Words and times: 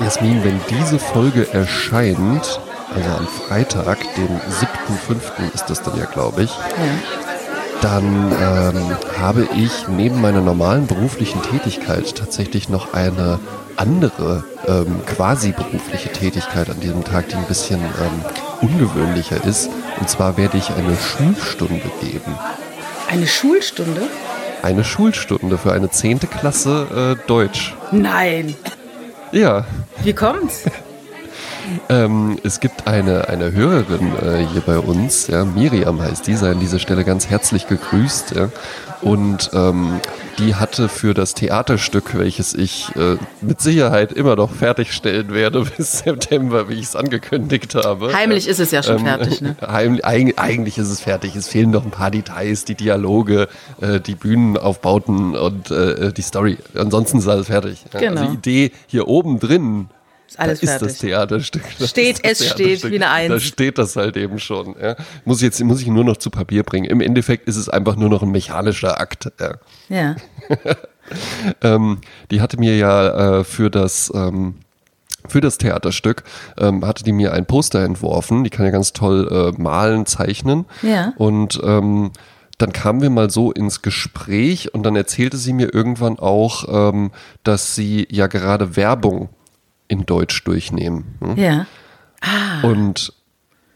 Jasmin, 0.00 0.42
wenn 0.42 0.60
diese 0.70 0.98
Folge 0.98 1.46
erscheint, 1.52 2.60
also 2.94 3.10
am 3.10 3.28
Freitag, 3.28 3.98
den 4.16 4.28
7.5. 4.28 5.54
ist 5.54 5.68
das 5.68 5.82
dann 5.82 5.98
ja, 5.98 6.06
glaube 6.06 6.44
ich, 6.44 6.50
ja. 6.50 6.64
dann 7.82 8.32
ähm, 8.32 8.96
habe 9.20 9.46
ich 9.54 9.88
neben 9.88 10.20
meiner 10.20 10.40
normalen 10.40 10.86
beruflichen 10.86 11.42
Tätigkeit 11.42 12.16
tatsächlich 12.16 12.70
noch 12.70 12.94
eine 12.94 13.38
andere 13.76 14.44
ähm, 14.66 15.02
quasi 15.06 15.52
berufliche 15.52 16.10
Tätigkeit 16.10 16.70
an 16.70 16.80
diesem 16.80 17.04
Tag, 17.04 17.28
die 17.28 17.36
ein 17.36 17.46
bisschen 17.46 17.80
ähm, 17.80 18.24
ungewöhnlicher 18.62 19.44
ist. 19.44 19.68
Und 20.00 20.08
zwar 20.08 20.36
werde 20.38 20.56
ich 20.56 20.70
eine 20.70 20.96
Schulstunde 20.96 21.90
geben. 22.00 22.34
Eine 23.10 23.26
Schulstunde? 23.26 24.02
Eine 24.62 24.84
Schulstunde 24.84 25.58
für 25.58 25.72
eine 25.72 25.90
zehnte 25.90 26.26
Klasse 26.26 27.16
äh, 27.18 27.26
Deutsch. 27.28 27.74
Nein. 27.92 28.54
Ja. 29.32 29.64
Wie 30.02 30.12
kommt's? 30.12 30.64
ähm, 31.88 32.38
es 32.42 32.60
gibt 32.60 32.86
eine, 32.86 33.28
eine 33.28 33.52
Hörerin 33.52 34.12
äh, 34.22 34.44
hier 34.52 34.60
bei 34.62 34.78
uns, 34.78 35.28
ja, 35.28 35.44
Miriam 35.44 36.00
heißt 36.00 36.26
die, 36.26 36.34
sei 36.34 36.50
an 36.50 36.60
dieser 36.60 36.78
Stelle 36.78 37.04
ganz 37.04 37.28
herzlich 37.28 37.68
gegrüßt. 37.68 38.34
Ja, 38.34 38.48
und 39.02 39.50
ähm, 39.54 40.00
die 40.38 40.54
hatte 40.54 40.88
für 40.88 41.14
das 41.14 41.34
Theaterstück, 41.34 42.16
welches 42.16 42.54
ich 42.54 42.94
äh, 42.96 43.16
mit 43.40 43.60
Sicherheit 43.60 44.12
immer 44.12 44.36
noch 44.36 44.52
fertigstellen 44.52 45.32
werde 45.32 45.64
bis 45.76 46.00
September, 46.00 46.68
wie 46.68 46.74
ich 46.74 46.84
es 46.84 46.96
angekündigt 46.96 47.74
habe. 47.74 48.12
Heimlich 48.12 48.48
ist 48.48 48.60
es 48.60 48.70
ja 48.70 48.82
schon 48.82 48.98
ähm, 48.98 49.04
fertig, 49.04 49.40
ne? 49.40 49.56
Heimlich, 49.66 50.04
eigentlich 50.38 50.78
ist 50.78 50.88
es 50.88 51.00
fertig. 51.00 51.36
Es 51.36 51.48
fehlen 51.48 51.70
noch 51.70 51.84
ein 51.84 51.90
paar 51.90 52.10
Details, 52.10 52.64
die 52.64 52.74
Dialoge, 52.74 53.48
äh, 53.80 54.00
die 54.00 54.14
Bühnenaufbauten 54.14 55.36
und 55.36 55.70
äh, 55.70 56.12
die 56.12 56.22
Story. 56.22 56.58
Ansonsten 56.74 57.18
ist 57.18 57.28
alles 57.28 57.46
fertig. 57.46 57.84
Ja? 57.92 58.00
Genau. 58.00 58.20
Also 58.20 58.32
die 58.32 58.36
Idee 58.36 58.72
hier 58.86 59.08
oben 59.08 59.38
drin 59.40 59.88
ist 60.30 60.38
alles 60.38 60.60
da 60.60 60.66
fertig. 60.66 60.86
ist 60.86 60.94
das 60.94 61.00
Theaterstück. 61.00 61.62
Das 61.78 61.90
steht, 61.90 62.24
es 62.24 62.48
steht 62.48 62.88
wie 62.88 62.94
eine 62.94 63.10
Eins. 63.10 63.28
Da 63.30 63.40
steht 63.40 63.78
das 63.78 63.96
halt 63.96 64.16
eben 64.16 64.38
schon. 64.38 64.76
Ja. 64.80 64.94
Muss, 65.24 65.42
jetzt, 65.42 65.62
muss 65.64 65.80
ich 65.80 65.88
nur 65.88 66.04
noch 66.04 66.18
zu 66.18 66.30
Papier 66.30 66.62
bringen. 66.62 66.84
Im 66.84 67.00
Endeffekt 67.00 67.48
ist 67.48 67.56
es 67.56 67.68
einfach 67.68 67.96
nur 67.96 68.08
noch 68.08 68.22
ein 68.22 68.30
mechanischer 68.30 69.00
Akt. 69.00 69.32
Ja. 69.40 69.56
ja. 69.88 70.16
ähm, 71.62 71.98
die 72.30 72.40
hatte 72.40 72.58
mir 72.58 72.76
ja 72.76 73.40
äh, 73.40 73.44
für 73.44 73.70
das... 73.70 74.12
Ähm, 74.14 74.56
für 75.28 75.42
das 75.42 75.58
Theaterstück 75.58 76.24
ähm, 76.56 76.82
hatte 76.82 77.04
die 77.04 77.12
mir 77.12 77.34
ein 77.34 77.44
Poster 77.44 77.84
entworfen. 77.84 78.42
Die 78.42 78.48
kann 78.48 78.64
ja 78.64 78.72
ganz 78.72 78.94
toll 78.94 79.52
äh, 79.54 79.60
malen, 79.60 80.06
zeichnen. 80.06 80.64
Ja. 80.80 81.12
Und 81.18 81.60
ähm, 81.62 82.12
dann 82.56 82.72
kamen 82.72 83.02
wir 83.02 83.10
mal 83.10 83.28
so 83.28 83.52
ins 83.52 83.82
Gespräch 83.82 84.72
und 84.72 84.82
dann 84.82 84.96
erzählte 84.96 85.36
sie 85.36 85.52
mir 85.52 85.74
irgendwann 85.74 86.18
auch, 86.18 86.64
ähm, 86.90 87.10
dass 87.44 87.74
sie 87.74 88.08
ja 88.10 88.28
gerade 88.28 88.76
Werbung 88.76 89.28
in 89.90 90.06
Deutsch 90.06 90.44
durchnehmen. 90.44 91.16
Hm? 91.20 91.36
Ja. 91.36 91.66
Ah. 92.20 92.62
Und 92.62 93.12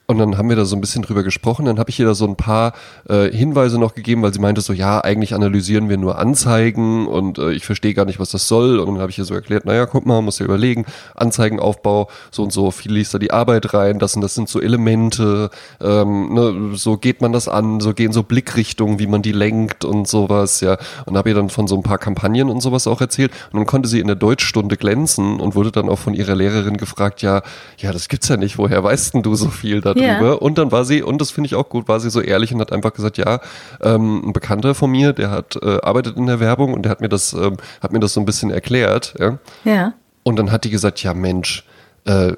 und 0.06 0.19
dann 0.19 0.36
haben 0.36 0.50
wir 0.50 0.56
da 0.56 0.66
so 0.66 0.77
ein 0.77 0.83
bisschen 0.83 1.02
drüber 1.02 1.22
gesprochen. 1.22 1.64
Dann 1.64 1.78
habe 1.78 1.88
ich 1.88 1.98
ihr 1.98 2.05
da 2.05 2.14
so 2.14 2.27
ein 2.27 2.36
paar 2.36 2.74
äh, 3.08 3.30
Hinweise 3.30 3.78
noch 3.78 3.94
gegeben, 3.94 4.20
weil 4.20 4.34
sie 4.34 4.38
meinte 4.38 4.61
so, 4.61 4.74
ja, 4.74 5.00
eigentlich 5.00 5.34
analysieren 5.34 5.88
wir 5.88 5.96
nur 5.96 6.19
Anzeigen 6.19 7.06
und 7.06 7.38
äh, 7.38 7.52
ich 7.52 7.64
verstehe 7.64 7.94
gar 7.94 8.05
nicht, 8.05 8.20
was 8.20 8.30
das 8.30 8.46
soll. 8.46 8.78
Und 8.80 8.94
dann 8.94 8.98
habe 9.00 9.11
ich 9.11 9.19
ihr 9.19 9.24
so 9.24 9.34
erklärt, 9.34 9.64
naja, 9.64 9.86
guck 9.86 10.05
mal, 10.05 10.20
muss 10.20 10.38
ja 10.41 10.44
überlegen, 10.44 10.84
Anzeigenaufbau, 11.14 12.11
so 12.30 12.42
und 12.42 12.52
so, 12.52 12.70
viel 12.70 12.92
liest 12.92 13.14
da 13.14 13.19
die 13.19 13.30
Arbeit 13.30 13.72
rein, 13.72 13.98
das 13.98 14.14
und 14.14 14.20
das 14.20 14.34
sind 14.34 14.50
so 14.50 14.61
Elemente, 14.61 15.48
ähm, 15.80 16.34
ne, 16.34 16.72
so 16.74 16.98
geht 16.98 17.22
man 17.22 17.33
das 17.33 17.48
an, 17.48 17.80
so 17.80 17.94
gehen 17.94 18.12
so 18.12 18.22
Blickrichtungen, 18.22 18.98
wie 18.98 19.06
man 19.06 19.22
die 19.22 19.33
lenkt 19.33 19.86
und 19.86 20.06
sowas, 20.06 20.61
ja. 20.61 20.77
Und 21.06 21.16
habe 21.16 21.30
ihr 21.30 21.34
dann 21.34 21.48
von 21.48 21.66
so 21.66 21.77
ein 21.77 21.83
paar 21.83 21.98
Kampagnen 21.98 22.50
und 22.50 22.61
sowas 22.61 22.86
auch 22.86 23.00
erzählt. 23.00 23.33
Und 23.52 23.58
dann 23.58 23.66
konnte 23.66 23.89
sie 23.89 24.00
in 24.00 24.06
der 24.06 24.16
Deutschstunde 24.16 24.77
glänzen 24.77 25.41
und 25.41 25.55
wurde 25.55 25.72
dann 25.72 25.89
auch 25.89 25.98
von 25.98 26.12
ihrer 26.12 26.34
Lehrerin 26.34 26.77
gefragt, 26.77 27.22
ja, 27.22 27.41
ja, 27.78 27.91
das 27.91 28.08
gibt's 28.08 28.28
ja 28.28 28.36
nicht, 28.36 28.58
woher 28.58 28.84
weißt 28.84 29.14
denn 29.14 29.22
du 29.22 29.34
so 29.34 29.48
viel 29.48 29.80
da 29.80 29.94
darüber. 30.12 30.28
Ja. 30.30 30.34
Und 30.34 30.58
dann 30.58 30.72
war 30.72 30.84
sie, 30.84 31.02
und 31.02 31.20
das 31.20 31.30
finde 31.30 31.47
ich 31.47 31.55
auch 31.55 31.69
gut, 31.69 31.88
war 31.88 32.00
sie 32.00 32.10
so 32.10 32.20
ehrlich 32.20 32.52
und 32.52 32.60
hat 32.60 32.72
einfach 32.72 32.92
gesagt, 32.92 33.19
ja, 33.19 33.40
ähm, 33.83 34.29
ein 34.29 34.33
Bekannter 34.33 34.74
von 34.74 34.90
mir, 34.90 35.12
der 35.12 35.30
hat 35.30 35.56
äh, 35.62 35.79
arbeitet 35.83 36.17
in 36.17 36.27
der 36.27 36.40
Werbung 36.40 36.74
und 36.74 36.83
der 36.83 36.90
hat 36.90 37.01
mir 37.01 37.08
das, 37.08 37.33
ähm, 37.33 37.56
hat 37.80 37.92
mir 37.92 38.01
das 38.01 38.14
so 38.14 38.20
ein 38.20 38.27
bisschen 38.27 38.51
erklärt. 38.51 39.14
Ja. 39.18 39.39
ja. 39.64 39.95
Und 40.23 40.36
dann 40.36 40.51
hat 40.51 40.64
die 40.64 40.70
gesagt, 40.70 41.02
ja 41.02 41.14
Mensch, 41.14 41.64
äh, 42.06 42.33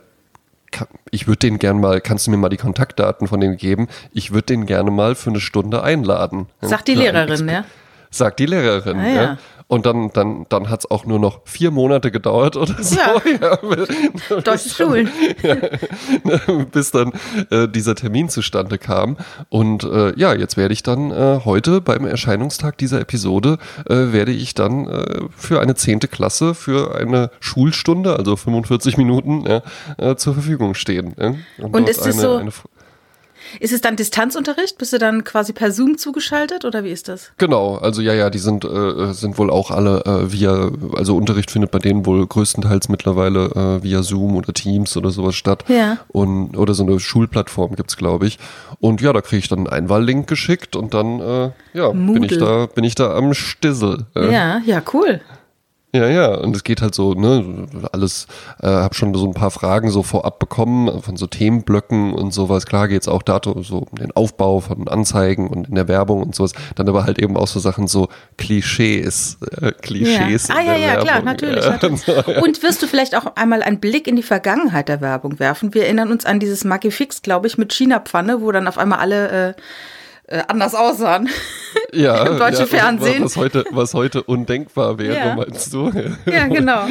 ich 1.11 1.27
würde 1.27 1.39
den 1.39 1.59
gerne 1.59 1.81
mal, 1.81 2.01
kannst 2.01 2.27
du 2.27 2.31
mir 2.31 2.37
mal 2.37 2.49
die 2.49 2.57
Kontaktdaten 2.57 3.29
von 3.29 3.41
denen 3.41 3.57
geben? 3.57 3.89
Ich 4.13 4.33
würde 4.33 4.47
den 4.47 4.67
gerne 4.67 4.91
mal 4.91 5.15
für 5.15 5.31
eine 5.31 5.41
Stunde 5.41 5.83
einladen. 5.83 6.47
Sagt 6.61 6.89
die 6.89 6.95
Lehrerin, 6.95 7.49
ja? 7.49 7.65
Sagt 8.11 8.39
die 8.39 8.47
Lehrerin, 8.47 8.99
ah, 8.99 9.09
ja. 9.09 9.23
ja. 9.23 9.39
Und 9.69 9.85
dann, 9.85 10.11
dann, 10.13 10.47
dann 10.49 10.71
hat 10.71 10.81
es 10.81 10.91
auch 10.91 11.07
nur 11.07 11.19
noch 11.19 11.41
vier 11.45 11.73
Monate 11.73 12.13
gedauert 12.13 12.57
oder 12.57 12.83
so. 12.83 12.97
Ja. 13.07 13.21
ja 13.25 14.41
Deutsche 14.41 14.69
Schulen. 14.69 15.11
Ja, 15.43 15.57
bis 16.71 16.91
dann 16.93 17.13
äh, 17.51 17.69
dieser 17.69 17.95
Termin 17.95 18.29
zustande 18.29 18.79
kam. 18.79 19.17
Und 19.49 19.85
äh, 19.85 20.19
ja, 20.19 20.35
jetzt 20.35 20.57
werde 20.57 20.73
ich 20.73 20.83
dann 20.83 21.11
äh, 21.11 21.41
heute 21.45 21.81
beim 21.81 22.07
Erscheinungstag 22.07 22.79
dieser 22.79 23.01
Episode, 23.01 23.59
äh, 23.89 24.13
werde 24.13 24.33
ich 24.33 24.55
dann 24.55 24.89
äh, 24.89 25.21
für 25.37 25.61
eine 25.61 25.75
zehnte 25.75 26.09
Klasse, 26.09 26.55
für 26.55 26.95
eine 26.95 27.31
Schulstunde, 27.41 28.17
also 28.17 28.37
45 28.37 28.97
Minuten, 28.97 29.45
ja, 29.47 29.63
äh, 29.99 30.17
zur 30.17 30.35
Verfügung 30.35 30.75
stehen. 30.75 31.15
Und, 31.59 31.75
Und 31.75 31.89
ist 31.89 32.07
es 32.07 32.17
so... 32.17 32.41
Ist 33.61 33.73
es 33.73 33.81
dann 33.81 33.97
Distanzunterricht? 33.97 34.79
Bist 34.79 34.93
du 34.93 34.99
dann 34.99 35.25
quasi 35.25 35.53
per 35.53 35.73
Zoom 35.73 35.99
zugeschaltet 35.99 36.65
oder 36.65 36.85
wie 36.85 36.91
ist 36.91 37.09
das? 37.09 37.33
Genau, 37.39 37.77
also 37.77 38.03
ja, 38.03 38.15
ja, 38.15 38.31
die 38.31 38.39
sind, 38.39 38.65
äh, 38.65 39.13
sind 39.13 39.39
wohl 39.39 39.51
auch 39.51 39.71
alle 39.71 40.05
äh, 40.05 40.33
via, 40.33 40.71
also 40.95 41.17
Unterricht 41.17 41.51
findet 41.51 41.71
bei 41.71 41.79
denen 41.79 42.07
wohl 42.07 42.27
größtenteils 42.27 42.89
mittlerweile 42.89 43.47
äh, 43.81 43.83
via 43.83 44.03
Zoom 44.03 44.37
oder 44.37 44.53
Teams 44.53 44.97
oder 44.97 45.11
sowas 45.11 45.35
statt. 45.35 45.65
Ja. 45.69 45.99
Und, 46.09 46.57
oder 46.57 46.75
so 46.75 46.85
eine 46.85 47.01
Schulplattform 47.01 47.77
gibt's 47.77 47.97
glaube 47.97 48.27
ich. 48.27 48.39
Und 48.81 49.01
ja, 49.01 49.13
da 49.13 49.21
kriege 49.21 49.39
ich 49.39 49.49
dann 49.49 49.61
einen 49.61 49.69
Einwahllink 49.69 50.27
geschickt 50.27 50.77
und 50.77 50.95
dann, 50.95 51.21
äh, 51.21 51.51
ja, 51.73 51.91
bin 51.91 52.23
ich 52.23 52.39
da, 52.39 52.67
bin 52.67 52.85
ich 52.85 52.95
da 52.95 53.15
am 53.15 53.35
Stissel. 53.35 54.07
Ja, 54.15 54.61
ja, 54.65 54.83
cool. 54.93 55.21
Ja, 55.97 56.09
ja, 56.09 56.35
und 56.35 56.55
es 56.55 56.65
geht 56.65 56.83
halt 56.83 56.95
so, 56.95 57.15
ne, 57.15 57.67
alles, 57.93 58.27
äh, 58.63 58.67
habe 58.67 58.95
schon 58.95 59.15
so 59.15 59.27
ein 59.27 59.35
paar 59.35 59.51
Fragen 59.51 59.91
so 59.91 60.03
vorab 60.03 60.39
bekommen 60.39 61.03
von 61.03 61.17
so 61.17 61.27
Themenblöcken 61.27 62.13
und 62.13 62.33
sowas. 62.33 62.67
Klar 62.67 62.89
geht's 62.89 63.09
auch 63.09 63.23
dazu, 63.23 63.63
so 63.63 63.87
um 63.91 63.99
den 63.99 64.13
Aufbau 64.13 64.61
von 64.61 64.89
Anzeigen 64.89 65.49
und 65.49 65.69
in 65.69 65.75
der 65.75 65.89
Werbung 65.89 66.23
und 66.23 66.35
sowas. 66.35 66.53
Dann 66.75 66.89
aber 66.89 67.05
halt 67.05 67.19
eben 67.19 67.37
auch 67.37 67.47
so 67.47 67.61
Sachen 67.61 67.89
so 67.89 68.09
Klischees, 68.37 69.39
äh, 69.61 69.73
Klischees. 69.73 70.49
Ja. 70.49 70.57
Ah, 70.57 70.63
ja, 70.63 70.77
ja, 70.77 70.87
Werbung. 70.89 71.05
klar, 71.05 71.23
natürlich. 71.23 71.65
Ja. 71.65 71.71
natürlich. 71.73 72.07
Und 72.43 72.63
wirst 72.63 72.83
du 72.83 72.87
vielleicht 72.87 73.17
auch 73.17 73.37
einmal 73.37 73.63
einen 73.63 73.81
Blick 73.81 74.07
in 74.07 74.17
die 74.17 74.23
Vergangenheit 74.23 74.89
der 74.89 75.01
Werbung 75.01 75.39
werfen? 75.39 75.75
Wir 75.75 75.85
erinnern 75.85 76.13
uns 76.13 76.27
an 76.27 76.41
dieses 76.41 76.65
Magifix, 76.65 77.23
glaube 77.23 77.47
ich, 77.47 77.59
mit 77.59 77.73
China-Pfanne, 77.73 78.41
wo 78.41 78.53
dann 78.53 78.69
auf 78.69 78.79
einmal 78.79 78.99
alle 78.99 79.49
äh, 79.49 79.55
äh, 80.27 80.43
anders 80.49 80.75
aussahen. 80.75 81.29
Ja, 81.93 82.27
im 82.27 82.39
deutschen 82.39 82.61
ja, 82.61 82.67
Fernsehen. 82.67 83.23
Was 83.23 83.37
heute, 83.37 83.65
was 83.71 83.95
heute 83.95 84.23
undenkbar 84.23 84.99
wäre, 84.99 85.15
ja. 85.15 85.35
meinst 85.37 85.73
du? 85.73 85.91
Ja, 86.27 86.47
genau. 86.47 86.87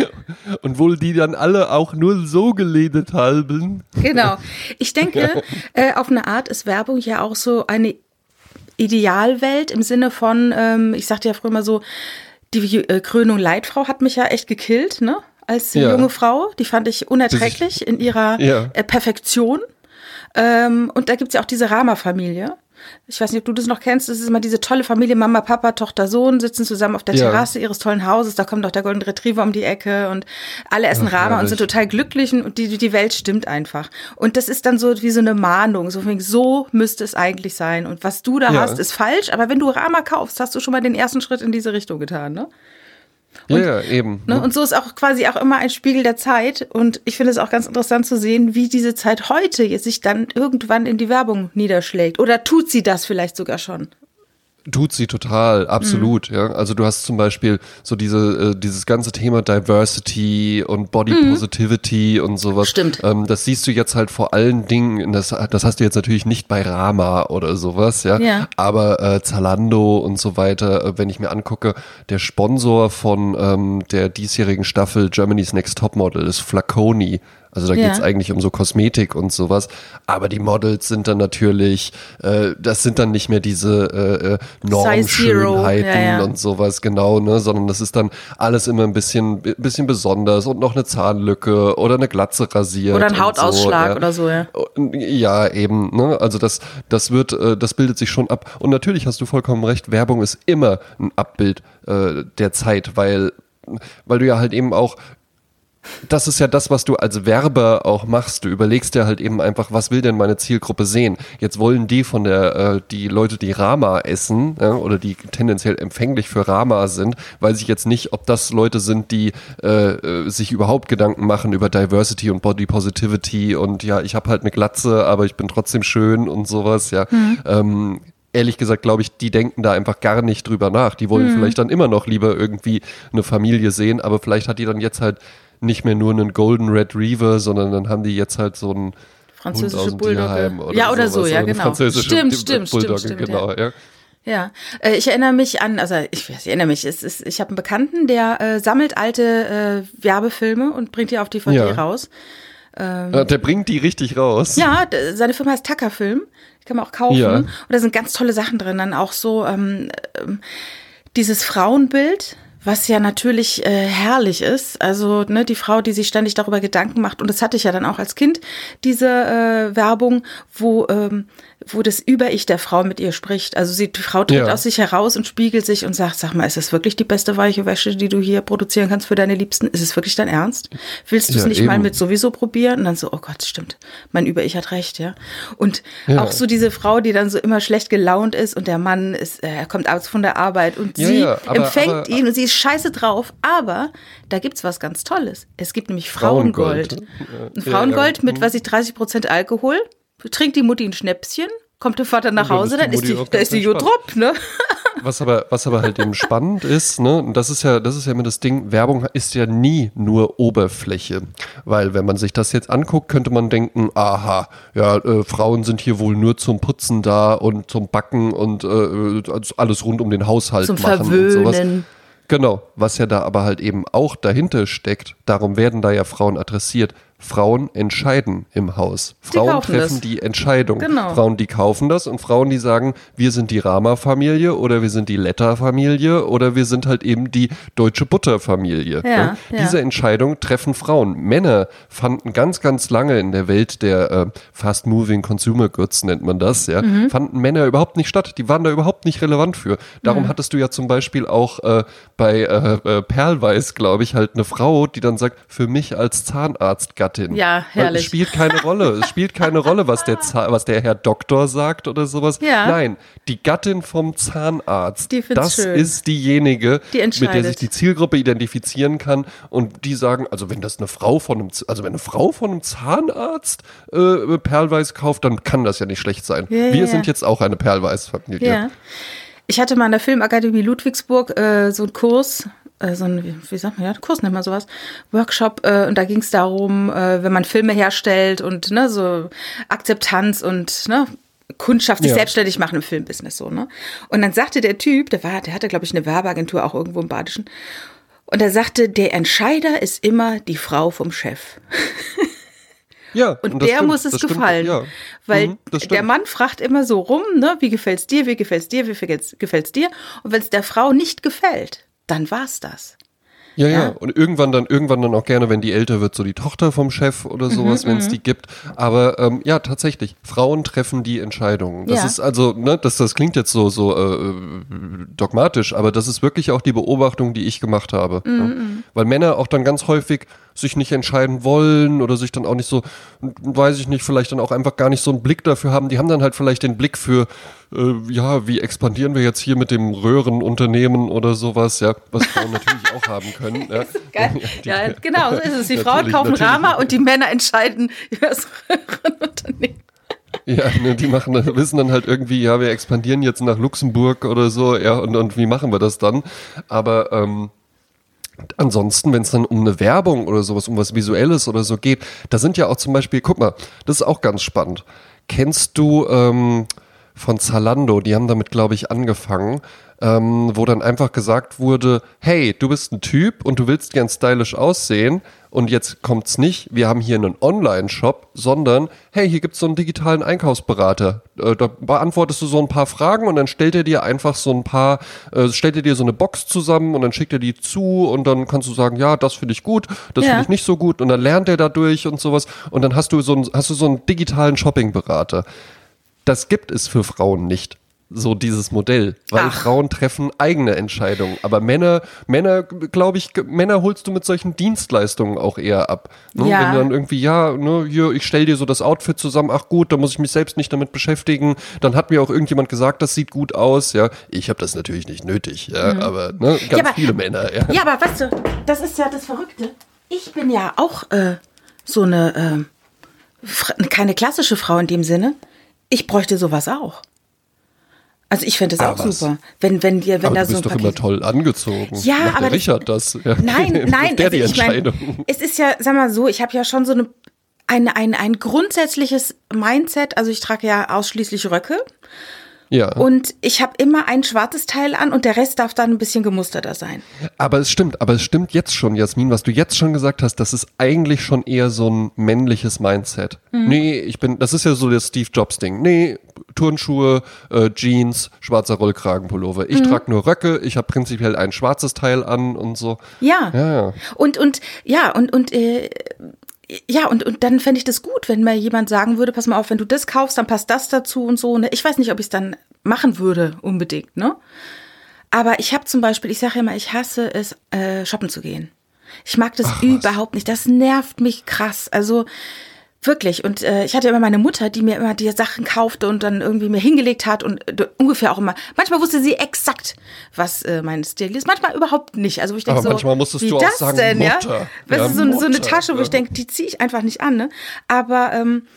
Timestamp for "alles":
88.37-88.67, 219.57-219.85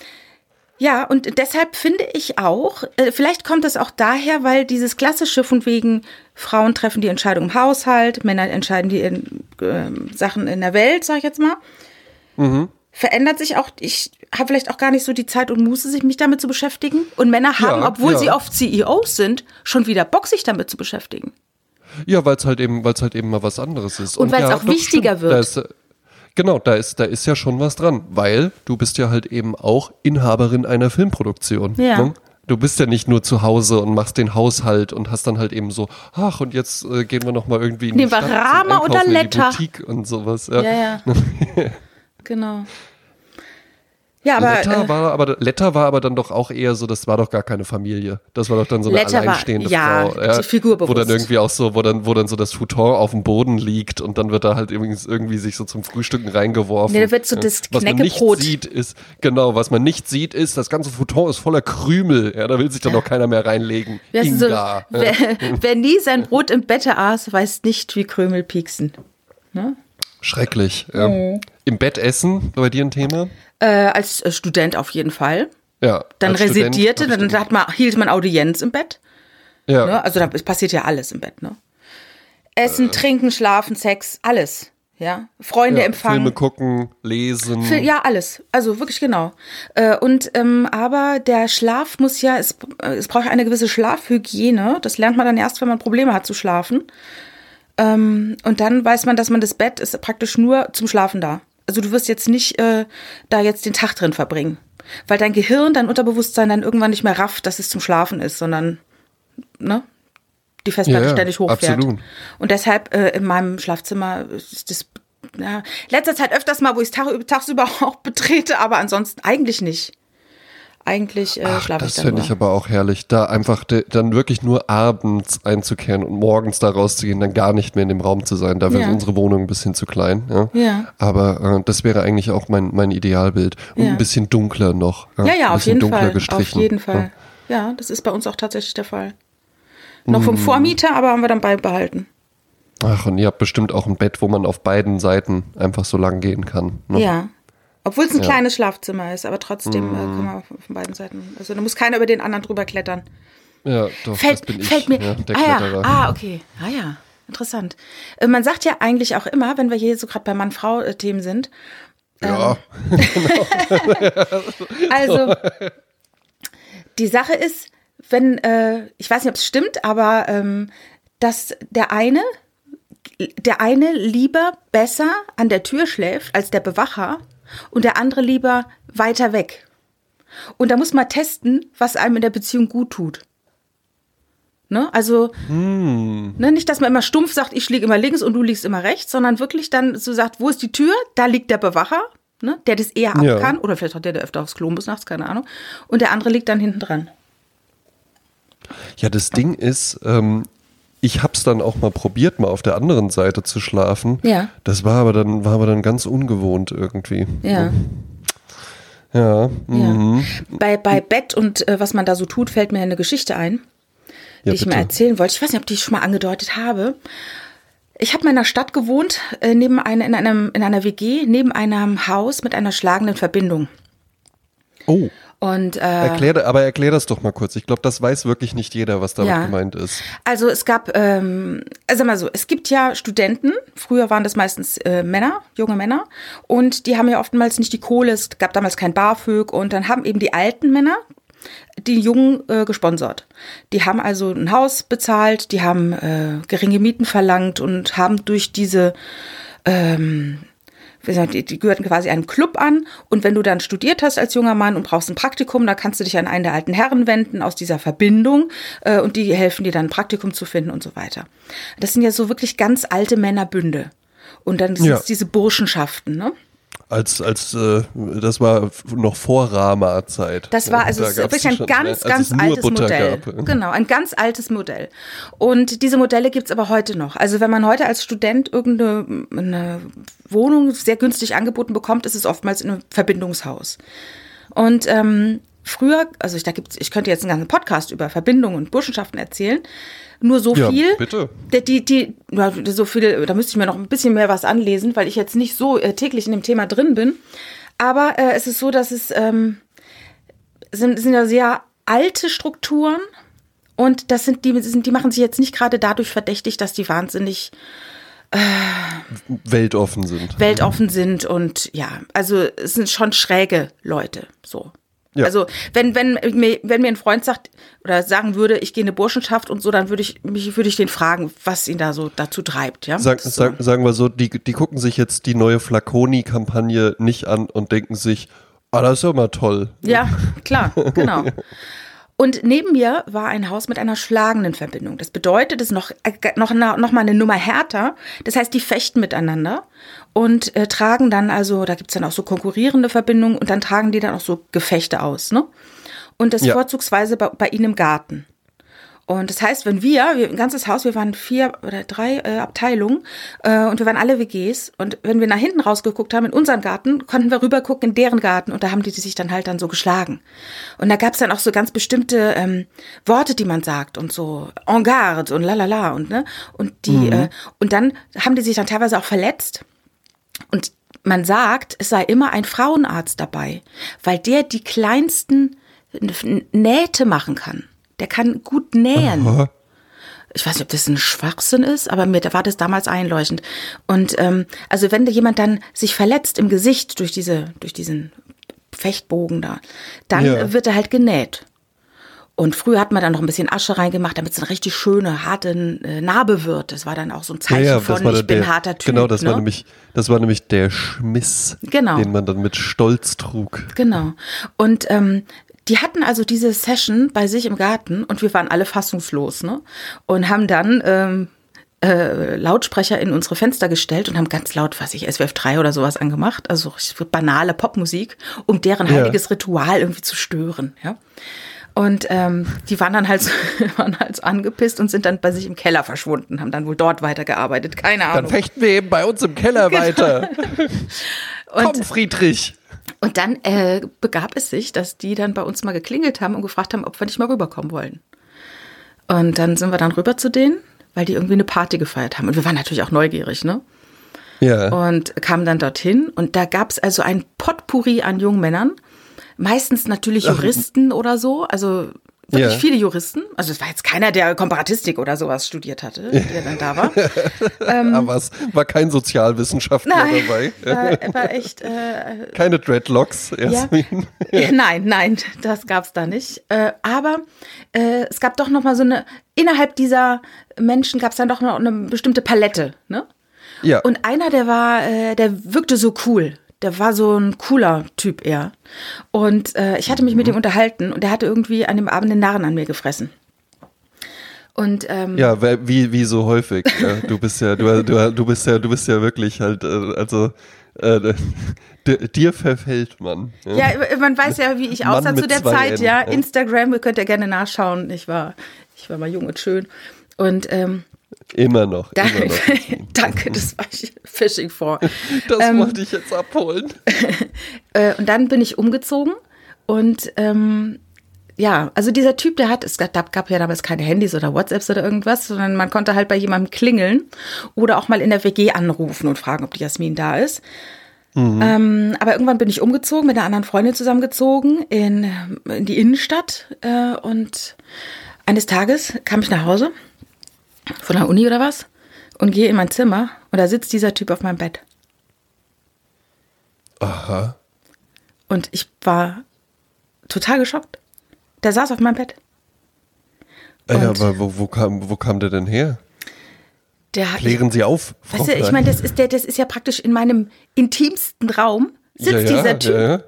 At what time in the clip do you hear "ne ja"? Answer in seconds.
146.89-147.29, 443.45-444.69, 472.89-473.81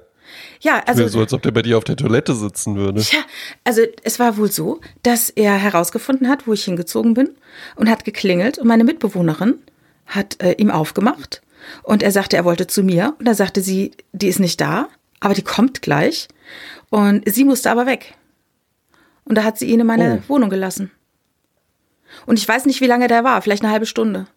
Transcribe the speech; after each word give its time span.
ja. 0.61 0.81
Also 0.85 1.07
so, 1.07 1.19
als 1.19 1.33
ob 1.33 1.41
der 1.41 1.51
bei 1.51 1.61
dir 1.61 1.77
auf 1.77 1.83
der 1.83 1.95
Toilette 1.97 2.33
sitzen 2.35 2.75
würde. 2.75 3.01
Ja, 3.01 3.19
also 3.63 3.81
es 4.03 4.19
war 4.19 4.37
wohl 4.37 4.51
so, 4.51 4.79
dass 5.03 5.29
er 5.29 5.53
herausgefunden 5.57 6.29
hat, 6.29 6.47
wo 6.47 6.53
ich 6.53 6.63
hingezogen 6.63 7.13
bin 7.13 7.29
und 7.75 7.89
hat 7.89 8.05
geklingelt 8.05 8.57
und 8.57 8.67
meine 8.67 8.83
Mitbewohnerin 8.83 9.55
hat 10.05 10.41
äh, 10.41 10.53
ihm 10.53 10.71
aufgemacht 10.71 11.41
und 11.83 12.01
er 12.03 12.11
sagte, 12.11 12.35
er 12.37 12.45
wollte 12.45 12.67
zu 12.67 12.83
mir 12.83 13.13
und 13.19 13.27
da 13.27 13.33
sagte 13.33 13.61
sie, 13.61 13.91
die 14.13 14.27
ist 14.27 14.39
nicht 14.39 14.59
da, 14.61 14.87
aber 15.19 15.33
die 15.33 15.43
kommt 15.43 15.81
gleich 15.81 16.27
und 16.89 17.23
sie 17.29 17.43
musste 17.43 17.69
aber 17.71 17.85
weg. 17.85 18.15
Und 19.23 19.35
da 19.35 19.43
hat 19.43 19.57
sie 19.59 19.67
ihn 19.67 19.79
in 19.79 19.85
meine 19.87 20.23
Oh. 20.25 20.33
Wohnung 20.33 20.49
gelassen. 20.49 20.91
Und 22.25 22.37
ich 22.39 22.47
weiß 22.47 22.65
nicht, 22.65 22.81
wie 22.81 22.87
lange 22.87 23.07
der 23.07 23.23
war, 23.23 23.41
vielleicht 23.41 23.63
eine 23.63 23.71
halbe 23.71 23.85
Stunde. 23.85 24.27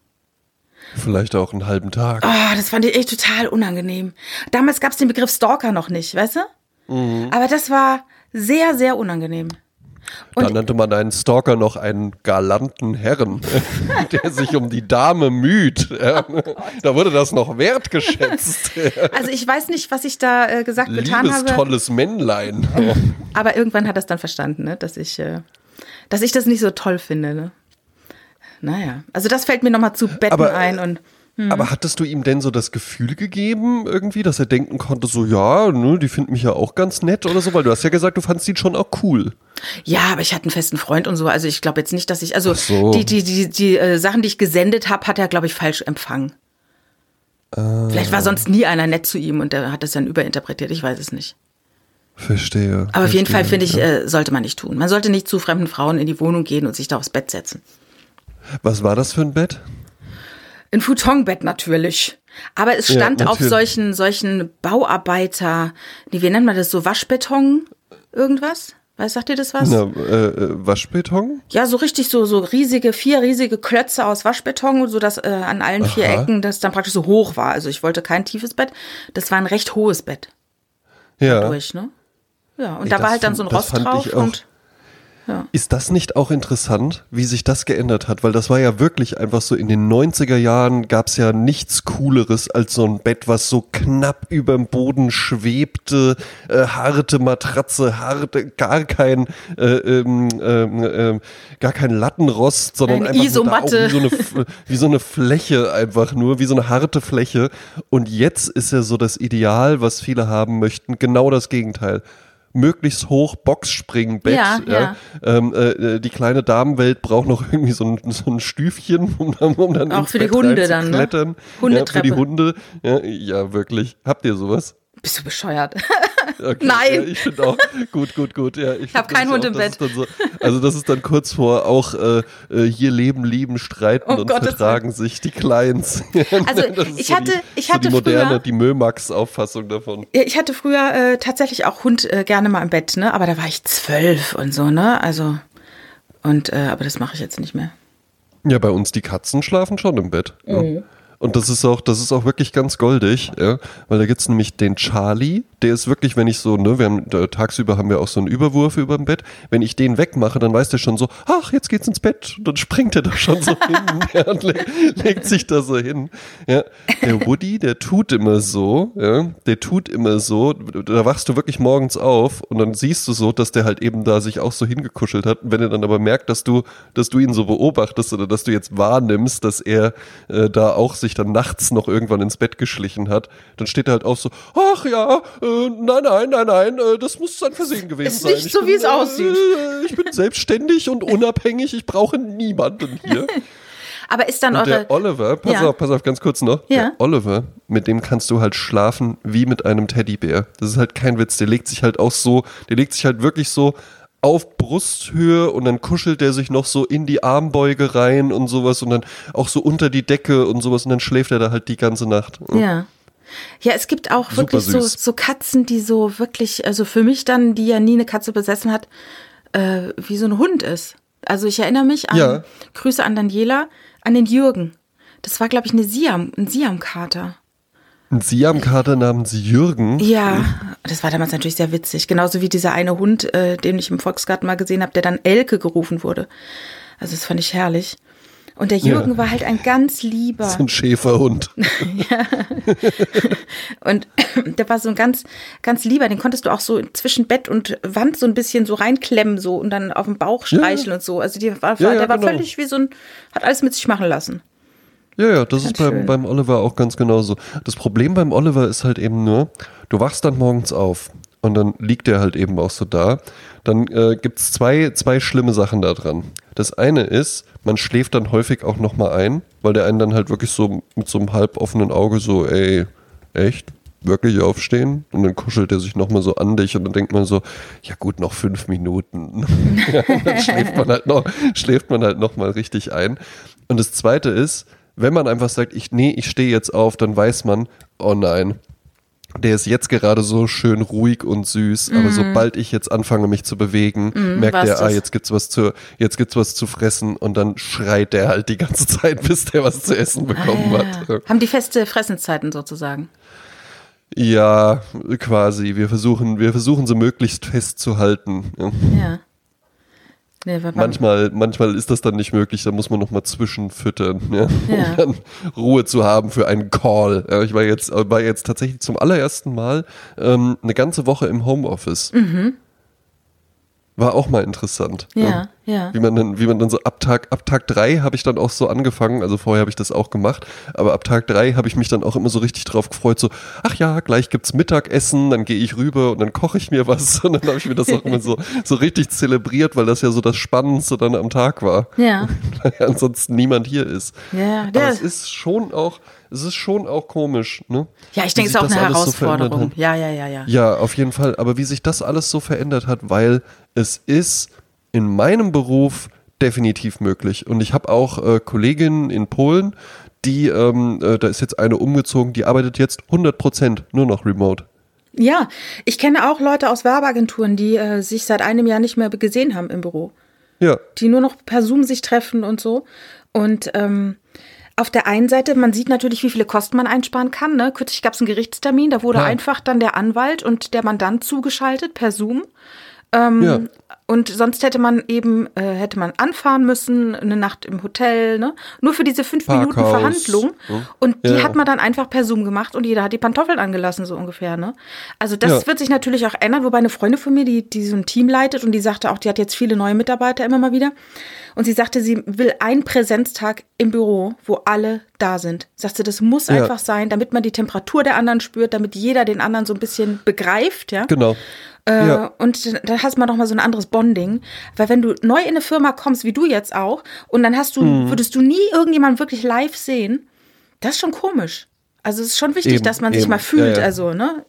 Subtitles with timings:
[0.95, 2.23] Vielleicht auch einen halben Tag.
[2.25, 4.13] Oh, das fand ich echt total unangenehm.
[4.51, 6.93] Damals gab es den Begriff Stalker noch nicht, weißt du?
[6.93, 7.29] Mhm.
[7.31, 9.47] Aber das war sehr, sehr unangenehm.
[10.35, 13.41] da nannte man einen Stalker noch einen galanten Herren,
[14.11, 15.89] der sich um die Dame müht.
[16.01, 16.25] Ja.
[16.83, 18.71] da wurde das noch wertgeschätzt.
[19.11, 22.67] Also ich weiß nicht, was ich da äh, gesagt, getan Liebes habe, tolles Männlein.
[23.33, 24.75] aber irgendwann hat er es dann verstanden, ne?
[24.75, 25.39] dass ich, äh,
[26.09, 27.33] dass ich das nicht so toll finde.
[27.33, 27.51] Ne?
[28.65, 30.99] Naja, also das fällt mir nochmal zu Betten Aber, äh, ein und
[31.51, 35.25] Aber hattest du ihm denn so das Gefühl gegeben, irgendwie, dass er denken konnte, so,
[35.25, 37.53] ja, ne, die finden mich ja auch ganz nett oder so?
[37.53, 39.33] Weil du hast ja gesagt, du fandst ihn schon auch cool.
[39.83, 41.27] ja, aber ich hatte einen festen Freund und so.
[41.27, 42.91] Also ich glaube jetzt nicht, dass ich, also so.
[42.91, 45.83] die, die, die, die äh, Sachen, die ich gesendet habe, hat er, glaube ich, falsch
[45.83, 46.33] empfangen.
[47.51, 47.87] Ah.
[47.89, 50.71] Vielleicht war sonst nie einer nett zu ihm und der hat das dann überinterpretiert.
[50.71, 51.35] Ich weiß es nicht.
[52.15, 52.87] Verstehe.
[52.93, 54.03] Aber auf jeden Fall verstehe, finde ich, ja.
[54.03, 54.77] äh, sollte man nicht tun.
[54.77, 57.29] Man sollte nicht zu fremden Frauen in die Wohnung gehen und sich da aufs Bett
[57.29, 57.61] setzen.
[58.63, 59.59] Was war das für ein Bett?
[60.71, 62.17] Ein Futonbett natürlich.
[62.53, 63.49] Aber es Ja, stand auf natürlich.
[63.49, 65.73] solchen, solchen Bauarbeiter,
[66.11, 67.65] nee, wie nennt man das so, Waschbeton,
[68.11, 68.75] irgendwas?
[68.97, 69.69] Was sagt ihr das was?
[69.69, 71.41] Na, äh, äh, Waschbeton?
[71.49, 75.61] Ja, so richtig so, so riesige, vier riesige Klötze aus Waschbeton, so dass äh, an
[75.61, 76.21] allen vier Aha.
[76.21, 77.51] Ecken das dann praktisch so hoch war.
[77.51, 78.71] Also ich wollte kein tiefes Bett.
[79.13, 80.29] Das war ein recht hohes Bett
[81.19, 81.41] Ja.
[81.47, 81.89] durch, ne?
[82.57, 84.13] Ja, und Ey, da war halt dann so ein Rost drauf ich
[85.51, 88.23] Ist das nicht auch interessant, wie sich das geändert hat?
[88.23, 91.83] Weil das war ja wirklich einfach so, in den 90er Jahren gab es ja nichts
[91.83, 96.15] Cooleres als so ein Bett, was so knapp über dem Boden schwebte,
[96.47, 99.25] äh, harte Matratze, harte, gar kein,
[99.57, 101.21] äh, ähm, ähm, ähm,
[101.59, 103.87] gar kein Lattenrost, sondern Eine einfach Isomatte.
[103.87, 103.97] wie so,
[104.35, 107.49] eine, wie so eine Fläche einfach nur, wie so eine harte Fläche.
[107.89, 112.03] Und jetzt ist ja so das Ideal, was viele haben möchten, genau das Gegenteil.
[112.55, 114.35] Möglichst hoch Boxspringbett.
[114.35, 114.95] Ja, ja.
[115.23, 119.55] Ähm, äh, die kleine Damenwelt braucht noch irgendwie so ein, so ein Stüfchen, um dann,
[119.55, 120.97] um dann Auch ins für die Bett Hunde dann, ne?
[120.97, 121.35] reinzuklettern.
[121.61, 122.53] Ja, für die Hunde.
[122.83, 123.97] Ja, ja, wirklich.
[124.03, 124.75] Habt ihr sowas?
[125.05, 125.75] bist du bescheuert?
[126.39, 126.93] Okay, Nein.
[126.93, 127.57] Ja, ich finde auch.
[127.91, 128.57] Gut, gut, gut.
[128.57, 130.05] Ja, ich hab find keinen Hund auch, im dann So,
[130.41, 134.29] also das ist dann kurz vor auch äh, äh, hier leben, lieben, streiten Um und
[134.29, 136.03] Gottes vertragen sich die Clients.
[136.45, 139.69] Also, Das ist ich so hatte- die, ich so hatte die moderne, früher- die Mömax-Auffassung
[139.69, 140.05] davon.
[140.13, 143.13] Ja, Ich hatte früher äh, tatsächlich auch Hund äh, gerne mal im Bett, ne?
[143.13, 145.01] Aber da war ich zwölf und so, ne?
[145.03, 145.37] Also
[146.23, 147.71] und äh, aber das mache ich jetzt nicht mehr.
[148.43, 150.33] Ja, bei uns die Katzen schlafen schon im Bett.
[150.45, 150.61] Ja.
[151.25, 153.57] Und das ist auch, das ist auch wirklich ganz goldig, ja.
[153.87, 157.09] Weil da gibt's nämlich den Charlie, der ist wirklich, wenn ich so, ne, wir haben,
[157.31, 159.23] tagsüber haben wir auch so einen Überwurf über dem Bett.
[159.49, 162.35] Wenn ich den wegmache, dann weiß der schon so, ach, jetzt geht's ins Bett.
[162.37, 164.53] Und dann springt er da schon so hin ja, und le
[165.03, 166.11] legt sich da so hin.
[166.47, 166.63] Ja.
[167.01, 171.59] Der Woody, der tut immer so, ja, der tut immer so, da wachst du wirklich
[171.59, 174.67] morgens auf und dann siehst du so, dass der halt eben da sich auch so
[174.67, 175.41] hingekuschelt hat.
[175.41, 176.61] Und wenn er dann aber merkt, dass du,
[176.93, 179.95] dass du ihn so beobachtest oder dass du jetzt wahrnimmst, dass er
[180.27, 183.93] äh, da auch sich dann nachts noch irgendwann ins Bett geschlichen hat, dann steht er
[183.93, 187.87] halt auch so, ach ja, äh, nein, nein, nein, nein, äh, das muss ein Versehen
[187.89, 188.33] gewesen Ist sein.
[188.33, 189.35] nicht Ich so, bin, wie es aussieht.
[189.35, 193.25] Äh, ich bin selbstständig und unabhängig, ich brauche niemanden hier.
[194.07, 194.69] Aber ist dann Und eure.
[194.85, 195.69] der Oliver, pass Ja.
[195.69, 196.59] auf, pass auf, ganz kurz noch.
[196.69, 196.91] Ja.
[196.91, 200.45] Der Oliver, mit dem kannst du halt schlafen wie mit einem Teddybär.
[200.59, 201.37] Das ist halt kein Witz.
[201.37, 203.73] Der legt sich halt auch so, der legt sich halt wirklich so
[204.25, 208.81] auf Brusthöhe und dann kuschelt der sich noch so in die Armbeuge rein und sowas
[208.81, 211.67] und dann auch so unter die Decke und sowas und dann schläft er da halt
[211.67, 212.39] die ganze Nacht.
[212.51, 212.87] Ja.
[213.61, 217.23] Ja, es gibt auch Super wirklich so, so Katzen, die so wirklich, also für mich
[217.23, 218.87] dann, die ja nie eine Katze besessen hat,
[219.51, 220.95] äh, wie so ein Hund ist.
[221.23, 222.43] Also ich erinnere mich an Ja.
[222.73, 223.67] Grüße an Daniela,
[224.01, 224.73] an den Jürgen.
[225.21, 227.35] Das war, glaube ich, eine Siam, ein Siam-Kater.
[228.15, 229.99] Ein Siamkater namens Jürgen.
[229.99, 230.45] Ja,
[230.83, 232.07] das war damals natürlich sehr witzig.
[232.07, 235.19] Genauso wie dieser eine Hund, äh, den ich im Volksgarten mal gesehen habe, der dann
[235.23, 236.29] Elke gerufen wurde.
[236.97, 237.97] Also das fand ich herrlich.
[238.55, 239.17] Und der Jürgen Ja.
[239.17, 240.45] war halt ein ganz lieber.
[240.45, 241.49] So ein Schäferhund.
[243.83, 244.07] Und
[244.57, 245.25] der war so ein ganz,
[245.61, 246.07] ganz lieber.
[246.07, 249.57] Den konntest du auch so zwischen Bett und Wand so ein bisschen so reinklemmen so
[249.57, 251.19] und dann auf dem Bauch streicheln und so.
[251.19, 252.31] Also die war, Ja, ja, der war genau.
[252.31, 252.91] völlig wie so ein,
[253.33, 254.41] hat alles mit sich machen lassen.
[255.17, 256.05] Ja, ja, das ist Ganz beim, schön.
[256.05, 257.35] beim Oliver auch ganz genauso.
[257.63, 259.49] Das Problem beim Oliver ist halt eben nur,
[259.89, 261.09] du wachst dann morgens auf
[261.41, 263.19] und dann liegt er halt eben auch so da.
[263.63, 266.23] Dann äh, gibt's zwei, zwei schlimme Sachen da dran.
[266.55, 270.29] Das eine ist, man schläft dann häufig auch nochmal ein, weil der einen dann halt
[270.29, 272.85] wirklich so mit so einem halb offenen Auge so, ey,
[273.33, 273.71] echt?
[274.01, 275.05] Wirklich aufstehen?
[275.11, 277.41] Und dann kuschelt er sich nochmal so an dich und dann denkt man so,
[277.83, 279.45] ja gut, noch fünf Minuten.
[280.25, 281.23] dann schläft man halt noch,
[281.55, 283.17] schläft man halt nochmal richtig ein.
[283.67, 287.15] Und das zweite ist, wenn man einfach sagt, ich, nee, ich stehe jetzt auf, dann
[287.15, 287.67] weiß man,
[287.99, 288.55] oh nein,
[289.37, 293.43] der ist jetzt gerade so schön ruhig und süß, aber sobald ich jetzt anfange, mich
[293.43, 297.17] zu bewegen, merkt war's der, ah, jetzt gibt's was zu, jetzt gibt's was zu fressen
[297.17, 300.77] und dann schreit der halt die ganze Zeit, bis der was zu essen bekommen Ah,
[300.77, 301.09] hat.
[301.09, 301.19] ja.
[301.27, 303.09] Haben die feste Fressenszeiten sozusagen.
[304.15, 304.81] Ja,
[305.19, 305.75] quasi.
[305.75, 308.53] Wir versuchen, wir versuchen sie möglichst festzuhalten.
[308.97, 309.19] Ja.
[310.45, 314.47] Nee, Manchmal, manchmal ist das dann nicht möglich, da muss man nochmal zwischenfüttern, ja, Ja.
[314.91, 315.15] um dann
[315.57, 317.25] Ruhe zu haben für einen Call.
[317.29, 319.85] Ja, ich war jetzt, war jetzt tatsächlich zum allerersten Mal
[320.19, 322.11] ähm, eine ganze Woche im Homeoffice.
[323.97, 325.07] War auch mal interessant.
[325.15, 325.93] Ja, ja.
[325.93, 328.37] Wie man dann, wie man dann so ab Tag, ab Tag drei habe ich dann
[328.37, 331.69] auch so angefangen, also vorher habe ich das auch gemacht, aber ab Tag drei habe
[331.69, 333.29] ich mich dann auch immer so richtig drauf gefreut, so,
[333.63, 337.23] ach ja, gleich gibt's Mittagessen, dann gehe ich rüber und dann koche ich mir was
[337.23, 340.11] und dann habe ich mir das auch immer so, so richtig zelebriert, weil das ja
[340.11, 341.87] so das Spannendste dann am Tag war.
[341.97, 342.27] Ja.
[342.63, 344.13] Weil ja ansonsten niemand hier ist.
[344.31, 345.99] Ja, Aber es ist schon auch,
[346.31, 347.87] es ist schon auch komisch, ne?
[348.13, 349.71] ja, ich denke, es ist auch eine so Herausforderung.
[349.71, 349.77] hat.
[349.77, 350.43] ja, ja, ja, ja.
[350.47, 351.35] Ja, auf jeden Fall.
[351.37, 353.41] Aber wie sich das alles so verändert hat, weil
[353.75, 354.49] es ist
[354.91, 356.09] in meinem Beruf
[356.41, 357.47] definitiv möglich.
[357.47, 359.75] Und ich habe auch äh, Kolleginnen in Polen,
[360.25, 364.65] die, ähm, äh, da ist jetzt eine umgezogen, die arbeitet jetzt 100% nur noch remote.
[365.13, 365.47] Ja,
[365.85, 369.55] ich kenne auch Leute aus Werbeagenturen, die äh, sich seit einem Jahr nicht mehr gesehen
[369.55, 370.11] haben im Büro.
[370.59, 372.85] Ja, die nur noch per Zoom sich treffen und so.
[373.33, 374.15] Und ähm,
[374.77, 377.55] auf der einen Seite, man sieht natürlich, wie viele Kosten man einsparen kann.
[377.55, 377.71] Ne?
[377.73, 379.25] Kürzlich gab es einen Gerichtstermin, da wurde Ja.
[379.25, 382.43] einfach dann der Anwalt und der Mandant zugeschaltet per Zoom.
[383.15, 383.59] Ähm, ja.
[384.07, 388.53] Und sonst hätte man eben, äh, hätte man anfahren müssen, eine Nacht im Hotel, ne?
[388.81, 389.91] Nur für diese fünf Minuten Parkhaus,
[390.25, 390.53] Verhandlung.
[390.69, 390.87] ne?
[390.99, 391.43] Und die Ja.
[391.43, 394.57] hat man dann einfach per Zoom gemacht und jeder hat die Pantoffeln angelassen, so ungefähr,
[394.57, 394.73] ne?
[395.17, 395.67] Also das Ja.
[395.67, 398.29] wird sich natürlich auch ändern, wobei eine Freundin von mir, die, die so ein Team
[398.29, 400.91] leitet und die sagte auch, die hat jetzt viele neue Mitarbeiter immer mal wieder.
[401.55, 405.67] Und sie sagte, sie will einen Präsenztag im Büro, wo alle da sind.
[405.75, 406.55] Sagte, das muss Ja.
[406.55, 409.79] einfach sein, damit man die Temperatur der anderen spürt, damit jeder den anderen so ein
[409.79, 411.05] bisschen begreift, ja.
[411.05, 411.35] genau.
[411.87, 412.33] Äh, ja.
[412.39, 414.41] Und da hast man noch mal so ein anderes Bonding,
[414.75, 417.75] weil wenn du neu in eine Firma kommst, wie du jetzt auch, und dann hast
[417.75, 418.09] du, Mhm.
[418.09, 420.27] würdest du nie irgendjemanden wirklich live sehen,
[420.79, 421.67] das ist schon komisch.
[422.01, 423.29] Also es ist schon wichtig, Eben, dass man sich eben.
[423.31, 423.85] mal fühlt, Ja, ja.
[423.85, 424.45] also ne.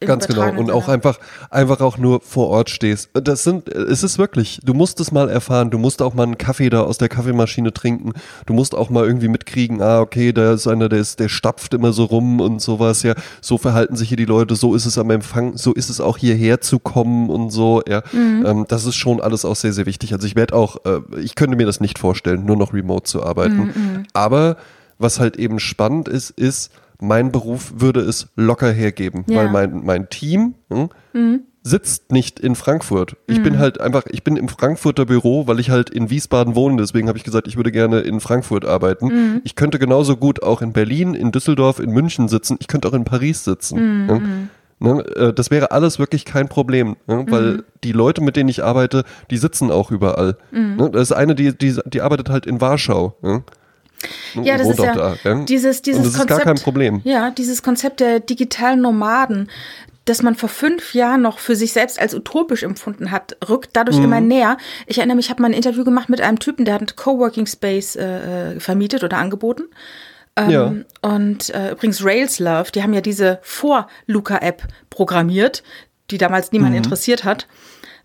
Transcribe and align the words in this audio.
Ganz 0.00 0.26
genau. 0.26 0.50
Und 0.52 0.70
auch 0.70 0.88
einfach, 0.88 1.18
einfach 1.50 1.80
auch 1.80 1.98
nur 1.98 2.20
vor 2.20 2.48
Ort 2.48 2.70
stehst. 2.70 3.10
Das 3.12 3.44
sind, 3.44 3.68
es 3.68 4.02
ist 4.02 4.18
wirklich, 4.18 4.60
du 4.64 4.72
musst 4.72 4.98
es 5.00 5.12
mal 5.12 5.28
erfahren. 5.28 5.70
Du 5.70 5.78
musst 5.78 6.00
auch 6.00 6.14
mal 6.14 6.22
einen 6.22 6.38
Kaffee 6.38 6.70
da 6.70 6.82
aus 6.82 6.98
der 6.98 7.08
Kaffeemaschine 7.08 7.72
trinken. 7.72 8.12
Du 8.46 8.54
musst 8.54 8.74
auch 8.74 8.88
mal 8.88 9.04
irgendwie 9.04 9.28
mitkriegen, 9.28 9.82
ah, 9.82 10.00
okay, 10.00 10.32
da 10.32 10.54
ist 10.54 10.66
einer, 10.66 10.88
der 10.88 11.00
ist, 11.00 11.20
der 11.20 11.28
stapft 11.28 11.74
immer 11.74 11.92
so 11.92 12.04
rum 12.04 12.40
und 12.40 12.60
sowas, 12.60 13.02
ja. 13.02 13.14
So 13.40 13.58
verhalten 13.58 13.96
sich 13.96 14.08
hier 14.08 14.16
die 14.16 14.24
Leute, 14.24 14.56
so 14.56 14.74
ist 14.74 14.86
es 14.86 14.96
am 14.96 15.10
Empfang, 15.10 15.56
so 15.56 15.72
ist 15.72 15.90
es 15.90 16.00
auch 16.00 16.16
hierher 16.16 16.60
zu 16.60 16.78
kommen 16.78 17.28
und 17.28 17.50
so, 17.50 17.82
ja. 17.86 18.02
Mhm. 18.12 18.46
Ähm, 18.46 18.64
das 18.68 18.86
ist 18.86 18.96
schon 18.96 19.20
alles 19.20 19.44
auch 19.44 19.56
sehr, 19.56 19.72
sehr 19.72 19.86
wichtig. 19.86 20.12
Also 20.12 20.26
ich 20.26 20.36
werde 20.36 20.54
auch, 20.54 20.84
äh, 20.86 21.00
ich 21.20 21.34
könnte 21.34 21.56
mir 21.56 21.66
das 21.66 21.80
nicht 21.80 21.98
vorstellen, 21.98 22.46
nur 22.46 22.56
noch 22.56 22.72
remote 22.72 23.04
zu 23.04 23.22
arbeiten. 23.22 23.56
Mhm, 23.56 24.06
Aber 24.14 24.56
was 24.98 25.20
halt 25.20 25.36
eben 25.36 25.58
spannend 25.60 26.08
ist, 26.08 26.30
ist, 26.30 26.70
mein 27.00 27.32
Beruf 27.32 27.72
würde 27.76 28.00
es 28.00 28.28
locker 28.36 28.70
hergeben, 28.72 29.24
Ja. 29.28 29.38
weil 29.38 29.48
mein, 29.50 29.84
mein 29.84 30.08
Team 30.08 30.54
hm, 30.70 30.88
sitzt 31.62 32.10
nicht 32.12 32.40
in 32.40 32.54
Frankfurt. 32.54 33.16
Ich 33.26 33.42
bin 33.42 33.58
halt 33.58 33.80
einfach, 33.80 34.04
ich 34.10 34.24
bin 34.24 34.36
im 34.36 34.48
Frankfurter 34.48 35.04
Büro, 35.04 35.46
weil 35.46 35.60
ich 35.60 35.68
halt 35.70 35.90
in 35.90 36.08
Wiesbaden 36.08 36.54
wohne, 36.54 36.76
deswegen 36.80 37.08
habe 37.08 37.18
ich 37.18 37.24
gesagt, 37.24 37.46
ich 37.48 37.56
würde 37.56 37.70
gerne 37.70 38.00
in 38.00 38.20
Frankfurt 38.20 38.64
arbeiten. 38.64 39.40
Ich 39.44 39.56
könnte 39.56 39.78
genauso 39.78 40.16
gut 40.16 40.42
auch 40.42 40.62
in 40.62 40.72
Berlin, 40.72 41.14
in 41.14 41.32
Düsseldorf, 41.32 41.78
in 41.78 41.90
München 41.90 42.28
sitzen, 42.28 42.56
ich 42.60 42.66
könnte 42.68 42.88
auch 42.88 42.94
in 42.94 43.04
Paris 43.04 43.44
sitzen. 43.44 44.08
ja. 44.08 44.20
Ne, 44.82 45.02
äh, 45.14 45.34
das 45.34 45.50
wäre 45.50 45.72
alles 45.72 45.98
wirklich 45.98 46.24
kein 46.24 46.48
Problem, 46.48 46.96
ne, 47.06 47.26
weil 47.28 47.64
die 47.84 47.92
Leute, 47.92 48.22
mit 48.22 48.34
denen 48.36 48.48
ich 48.48 48.64
arbeite, 48.64 49.04
die 49.30 49.36
sitzen 49.36 49.70
auch 49.70 49.90
überall. 49.90 50.38
Ne, 50.52 50.88
das 50.90 51.02
ist 51.10 51.12
eine, 51.12 51.34
die, 51.34 51.52
die, 51.54 51.76
die 51.84 52.00
arbeitet 52.00 52.30
halt 52.30 52.46
in 52.46 52.62
Warschau. 52.62 53.14
Ja, 54.42 54.56
das 54.56 54.68
ist 54.68 54.78
ja 54.78 54.94
da, 54.94 55.16
ja. 55.24 55.34
dieses, 55.44 55.82
dieses 55.82 56.02
das 56.02 56.12
ist 56.12 56.18
Konzept. 56.18 56.44
gar 56.44 56.54
kein 56.54 56.62
Problem. 56.62 57.00
Ja, 57.04 57.30
dieses 57.30 57.62
Konzept 57.62 58.00
der 58.00 58.20
digitalen 58.20 58.80
Nomaden, 58.80 59.50
das 60.06 60.22
man 60.22 60.34
vor 60.34 60.48
fünf 60.48 60.94
Jahren 60.94 61.22
noch 61.22 61.38
für 61.38 61.54
sich 61.54 61.72
selbst 61.72 62.00
als 62.00 62.14
utopisch 62.14 62.62
empfunden 62.62 63.10
hat, 63.10 63.36
rückt 63.48 63.70
dadurch 63.74 63.98
Mhm. 63.98 64.04
immer 64.04 64.20
näher. 64.20 64.56
Ich 64.86 64.98
erinnere 64.98 65.16
mich, 65.16 65.26
ich 65.26 65.30
habe 65.30 65.42
mal 65.42 65.48
ein 65.48 65.54
Interview 65.54 65.84
gemacht 65.84 66.08
mit 66.08 66.20
einem 66.20 66.38
Typen, 66.38 66.64
der 66.64 66.74
hat 66.74 66.80
einen 66.80 66.96
Coworking 66.96 67.46
Space 67.46 67.96
äh, 67.96 68.54
äh, 68.54 68.60
vermietet 68.60 69.04
oder 69.04 69.18
angeboten. 69.18 69.64
ja. 70.38 70.68
Ähm, 70.68 70.86
Und 71.02 71.50
äh, 71.50 71.72
übrigens 71.72 72.02
Rails 72.04 72.38
Love, 72.38 72.70
die 72.74 72.82
haben 72.82 72.94
ja 72.94 73.02
diese 73.02 73.38
Vor-Luca-App 73.42 74.62
programmiert, 74.88 75.62
die 76.10 76.18
damals 76.18 76.50
niemand 76.52 76.74
interessiert 76.74 77.24
hat. 77.24 77.46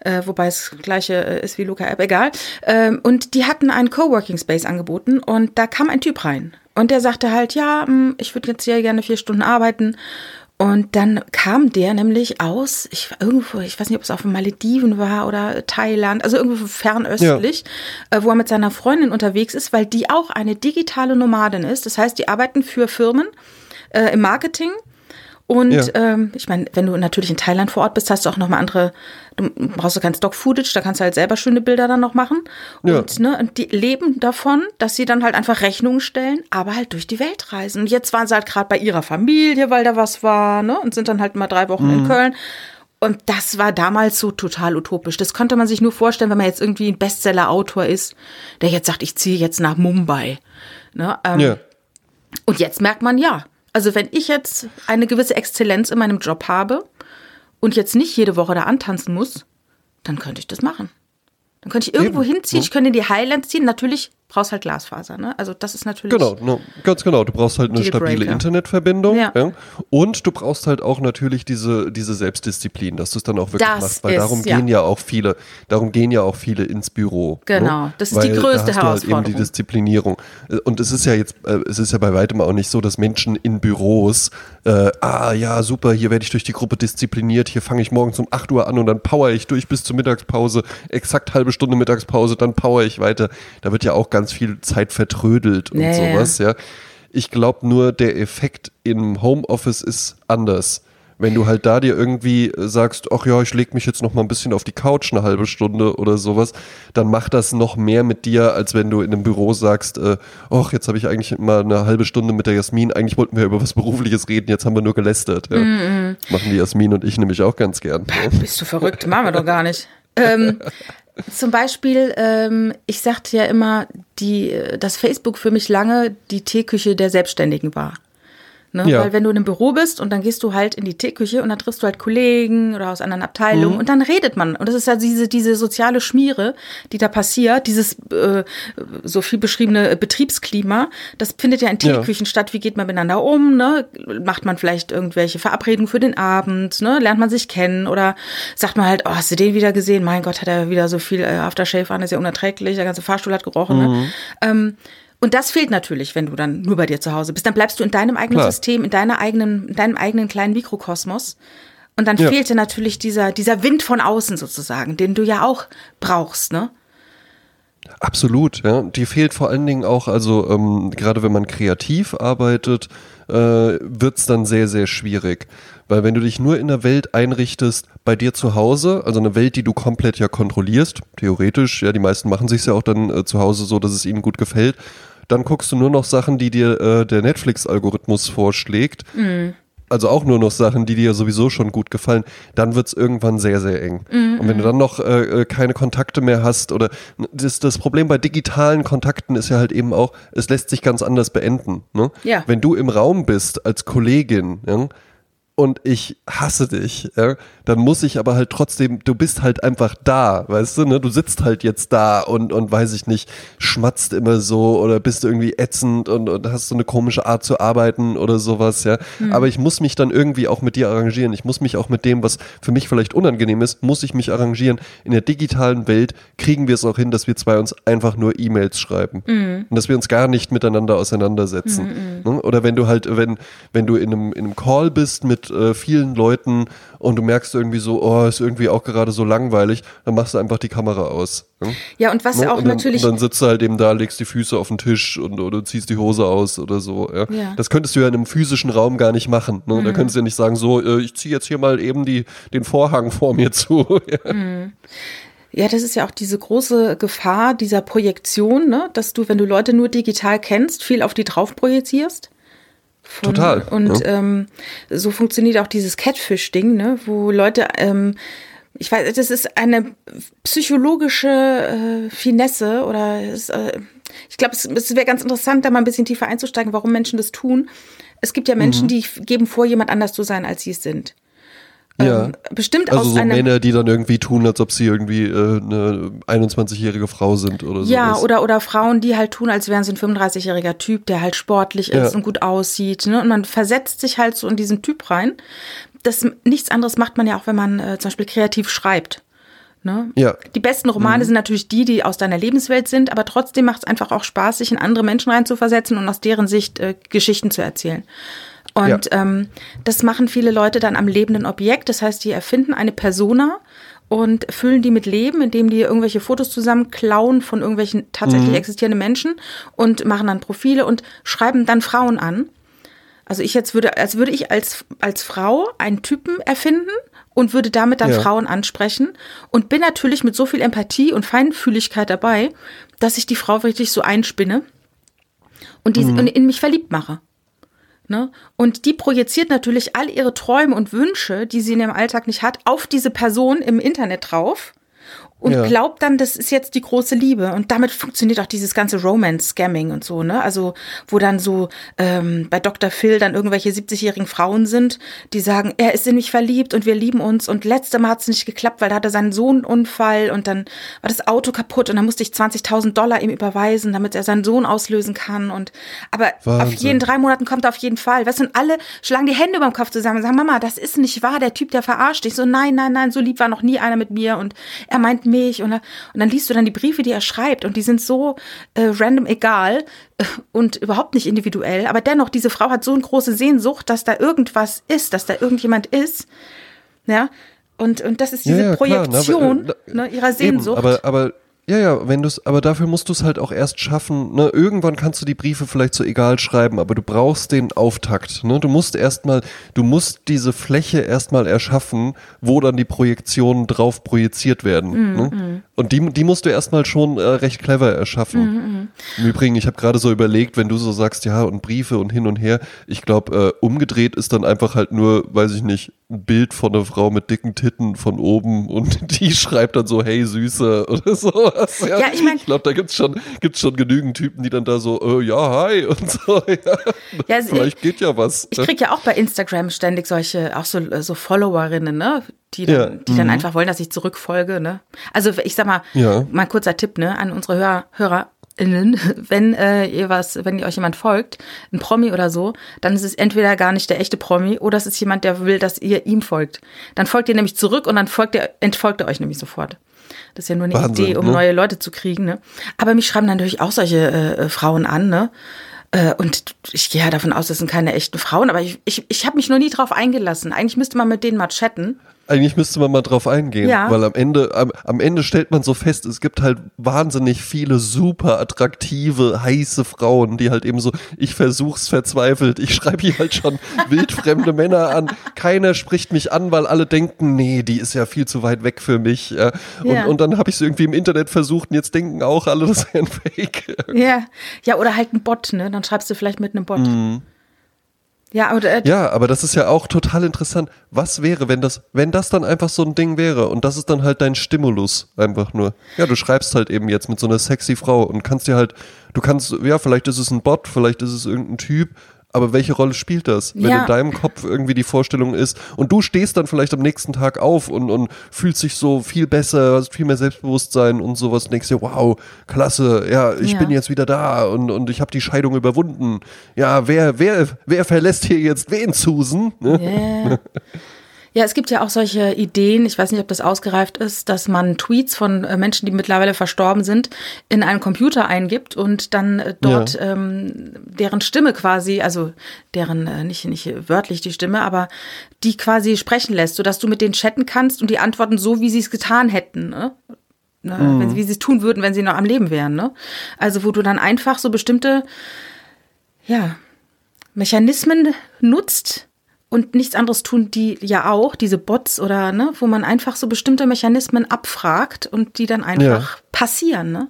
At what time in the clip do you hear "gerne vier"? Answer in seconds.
8.81-9.17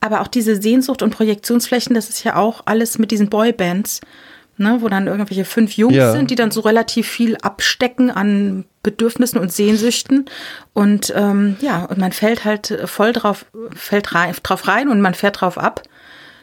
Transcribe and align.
Aber 0.00 0.20
auch 0.20 0.26
diese 0.26 0.60
Sehnsucht 0.60 1.00
und 1.00 1.10
Projektionsflächen, 1.10 1.94
das 1.94 2.08
ist 2.08 2.24
ja 2.24 2.34
auch 2.34 2.62
alles 2.64 2.98
mit 2.98 3.12
diesen 3.12 3.30
Boybands, 3.30 4.00
ne, 4.56 4.78
wo 4.80 4.88
dann 4.88 5.06
irgendwelche 5.06 5.44
fünf 5.44 5.76
Jungs 5.76 5.94
ja. 5.94 6.10
sind, 6.10 6.32
die 6.32 6.34
dann 6.34 6.50
so 6.50 6.60
relativ 6.62 7.06
viel 7.06 7.36
abstecken 7.36 8.10
an 8.10 8.64
Bedürfnissen 8.82 9.38
und 9.38 9.52
Sehnsüchten. 9.52 10.24
Und 10.72 11.12
ähm, 11.14 11.56
ja, 11.60 11.84
und 11.84 11.98
man 11.98 12.10
fällt 12.10 12.44
halt 12.44 12.76
voll 12.86 13.12
drauf, 13.12 13.46
fällt 13.76 14.12
rein, 14.12 14.34
drauf 14.42 14.66
rein 14.66 14.88
und 14.88 15.00
man 15.00 15.14
fährt 15.14 15.40
drauf 15.40 15.56
ab. 15.56 15.82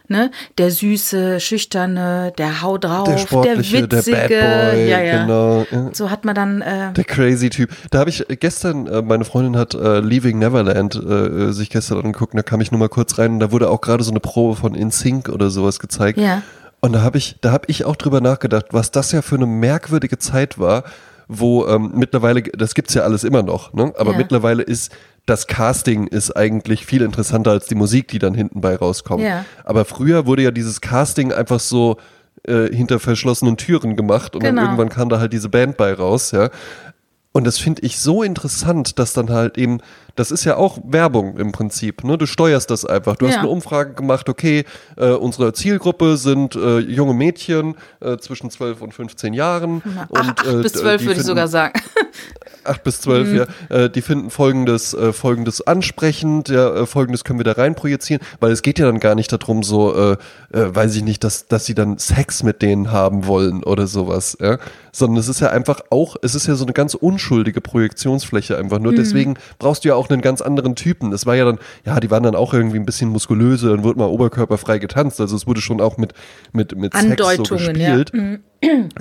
Ne? 0.10 0.32
Der 0.58 0.70
süße, 0.70 1.39
schüchterne, 1.39 2.34
der 2.38 2.62
Hau 2.62 2.78
drauf, 2.78 3.08
der, 3.08 3.18
Sportliche, 3.18 3.88
der 3.88 3.99
witzige, 3.99 4.18
der 4.18 4.41
Bad 4.41 4.74
Boy, 4.74 4.89
ja, 4.89 5.01
ja. 5.01 5.22
genau. 5.22 5.66
Ja. 5.72 5.89
So 5.93 6.10
hat 6.12 6.26
man 6.26 6.36
dann 6.36 6.62
äh, 6.62 6.91
der 6.91 7.06
crazy 7.06 7.49
Typ. 7.49 7.70
Da 7.89 7.99
habe 7.99 8.10
ich 8.10 8.26
gestern, 8.39 8.88
äh, 8.88 9.01
meine 9.01 9.24
Freundin 9.24 9.58
hat 9.58 9.74
äh, 9.74 9.99
Leaving 9.99 10.39
Neverland 10.39 10.95
äh, 10.95 11.54
sich 11.54 11.70
gestern 11.70 11.99
angeguckt, 11.99 12.38
da 12.38 12.43
kam 12.43 12.60
ich 12.60 12.72
nur 12.72 12.80
mal 12.80 12.89
kurz 12.89 13.18
rein 13.18 13.34
und 13.34 13.39
da 13.39 13.51
wurde 13.51 13.70
auch 13.70 13.80
gerade 13.80 14.04
so 14.04 14.12
eine 14.12 14.20
Probe 14.20 14.56
von 14.58 14.76
In 14.76 14.91
Sync 14.91 15.30
oder 15.30 15.49
sowas 15.49 15.80
gezeigt. 15.80 16.20
Ja. 16.20 16.41
Und 16.82 16.91
da 16.91 17.01
habe 17.01 17.18
ich, 17.18 17.38
da 17.39 17.54
habe 17.54 17.66
ich 17.70 17.86
auch 17.86 17.95
drüber 17.95 18.20
nachgedacht, 18.20 18.66
was 18.72 18.91
das 18.91 19.14
ja 19.14 19.22
für 19.22 19.36
eine 19.36 19.45
merkwürdige 19.45 20.18
Zeit 20.18 20.60
war, 20.60 20.84
wo 21.30 21.66
ähm, 21.66 21.91
mittlerweile, 21.95 22.43
das 22.43 22.76
gibt's 22.76 22.93
ja 22.93 23.04
alles 23.04 23.24
immer 23.24 23.41
noch, 23.41 23.72
ne? 23.74 23.93
aber 23.97 24.12
ja. 24.12 24.18
mittlerweile 24.18 24.64
ist 24.64 24.91
das 25.26 25.47
Casting 25.47 26.07
ist 26.07 26.36
eigentlich 26.36 26.86
viel 26.86 27.01
interessanter 27.01 27.51
als 27.51 27.67
die 27.67 27.76
Musik, 27.76 28.09
die 28.09 28.19
dann 28.19 28.34
hinten 28.34 28.61
bei 28.61 28.76
rauskommt. 28.76 29.24
Ja. 29.24 29.45
Aber 29.63 29.86
früher 29.86 30.26
wurde 30.26 30.43
ja 30.43 30.51
dieses 30.51 30.82
Casting 30.82 31.32
einfach 31.32 31.59
so 31.59 31.97
äh, 32.45 32.67
hinter 32.74 32.99
verschlossenen 32.99 33.55
Türen 33.55 33.95
gemacht 33.95 34.36
und 34.36 34.43
genau. 34.43 34.61
dann 34.61 34.65
irgendwann 34.65 34.89
kam 34.89 35.09
da 35.09 35.19
halt 35.19 35.32
diese 35.32 35.49
Band 35.49 35.78
bei 35.78 35.93
raus, 35.93 36.32
ja. 36.32 36.49
Und 37.36 37.47
das 37.47 37.57
finde 37.57 37.82
ich 37.82 37.97
so 37.97 38.21
interessant, 38.21 38.99
dass 38.99 39.13
dann 39.13 39.32
halt 39.32 39.57
eben, 39.57 39.80
das 40.15 40.30
ist 40.30 40.43
ja 40.43 40.55
auch 40.55 40.78
Werbung 40.86 41.38
im 41.38 41.51
Prinzip, 41.51 42.03
ne? 42.03 42.15
Du 42.15 42.28
steuerst 42.28 42.69
das 42.69 42.86
einfach. 42.86 43.15
Du 43.15 43.26
ja. 43.26 43.32
hast 43.32 43.39
eine 43.39 43.47
Umfrage 43.47 43.93
gemacht, 43.93 44.30
okay, 44.30 44.65
äh, 44.97 45.09
unsere 45.09 45.51
Zielgruppe 45.53 46.17
sind 46.17 46.55
äh, 46.55 46.78
junge 46.78 47.15
Mädchen 47.15 47.76
äh, 48.01 48.17
zwischen 48.17 48.51
12 48.51 48.82
und 48.84 48.93
15 48.93 49.34
Jahren. 49.34 49.82
Ach, 49.84 50.09
und, 50.09 50.19
acht 50.19 50.45
äh, 50.45 50.61
bis 50.61 50.74
zwölf 50.74 51.03
würde 51.05 51.21
ich 51.21 51.26
sogar 51.26 51.47
sagen. 51.47 51.74
Acht 52.64 52.84
bis 52.84 53.01
zwölf, 53.01 53.30
mhm. 53.30 53.36
ja. 53.36 53.45
Äh, 53.70 53.89
die 53.89 54.01
finden 54.01 54.30
folgendes, 54.30 54.93
äh, 54.93 55.14
folgendes 55.14 55.66
ansprechend, 55.66 56.49
ja, 56.49 56.74
äh, 56.74 56.86
folgendes 56.86 57.24
können 57.24 57.39
wir 57.39 57.43
da 57.43 57.53
rein 57.53 57.76
projizieren, 57.76 58.22
weil 58.39 58.51
es 58.51 58.61
geht 58.61 58.80
ja 58.80 58.86
dann 58.86 58.99
gar 58.99 59.16
nicht 59.16 59.32
darum, 59.32 59.64
so, 59.64 59.95
äh, 59.95 60.11
äh, 60.53 60.76
weiß 60.76 60.95
ich 60.95 61.03
nicht, 61.03 61.24
dass, 61.24 61.47
dass 61.47 61.66
sie 61.66 61.76
dann 61.76 61.97
Sex 61.97 62.43
mit 62.43 62.61
denen 62.61 62.91
haben 62.91 63.28
wollen 63.28 63.64
oder 63.64 63.88
sowas, 63.88 64.38
ja. 64.39 64.57
Sondern 64.96 65.18
es 65.18 65.28
ist 65.28 65.39
ja 65.39 65.50
einfach 65.50 65.82
auch, 65.89 66.16
es 66.22 66.36
ist 66.36 66.46
ja 66.46 66.54
so 66.54 66.64
eine 66.64 66.74
ganz 66.74 66.94
unschuldige 66.94 67.62
Projektionsfläche 67.62 68.58
einfach 68.58 68.78
nur. 68.78 68.91
Mhm. 68.91 68.98
Deswegen 68.98 69.34
brauchst 69.58 69.84
du 69.84 69.89
ja 69.89 69.96
auch 69.96 70.10
einen 70.10 70.22
ganz 70.22 70.41
anderen 70.41 70.76
Typen. 70.76 71.12
Es 71.12 71.26
war 71.26 71.36
ja 71.36 71.46
dann, 71.46 71.58
ja, 71.84 72.00
die 72.00 72.12
waren 72.12 72.22
dann 72.22 72.36
auch 72.36 72.54
irgendwie 72.54 72.78
ein 72.78 72.86
bisschen 72.86 73.10
muskulöse, 73.10 73.70
dann 73.70 73.84
wurde 73.84 73.98
mal 73.98 74.06
oberkörperfrei 74.06 74.78
getanzt. 74.78 75.20
Also 75.20 75.36
es 75.36 75.48
wurde 75.48 75.62
schon 75.62 75.82
auch 75.82 75.98
mit, 75.98 76.14
mit, 76.52 76.78
mit 76.78 76.94
Sex 76.94 77.38
so 77.38 77.56
gespielt. 77.56 78.12
Ja. 78.14 78.22
Mhm. 78.22 78.39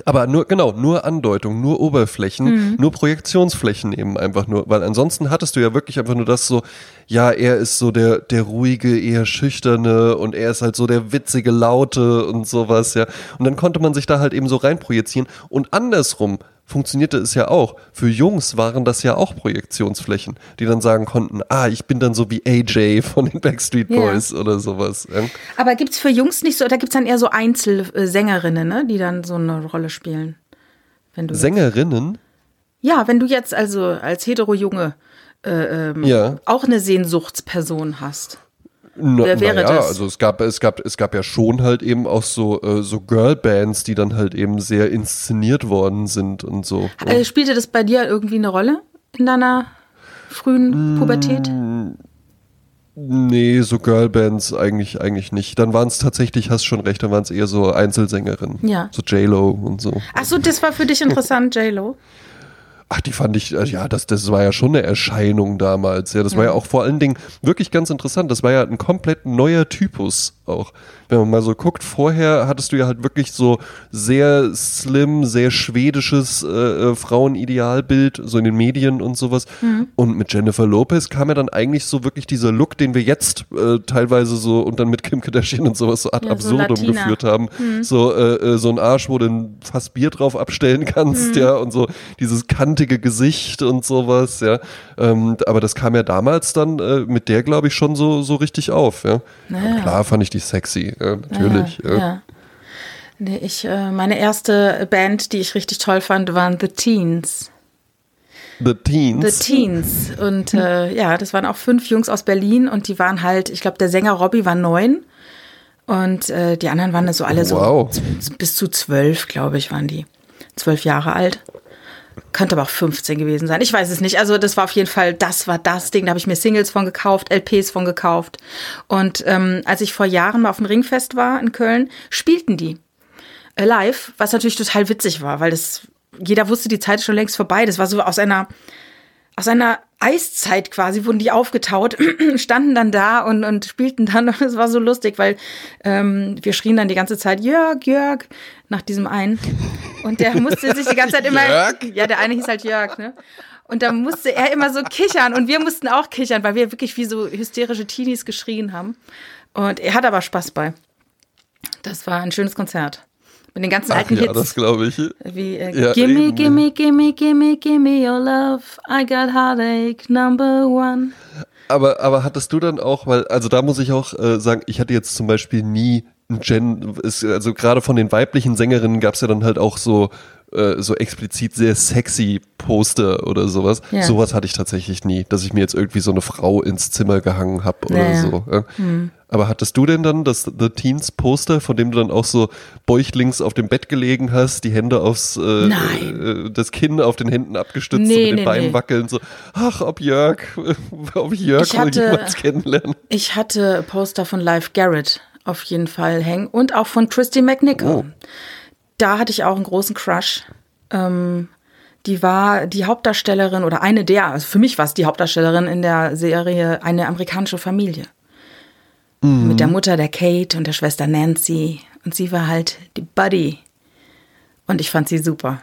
Aber 0.05 0.27
nur, 0.27 0.45
genau, 0.45 0.71
nur 0.73 1.05
Andeutung, 1.05 1.61
nur 1.61 1.79
Oberflächen, 1.79 2.45
mhm. 2.45 2.75
nur 2.79 2.91
Projektionsflächen 2.91 3.93
eben 3.93 4.17
einfach 4.17 4.47
nur, 4.47 4.65
weil 4.67 4.83
ansonsten 4.83 5.29
hattest 5.29 5.55
du 5.55 5.61
ja 5.61 5.73
wirklich 5.73 5.99
einfach 5.99 6.15
nur 6.15 6.25
das 6.25 6.47
so, 6.47 6.63
ja, 7.07 7.31
er 7.31 7.57
ist 7.57 7.77
so 7.77 7.91
der, 7.91 8.19
der 8.19 8.43
ruhige, 8.43 8.99
eher 8.99 9.25
schüchterne 9.25 10.17
und 10.17 10.35
er 10.35 10.51
ist 10.51 10.61
halt 10.61 10.75
so 10.75 10.87
der 10.87 11.11
witzige, 11.11 11.51
laute 11.51 12.25
und 12.25 12.47
sowas, 12.47 12.93
ja. 12.93 13.05
Und 13.39 13.45
dann 13.45 13.55
konnte 13.55 13.79
man 13.79 13.93
sich 13.93 14.05
da 14.05 14.19
halt 14.19 14.33
eben 14.33 14.47
so 14.47 14.57
reinprojizieren 14.57 15.27
und 15.49 15.73
andersrum 15.85 16.39
funktionierte 16.65 17.17
es 17.17 17.33
ja 17.33 17.49
auch. 17.49 17.75
Für 17.91 18.07
Jungs 18.07 18.57
waren 18.57 18.85
das 18.85 19.03
ja 19.03 19.15
auch 19.15 19.35
Projektionsflächen, 19.35 20.35
die 20.59 20.65
dann 20.65 20.81
sagen 20.81 21.05
konnten, 21.05 21.41
ah, 21.49 21.67
ich 21.67 21.85
bin 21.85 21.99
dann 21.99 22.13
so 22.13 22.31
wie 22.31 22.41
AJ 22.47 23.01
von 23.01 23.25
den 23.25 23.41
Backstreet 23.41 23.89
Boys 23.89 24.31
ja. 24.31 24.39
oder 24.39 24.59
sowas. 24.59 25.07
Aber 25.57 25.75
gibt 25.75 25.91
es 25.91 25.99
für 25.99 26.09
Jungs 26.09 26.41
nicht 26.41 26.57
so, 26.57 26.67
da 26.67 26.77
gibt 26.77 26.93
es 26.93 26.93
dann 26.93 27.05
eher 27.05 27.19
so 27.19 27.29
Einzelsängerinnen, 27.29 28.67
ne, 28.67 28.85
die 28.87 28.97
dann 28.97 29.23
so 29.23 29.35
eine 29.35 29.65
Rolle 29.65 29.89
spielen? 29.89 30.35
Sängerinnen? 31.15 32.17
ja, 32.83 33.07
wenn 33.07 33.19
du 33.19 33.25
jetzt 33.25 33.53
also 33.53 33.85
als 33.85 34.27
hetero-Junge 34.27 34.95
äh, 35.45 35.89
ähm, 35.89 36.03
ja. 36.03 36.35
auch 36.45 36.65
eine 36.65 36.79
Sehnsuchtsperson 36.79 38.01
hast. 38.01 38.39
Na, 38.95 39.25
Wer 39.25 39.39
wäre 39.39 39.55
naja, 39.55 39.75
das? 39.77 39.87
Also 39.87 40.05
es 40.05 40.19
gab, 40.19 40.39
es 40.41 40.59
gab, 40.59 40.79
es 40.85 40.97
gab 40.97 41.15
ja 41.15 41.23
schon 41.23 41.61
halt 41.63 41.81
eben 41.81 42.05
auch 42.05 42.23
so, 42.23 42.61
äh, 42.61 42.83
so 42.83 43.01
Girlbands, 43.01 43.83
die 43.83 43.95
dann 43.95 44.15
halt 44.15 44.35
eben 44.35 44.59
sehr 44.59 44.91
inszeniert 44.91 45.67
worden 45.67 46.07
sind 46.07 46.43
und 46.43 46.65
so. 46.65 46.89
Äh, 47.05 47.25
spielte 47.25 47.55
das 47.55 47.67
bei 47.67 47.83
dir 47.83 48.05
irgendwie 48.05 48.35
eine 48.35 48.49
Rolle 48.49 48.81
in 49.17 49.25
deiner 49.25 49.65
frühen 50.29 50.97
Pubertät? 50.99 51.49
Nee, 52.95 53.61
so 53.61 53.79
Girlbands 53.79 54.53
eigentlich, 54.53 55.01
eigentlich 55.01 55.31
nicht. 55.31 55.57
Dann 55.57 55.73
waren 55.73 55.87
es 55.87 55.97
tatsächlich, 55.97 56.51
hast 56.51 56.63
schon 56.63 56.79
recht, 56.79 57.01
dann 57.01 57.09
waren 57.09 57.23
es 57.23 57.31
eher 57.31 57.47
so 57.47 57.71
Einzelsängerinnen. 57.71 58.59
Ja. 58.61 58.89
So 58.91 59.01
J-Lo 59.01 59.49
und 59.49 59.81
so. 59.81 59.99
Ach 60.13 60.25
so, 60.25 60.37
das 60.37 60.61
war 60.61 60.71
für 60.73 60.85
dich 60.85 61.01
interessant, 61.01 61.55
J-Lo? 61.55 61.97
Ach, 62.95 63.01
die 63.01 63.11
fand 63.11 63.35
ich, 63.35 63.55
äh, 63.55 63.63
ja, 63.63 63.87
das, 63.87 64.05
das 64.05 64.29
war 64.29 64.43
ja 64.43 64.51
schon 64.51 64.69
eine 64.75 64.83
Erscheinung 64.83 65.57
damals. 65.57 66.13
Ja, 66.13 66.21
das 66.21 66.37
war 66.37 66.43
ja 66.43 66.51
auch 66.51 66.67
vor 66.67 66.83
allen 66.83 66.99
Dingen 66.99 67.17
wirklich 67.41 67.71
ganz 67.71 67.89
interessant. 67.89 68.29
Das 68.29 68.43
war 68.43 68.51
ja 68.51 68.61
ein 68.61 68.77
komplett 68.77 69.25
neuer 69.25 69.67
Typus 69.67 70.35
auch 70.45 70.73
wenn 71.13 71.19
man 71.19 71.29
mal 71.29 71.41
so 71.41 71.53
guckt, 71.53 71.83
vorher 71.83 72.47
hattest 72.47 72.71
du 72.71 72.77
ja 72.77 72.87
halt 72.87 73.03
wirklich 73.03 73.31
so 73.31 73.59
sehr 73.91 74.53
slim, 74.55 75.25
sehr 75.25 75.51
schwedisches 75.51 76.43
äh, 76.43 76.47
äh, 76.47 76.95
Frauenidealbild, 76.95 78.19
so 78.23 78.39
in 78.39 78.45
den 78.45 78.55
Medien 78.55 79.01
und 79.01 79.15
sowas. 79.15 79.45
Mhm. 79.61 79.87
Und 79.95 80.17
mit 80.17 80.33
Jennifer 80.33 80.65
Lopez 80.65 81.09
kam 81.09 81.29
ja 81.29 81.35
dann 81.35 81.49
eigentlich 81.49 81.85
so 81.85 82.03
wirklich 82.03 82.25
dieser 82.25 82.51
Look, 82.51 82.77
den 82.77 82.95
wir 82.95 83.03
jetzt 83.03 83.45
äh, 83.55 83.77
teilweise 83.85 84.37
so 84.37 84.61
und 84.61 84.79
dann 84.79 84.89
mit 84.89 85.03
Kim 85.03 85.21
Kardashian 85.21 85.67
und 85.67 85.77
sowas 85.77 86.01
so 86.01 86.11
ad 86.11 86.25
ja, 86.25 86.31
absurdum 86.31 86.75
so 86.75 86.85
geführt 86.87 87.23
haben. 87.23 87.49
Mhm. 87.59 87.83
So, 87.83 88.13
äh, 88.13 88.35
äh, 88.35 88.57
so 88.57 88.69
ein 88.69 88.79
Arsch, 88.79 89.07
wo 89.07 89.19
du 89.19 89.27
ein 89.27 89.57
fast 89.63 89.93
Bier 89.93 90.09
drauf 90.09 90.35
abstellen 90.35 90.85
kannst, 90.85 91.35
mhm. 91.35 91.41
ja, 91.41 91.53
und 91.55 91.71
so 91.71 91.87
dieses 92.19 92.47
kantige 92.47 92.97
Gesicht 92.97 93.61
und 93.61 93.85
sowas, 93.85 94.39
ja. 94.39 94.59
Ähm, 94.97 95.37
aber 95.45 95.59
das 95.59 95.75
kam 95.75 95.93
ja 95.93 96.01
damals 96.01 96.53
dann 96.53 96.79
äh, 96.79 97.01
mit 97.01 97.29
der, 97.29 97.43
glaube 97.43 97.67
ich, 97.67 97.75
schon 97.75 97.95
so, 97.95 98.23
so 98.23 98.35
richtig 98.35 98.71
auf, 98.71 99.03
ja. 99.03 99.21
Naja. 99.49 99.81
Klar 99.81 100.03
fand 100.03 100.23
ich 100.23 100.31
die 100.31 100.39
sexy 100.39 100.95
ja, 101.03 101.15
natürlich. 101.15 101.79
Ja, 101.83 101.97
ja. 101.97 102.21
Nee, 103.19 103.37
ich, 103.37 103.65
äh, 103.65 103.91
meine 103.91 104.17
erste 104.17 104.87
Band, 104.89 105.31
die 105.31 105.37
ich 105.37 105.55
richtig 105.55 105.77
toll 105.77 106.01
fand, 106.01 106.33
waren 106.33 106.57
The 106.59 106.67
Teens. 106.67 107.51
The 108.59 108.73
Teens. 108.73 109.39
The 109.39 109.43
Teens. 109.43 110.11
Und 110.19 110.53
äh, 110.53 110.93
ja, 110.93 111.17
das 111.17 111.33
waren 111.33 111.45
auch 111.45 111.55
fünf 111.55 111.87
Jungs 111.87 112.09
aus 112.09 112.23
Berlin 112.23 112.67
und 112.67 112.87
die 112.87 112.99
waren 112.99 113.21
halt, 113.21 113.49
ich 113.49 113.61
glaube, 113.61 113.77
der 113.77 113.89
Sänger 113.89 114.13
Robbie 114.13 114.45
war 114.45 114.55
neun 114.55 115.03
und 115.85 116.29
äh, 116.29 116.57
die 116.57 116.69
anderen 116.69 116.93
waren 116.93 117.11
so 117.13 117.25
alle 117.25 117.49
wow. 117.49 117.89
so 118.19 118.33
bis 118.37 118.55
zu 118.55 118.67
zwölf, 118.67 119.27
glaube 119.27 119.57
ich, 119.57 119.71
waren 119.71 119.87
die. 119.87 120.05
Zwölf 120.55 120.83
Jahre 120.83 121.13
alt. 121.13 121.39
Könnte 122.31 122.55
aber 122.55 122.63
auch 122.63 122.69
15 122.69 123.17
gewesen 123.17 123.47
sein. 123.47 123.61
Ich 123.61 123.71
weiß 123.71 123.89
es 123.89 124.01
nicht. 124.01 124.17
Also 124.19 124.37
das 124.37 124.57
war 124.57 124.63
auf 124.65 124.71
jeden 124.71 124.89
Fall, 124.89 125.13
das 125.13 125.47
war 125.47 125.57
das 125.57 125.91
Ding. 125.91 126.05
Da 126.05 126.09
habe 126.09 126.19
ich 126.19 126.27
mir 126.27 126.35
Singles 126.35 126.71
von 126.71 126.85
gekauft, 126.85 127.31
LPs 127.31 127.71
von 127.71 127.85
gekauft. 127.85 128.37
Und 128.87 129.23
ähm, 129.27 129.61
als 129.65 129.81
ich 129.81 129.93
vor 129.93 130.05
Jahren 130.05 130.41
mal 130.41 130.49
auf 130.49 130.57
dem 130.57 130.65
Ringfest 130.65 131.15
war 131.15 131.39
in 131.39 131.51
Köln, 131.51 131.89
spielten 132.09 132.57
die 132.57 132.77
live, 133.57 134.13
was 134.17 134.33
natürlich 134.33 134.55
total 134.55 134.89
witzig 134.89 135.21
war, 135.21 135.39
weil 135.39 135.51
das 135.51 135.81
jeder 136.19 136.49
wusste, 136.49 136.69
die 136.69 136.79
Zeit 136.79 136.99
ist 136.99 137.05
schon 137.05 137.15
längst 137.15 137.35
vorbei. 137.35 137.65
Das 137.65 137.77
war 137.77 137.87
so 137.87 138.01
aus 138.01 138.19
einer 138.19 138.47
aus 139.35 139.47
einer 139.47 139.79
Eiszeit 139.99 140.69
quasi 140.69 141.05
wurden 141.05 141.19
die 141.19 141.31
aufgetaut, 141.31 141.97
standen 142.35 142.75
dann 142.75 142.91
da 142.91 143.21
und, 143.21 143.43
und 143.43 143.65
spielten 143.65 144.05
dann. 144.05 144.27
Und 144.33 144.41
es 144.41 144.57
war 144.57 144.67
so 144.67 144.79
lustig, 144.79 145.17
weil 145.17 145.37
ähm, 145.83 146.35
wir 146.41 146.53
schrien 146.53 146.75
dann 146.75 146.87
die 146.87 146.95
ganze 146.95 147.17
Zeit, 147.17 147.39
Jörg, 147.39 147.85
Jörg, 147.85 148.25
nach 148.69 148.81
diesem 148.81 149.07
einen. 149.07 149.39
Und 150.03 150.19
der 150.19 150.39
musste 150.39 150.75
sich 150.75 150.87
die 150.87 150.95
ganze 150.95 151.15
Zeit 151.15 151.25
immer. 151.25 151.47
Jörg? 151.47 151.83
Ja, 151.93 152.07
der 152.07 152.19
eine 152.19 152.33
hieß 152.33 152.47
halt 152.47 152.63
Jörg, 152.63 152.97
ne? 152.97 153.13
Und 153.63 153.81
da 153.81 153.93
musste 153.93 154.35
er 154.35 154.51
immer 154.51 154.71
so 154.71 154.83
kichern 154.83 155.33
und 155.33 155.47
wir 155.47 155.59
mussten 155.59 155.87
auch 155.87 156.09
kichern, 156.09 156.43
weil 156.43 156.53
wir 156.53 156.71
wirklich 156.71 156.97
wie 156.97 157.05
so 157.05 157.27
hysterische 157.27 157.87
Teenies 157.87 158.25
geschrien 158.25 158.73
haben. 158.73 158.97
Und 159.53 159.79
er 159.79 159.93
hat 159.93 160.05
aber 160.05 160.21
Spaß 160.21 160.51
bei. 160.51 160.73
Das 161.81 162.05
war 162.05 162.21
ein 162.21 162.31
schönes 162.31 162.55
Konzert. 162.55 163.05
Mit 163.55 163.63
den 163.65 163.69
ganzen 163.69 163.91
Ach 163.91 163.97
alten 163.97 164.15
ja, 164.15 164.21
Hits. 164.23 164.33
das 164.33 164.55
glaube 164.55 164.87
ich. 164.87 164.97
Wie 164.97 165.57
äh, 165.57 165.79
Ja, 165.79 165.93
Gimme, 165.93 166.19
eben. 166.27 166.35
gimme, 166.35 166.71
gimme, 166.71 167.13
gimme, 167.13 167.57
gimme 167.57 167.89
your 168.09 168.19
love. 168.19 168.63
I 168.89 169.05
got 169.05 169.31
heartache 169.33 170.11
number 170.11 170.65
one. 170.67 171.09
Aber, 171.67 171.99
aber 172.01 172.23
hattest 172.23 172.51
du 172.51 172.59
dann 172.59 172.79
auch, 172.79 173.05
weil, 173.07 173.25
also 173.27 173.49
da 173.49 173.61
muss 173.61 173.79
ich 173.79 173.91
auch 173.91 174.13
äh, 174.17 174.39
sagen, 174.39 174.61
ich 174.65 174.79
hatte 174.79 174.93
jetzt 174.93 175.15
zum 175.15 175.27
Beispiel 175.27 175.63
nie 175.63 176.03
ein 176.29 176.39
Gen, 176.39 176.95
ist, 177.03 177.23
also 177.23 177.53
gerade 177.53 177.81
von 177.81 177.95
den 177.95 178.11
weiblichen 178.11 178.55
Sängerinnen 178.55 178.99
gab 178.99 179.13
es 179.15 179.21
ja 179.21 179.27
dann 179.27 179.43
halt 179.43 179.57
auch 179.59 179.77
so, 179.77 180.09
äh, 180.51 180.75
so 180.81 180.95
explizit 180.95 181.53
sehr 181.55 181.75
sexy 181.75 182.41
Poster 182.57 183.27
oder 183.27 183.47
sowas. 183.47 183.81
Ja. 183.91 184.03
Sowas 184.03 184.33
hatte 184.33 184.45
ich 184.47 184.53
tatsächlich 184.53 185.03
nie, 185.03 185.25
dass 185.27 185.43
ich 185.43 185.53
mir 185.53 185.59
jetzt 185.61 185.75
irgendwie 185.75 185.99
so 185.99 186.11
eine 186.11 186.21
Frau 186.21 186.61
ins 186.61 186.91
Zimmer 186.91 187.21
gehangen 187.21 187.63
habe 187.63 187.77
oder 187.85 187.97
Naja. 187.97 188.21
so. 188.21 188.43
Ja. 188.51 188.63
Aber 189.33 189.47
hattest 189.47 189.75
du 189.77 189.85
denn 189.87 190.03
dann 190.03 190.23
das 190.23 190.43
The 190.43 190.69
Teens 190.69 191.11
Poster, 191.11 191.59
von 191.59 191.75
dem 191.75 191.91
du 191.91 191.97
dann 191.97 192.11
auch 192.11 192.23
so 192.23 192.49
bäuchlings 192.85 193.41
auf 193.41 193.55
dem 193.55 193.67
Bett 193.67 193.89
gelegen 193.89 194.31
hast, 194.31 194.63
die 194.63 194.69
Hände 194.69 195.01
aufs, 195.01 195.37
äh, 195.37 195.41
äh, 195.69 196.49
das 196.51 196.71
Kinn 196.71 197.01
auf 197.01 197.15
den 197.15 197.29
Händen 197.29 197.57
abgestützt, 197.57 198.03
Nee, 198.07 198.13
so 198.13 198.19
mit 198.19 198.27
den 198.29 198.35
nee, 198.35 198.45
Beinen 198.45 198.67
nee. 198.67 198.73
wackeln, 198.73 199.07
so, 199.07 199.19
ach, 199.53 199.81
ob 199.81 199.99
Jörg, 200.01 200.39
ob 201.15 201.33
Jörg 201.33 201.65
Ich 201.65 201.77
hatte- 201.79 201.99
jemals 202.01 202.35
kennenlernen. 202.35 202.95
Ich 203.09 203.35
hatte 203.35 203.83
Poster 203.87 204.25
von 204.25 204.39
Live 204.39 204.73
Garrett 204.73 205.21
auf 205.45 205.63
jeden 205.63 205.87
Fall 205.87 206.21
hängen 206.23 206.45
und 206.47 206.75
auch 206.75 206.87
von 206.87 207.09
Christy 207.09 207.41
McNichol. 207.41 207.89
Oh. 207.89 208.05
Da 208.99 209.17
hatte 209.17 209.31
ich 209.31 209.43
auch 209.43 209.55
einen 209.55 209.65
großen 209.65 209.95
Crush. 209.95 210.43
Ähm, 210.91 211.49
die 212.05 212.21
war 212.21 212.67
die 212.67 212.85
Hauptdarstellerin 212.85 213.63
oder 213.63 213.81
eine 213.81 214.05
der, 214.05 214.27
also 214.27 214.45
für 214.45 214.59
mich 214.59 214.77
war 214.77 214.85
es 214.85 214.93
die 214.93 215.05
Hauptdarstellerin 215.05 215.65
in 215.65 215.81
der 215.81 216.15
Serie 216.15 216.83
Eine 216.83 217.07
amerikanische 217.07 217.57
Familie. 217.57 218.03
Mhm. 219.23 219.47
Mit 219.47 219.59
der 219.59 219.67
Mutter 219.67 219.97
der 219.97 220.09
Kate 220.09 220.57
und 220.57 220.67
der 220.67 220.73
Schwester 220.73 221.07
Nancy. 221.07 221.79
Und 222.05 222.13
sie 222.13 222.31
war 222.31 222.47
halt 222.47 222.77
die 222.97 223.01
Buddy. 223.01 223.57
Und 224.67 224.81
ich 224.81 224.89
fand 224.91 225.09
sie 225.09 225.17
super. 225.17 225.61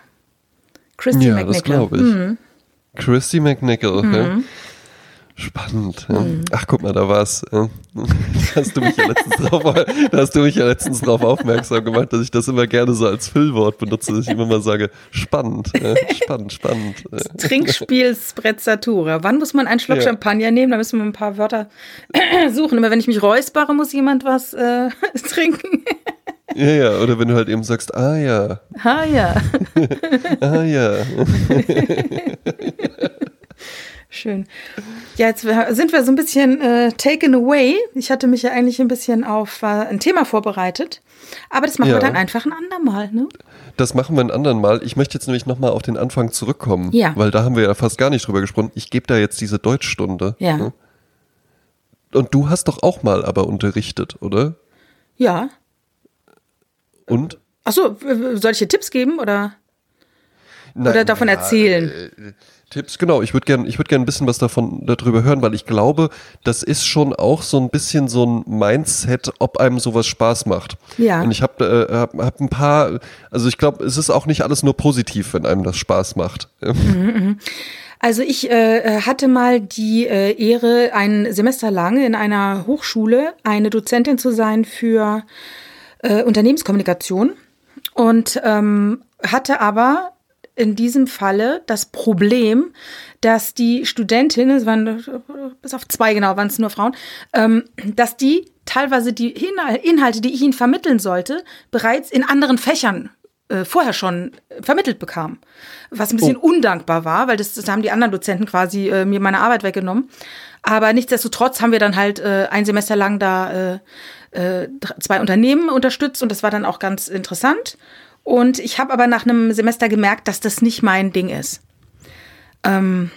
Christy 0.96 1.26
Ja, 1.28 1.42
das 1.44 1.58
McNichol. 1.58 1.62
glaube 1.62 1.96
ich. 1.96 2.02
Mhm. 2.02 2.38
Christy 2.96 3.40
McNichol. 3.40 4.14
Ja. 4.14 4.38
Spannend. 5.40 6.06
Ja. 6.10 6.20
Mhm. 6.20 6.44
Ach, 6.52 6.66
guck 6.66 6.82
mal, 6.82 6.92
da 6.92 7.08
war's. 7.08 7.42
Ja. 7.50 7.68
Da 7.94 8.02
hast 8.56 8.76
du 8.76 8.80
mich 8.82 8.94
ja 8.96 9.06
letztens 9.06 9.36
drauf, 9.36 9.62
da 9.62 10.18
hast 10.18 10.36
du 10.36 10.40
mich 10.40 10.54
ja 10.54 10.66
letztens 10.66 11.00
drauf 11.00 11.22
aufmerksam 11.22 11.82
gemacht, 11.82 12.12
dass 12.12 12.20
ich 12.20 12.30
das 12.30 12.46
immer 12.46 12.66
gerne 12.66 12.92
so 12.92 13.06
als 13.06 13.28
Füllwort 13.28 13.78
benutze, 13.78 14.12
dass 14.12 14.26
ich 14.26 14.30
immer 14.30 14.44
mal 14.44 14.60
sage, 14.60 14.90
spannend, 15.10 15.72
ja. 15.80 15.94
spannend, 16.14 16.52
spannend. 16.52 17.04
Ja. 17.10 17.18
Trinkspiel 17.38 18.14
Sprezzatura. 18.14 19.22
Wann 19.22 19.38
muss 19.38 19.54
man 19.54 19.66
einen 19.66 19.80
Schluck 19.80 19.98
Ja. 19.98 20.04
Champagner 20.04 20.50
nehmen? 20.50 20.72
Da 20.72 20.76
müssen 20.76 20.98
wir 20.98 21.06
ein 21.06 21.12
paar 21.12 21.38
Wörter 21.38 21.70
suchen. 22.52 22.76
Immer 22.76 22.90
wenn 22.90 23.00
ich 23.00 23.06
mich 23.06 23.22
räuspere, 23.22 23.74
muss 23.74 23.94
jemand 23.94 24.24
was 24.24 24.52
äh, 24.52 24.90
trinken. 25.26 25.84
ja, 26.54 26.66
ja, 26.66 26.90
oder 26.98 27.18
wenn 27.18 27.28
du 27.28 27.34
halt 27.34 27.48
eben 27.48 27.64
sagst, 27.64 27.94
ah 27.94 28.18
ja, 28.18 28.60
ah 28.84 29.04
ja, 29.04 29.36
ah 30.40 30.62
ja. 30.64 30.96
schön. 34.08 34.46
Ja, 35.16 35.28
jetzt 35.28 35.42
sind 35.42 35.92
wir 35.92 36.04
so 36.04 36.10
ein 36.12 36.16
bisschen 36.16 36.60
äh, 36.60 36.92
taken 36.92 37.34
away. 37.34 37.76
Ich 37.94 38.10
hatte 38.10 38.26
mich 38.26 38.42
ja 38.42 38.50
eigentlich 38.50 38.80
ein 38.80 38.88
bisschen 38.88 39.24
auf 39.24 39.62
äh, 39.62 39.66
ein 39.66 40.00
Thema 40.00 40.24
vorbereitet. 40.24 41.02
Aber 41.50 41.66
das 41.66 41.78
machen 41.78 41.90
Ja. 41.90 41.96
wir 41.96 42.00
dann 42.00 42.16
einfach 42.16 42.44
ein 42.46 42.52
andermal. 42.52 43.10
Ne? 43.12 43.28
Das 43.76 43.94
machen 43.94 44.16
wir 44.16 44.22
ein 44.24 44.30
anderen 44.30 44.60
Mal. 44.60 44.82
Ich 44.84 44.96
möchte 44.96 45.14
jetzt 45.16 45.26
nämlich 45.26 45.46
nochmal 45.46 45.70
auf 45.70 45.82
den 45.82 45.96
Anfang 45.96 46.32
zurückkommen, 46.32 46.90
Ja. 46.92 47.12
weil 47.16 47.30
da 47.30 47.44
haben 47.44 47.54
wir 47.56 47.62
ja 47.64 47.74
fast 47.74 47.98
gar 47.98 48.10
nicht 48.10 48.26
drüber 48.26 48.40
gesprochen. 48.40 48.72
Ich 48.74 48.90
gebe 48.90 49.06
da 49.06 49.16
jetzt 49.16 49.40
diese 49.40 49.58
Deutschstunde. 49.58 50.34
Ja. 50.38 50.56
ne? 50.56 50.72
Und 52.12 52.34
du 52.34 52.48
hast 52.50 52.64
doch 52.66 52.82
auch 52.82 53.02
mal 53.04 53.24
aber 53.24 53.46
unterrichtet, 53.46 54.16
oder? 54.20 54.56
Ja. 55.16 55.50
Und? 57.06 57.38
Achso, 57.64 57.96
soll 58.34 58.52
ich 58.52 58.58
dir 58.58 58.68
Tipps 58.68 58.90
geben 58.90 59.18
oder? 59.20 59.54
Na, 60.74 60.90
Oder 60.90 61.04
davon 61.04 61.28
erzählen. 61.28 61.88
äh, 61.88 62.32
Tipps, 62.70 62.98
genau. 62.98 63.20
Ich 63.20 63.34
würde 63.34 63.44
gerne 63.44 63.66
ich 63.66 63.78
würd 63.78 63.88
gern 63.88 64.02
ein 64.02 64.06
bisschen 64.06 64.28
was 64.28 64.38
davon 64.38 64.86
darüber 64.86 65.24
hören, 65.24 65.42
weil 65.42 65.54
ich 65.54 65.66
glaube, 65.66 66.08
das 66.44 66.62
ist 66.62 66.86
schon 66.86 67.12
auch 67.12 67.42
so 67.42 67.58
ein 67.58 67.68
bisschen 67.68 68.06
so 68.06 68.24
ein 68.24 68.44
Mindset, 68.46 69.32
ob 69.40 69.58
einem 69.58 69.80
sowas 69.80 70.06
Spaß 70.06 70.46
macht. 70.46 70.76
Ja. 70.96 71.20
Und 71.20 71.32
ich 71.32 71.42
habe 71.42 71.88
äh, 71.90 71.94
hab, 71.94 72.14
hab 72.14 72.40
ein 72.40 72.48
paar, 72.48 73.00
also 73.30 73.48
ich 73.48 73.58
glaube, 73.58 73.84
es 73.84 73.96
ist 73.96 74.10
auch 74.10 74.26
nicht 74.26 74.42
alles 74.42 74.62
nur 74.62 74.76
positiv, 74.76 75.34
wenn 75.34 75.46
einem 75.46 75.64
das 75.64 75.76
Spaß 75.76 76.16
macht. 76.16 76.48
Also 78.02 78.22
ich 78.22 78.50
äh, 78.50 79.02
hatte 79.02 79.28
mal 79.28 79.60
die 79.60 80.06
äh, 80.06 80.32
Ehre, 80.32 80.92
ein 80.94 81.34
Semester 81.34 81.70
lang 81.70 82.02
in 82.02 82.14
einer 82.14 82.64
Hochschule 82.66 83.34
eine 83.44 83.68
Dozentin 83.68 84.16
zu 84.16 84.30
sein 84.30 84.64
für 84.64 85.22
äh, 85.98 86.22
Unternehmenskommunikation 86.22 87.34
und 87.92 88.40
ähm, 88.42 89.02
hatte 89.22 89.60
aber 89.60 90.12
in 90.56 90.76
diesem 90.76 91.06
Falle 91.06 91.62
das 91.66 91.86
Problem, 91.86 92.72
dass 93.20 93.54
die 93.54 93.86
Studentinnen, 93.86 94.56
es 94.56 94.66
waren 94.66 95.02
bis 95.62 95.74
auf 95.74 95.86
zwei 95.88 96.14
genau, 96.14 96.36
waren 96.36 96.48
es 96.48 96.58
nur 96.58 96.70
Frauen, 96.70 96.94
ähm, 97.32 97.64
dass 97.94 98.16
die 98.16 98.50
teilweise 98.64 99.12
die 99.12 99.34
Inhal- 99.34 99.76
Inhalte, 99.76 100.20
die 100.20 100.32
ich 100.32 100.42
ihnen 100.42 100.52
vermitteln 100.52 100.98
sollte, 100.98 101.44
bereits 101.70 102.10
in 102.10 102.24
anderen 102.24 102.58
Fächern 102.58 103.10
äh, 103.48 103.64
vorher 103.64 103.92
schon 103.92 104.32
vermittelt 104.60 104.98
bekam. 104.98 105.38
Was 105.90 106.12
ein 106.12 106.16
bisschen 106.16 106.36
undankbar 106.36 107.04
war, 107.04 107.26
weil 107.26 107.36
das, 107.36 107.54
das 107.54 107.68
haben 107.68 107.82
die 107.82 107.90
anderen 107.90 108.12
Dozenten 108.12 108.46
quasi 108.46 108.88
äh, 108.88 109.04
mir 109.04 109.20
meine 109.20 109.40
Arbeit 109.40 109.62
weggenommen. 109.62 110.08
Aber 110.62 110.92
nichtsdestotrotz 110.92 111.60
haben 111.60 111.72
wir 111.72 111.78
dann 111.78 111.96
halt 111.96 112.20
äh, 112.20 112.46
ein 112.50 112.64
Semester 112.64 112.94
lang 112.94 113.18
da 113.18 113.50
äh, 113.72 113.78
äh, 114.30 114.68
zwei 115.00 115.20
Unternehmen 115.20 115.68
unterstützt 115.68 116.22
und 116.22 116.30
das 116.30 116.42
war 116.42 116.50
dann 116.50 116.64
auch 116.64 116.78
ganz 116.78 117.08
interessant. 117.08 117.76
Und 118.22 118.58
ich 118.58 118.78
habe 118.78 118.92
aber 118.92 119.06
nach 119.06 119.24
einem 119.24 119.52
Semester 119.52 119.88
gemerkt, 119.88 120.28
dass 120.28 120.40
das 120.40 120.62
nicht 120.62 120.82
mein 120.82 121.12
Ding 121.12 121.28
ist. 121.28 121.62
Ähm, 122.62 123.10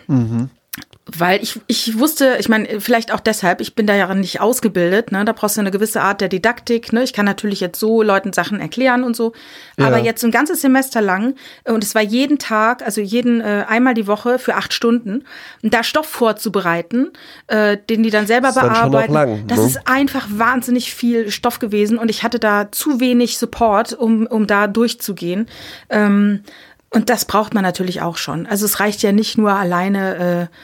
Weil 1.05 1.43
ich, 1.43 1.59
ich 1.67 1.99
wusste, 1.99 2.37
ich 2.39 2.47
meine, 2.47 2.79
vielleicht 2.79 3.13
auch 3.13 3.19
deshalb, 3.19 3.59
ich 3.59 3.75
bin 3.75 3.85
da 3.85 3.93
ja 3.93 4.13
nicht 4.15 4.39
ausgebildet, 4.39 5.11
ne? 5.11 5.25
Da 5.25 5.33
brauchst 5.33 5.57
du 5.57 5.61
eine 5.61 5.69
gewisse 5.69 6.01
Art 6.01 6.21
der 6.21 6.29
Didaktik, 6.29 6.93
ne? 6.93 7.03
Ich 7.03 7.11
kann 7.11 7.25
natürlich 7.25 7.59
jetzt 7.59 7.77
so 7.77 8.01
Leuten 8.01 8.31
Sachen 8.31 8.61
erklären 8.61 9.03
und 9.03 9.13
so. 9.13 9.33
Aber 9.77 9.97
Ja. 9.97 10.05
jetzt 10.05 10.23
ein 10.23 10.31
ganzes 10.31 10.61
Semester 10.61 11.01
lang, 11.01 11.35
und 11.65 11.83
es 11.83 11.93
war 11.93 12.01
jeden 12.01 12.39
Tag, 12.39 12.83
also 12.83 13.01
jeden 13.01 13.41
äh, 13.41 13.65
einmal 13.67 13.95
die 13.95 14.07
Woche 14.07 14.39
für 14.39 14.55
acht 14.55 14.73
Stunden, 14.73 15.25
und 15.61 15.73
da 15.73 15.83
Stoff 15.83 16.07
vorzubereiten, 16.07 17.11
äh, 17.47 17.77
den 17.89 18.01
die 18.03 18.09
dann 18.09 18.25
selber 18.25 18.49
ist 18.49 18.55
dann 18.55 18.69
bearbeiten. 18.69 19.13
lang, 19.13 19.47
das 19.47 19.59
ne? 19.59 19.65
ist 19.65 19.79
einfach 19.87 20.25
wahnsinnig 20.29 20.93
viel 20.93 21.31
Stoff 21.31 21.59
gewesen 21.59 21.97
und 21.97 22.09
ich 22.09 22.23
hatte 22.23 22.39
da 22.39 22.71
zu 22.71 23.01
wenig 23.01 23.37
Support, 23.37 23.91
um, 23.91 24.25
um 24.25 24.47
da 24.47 24.67
durchzugehen. 24.67 25.47
Ähm, 25.89 26.43
und 26.91 27.09
das 27.09 27.25
braucht 27.25 27.53
man 27.55 27.63
natürlich 27.63 28.01
auch 28.01 28.17
schon. 28.17 28.45
Also 28.45 28.65
es 28.65 28.79
reicht 28.79 29.01
ja 29.01 29.11
nicht 29.11 29.37
nur 29.37 29.51
alleine 29.51 30.49
äh, 30.51 30.55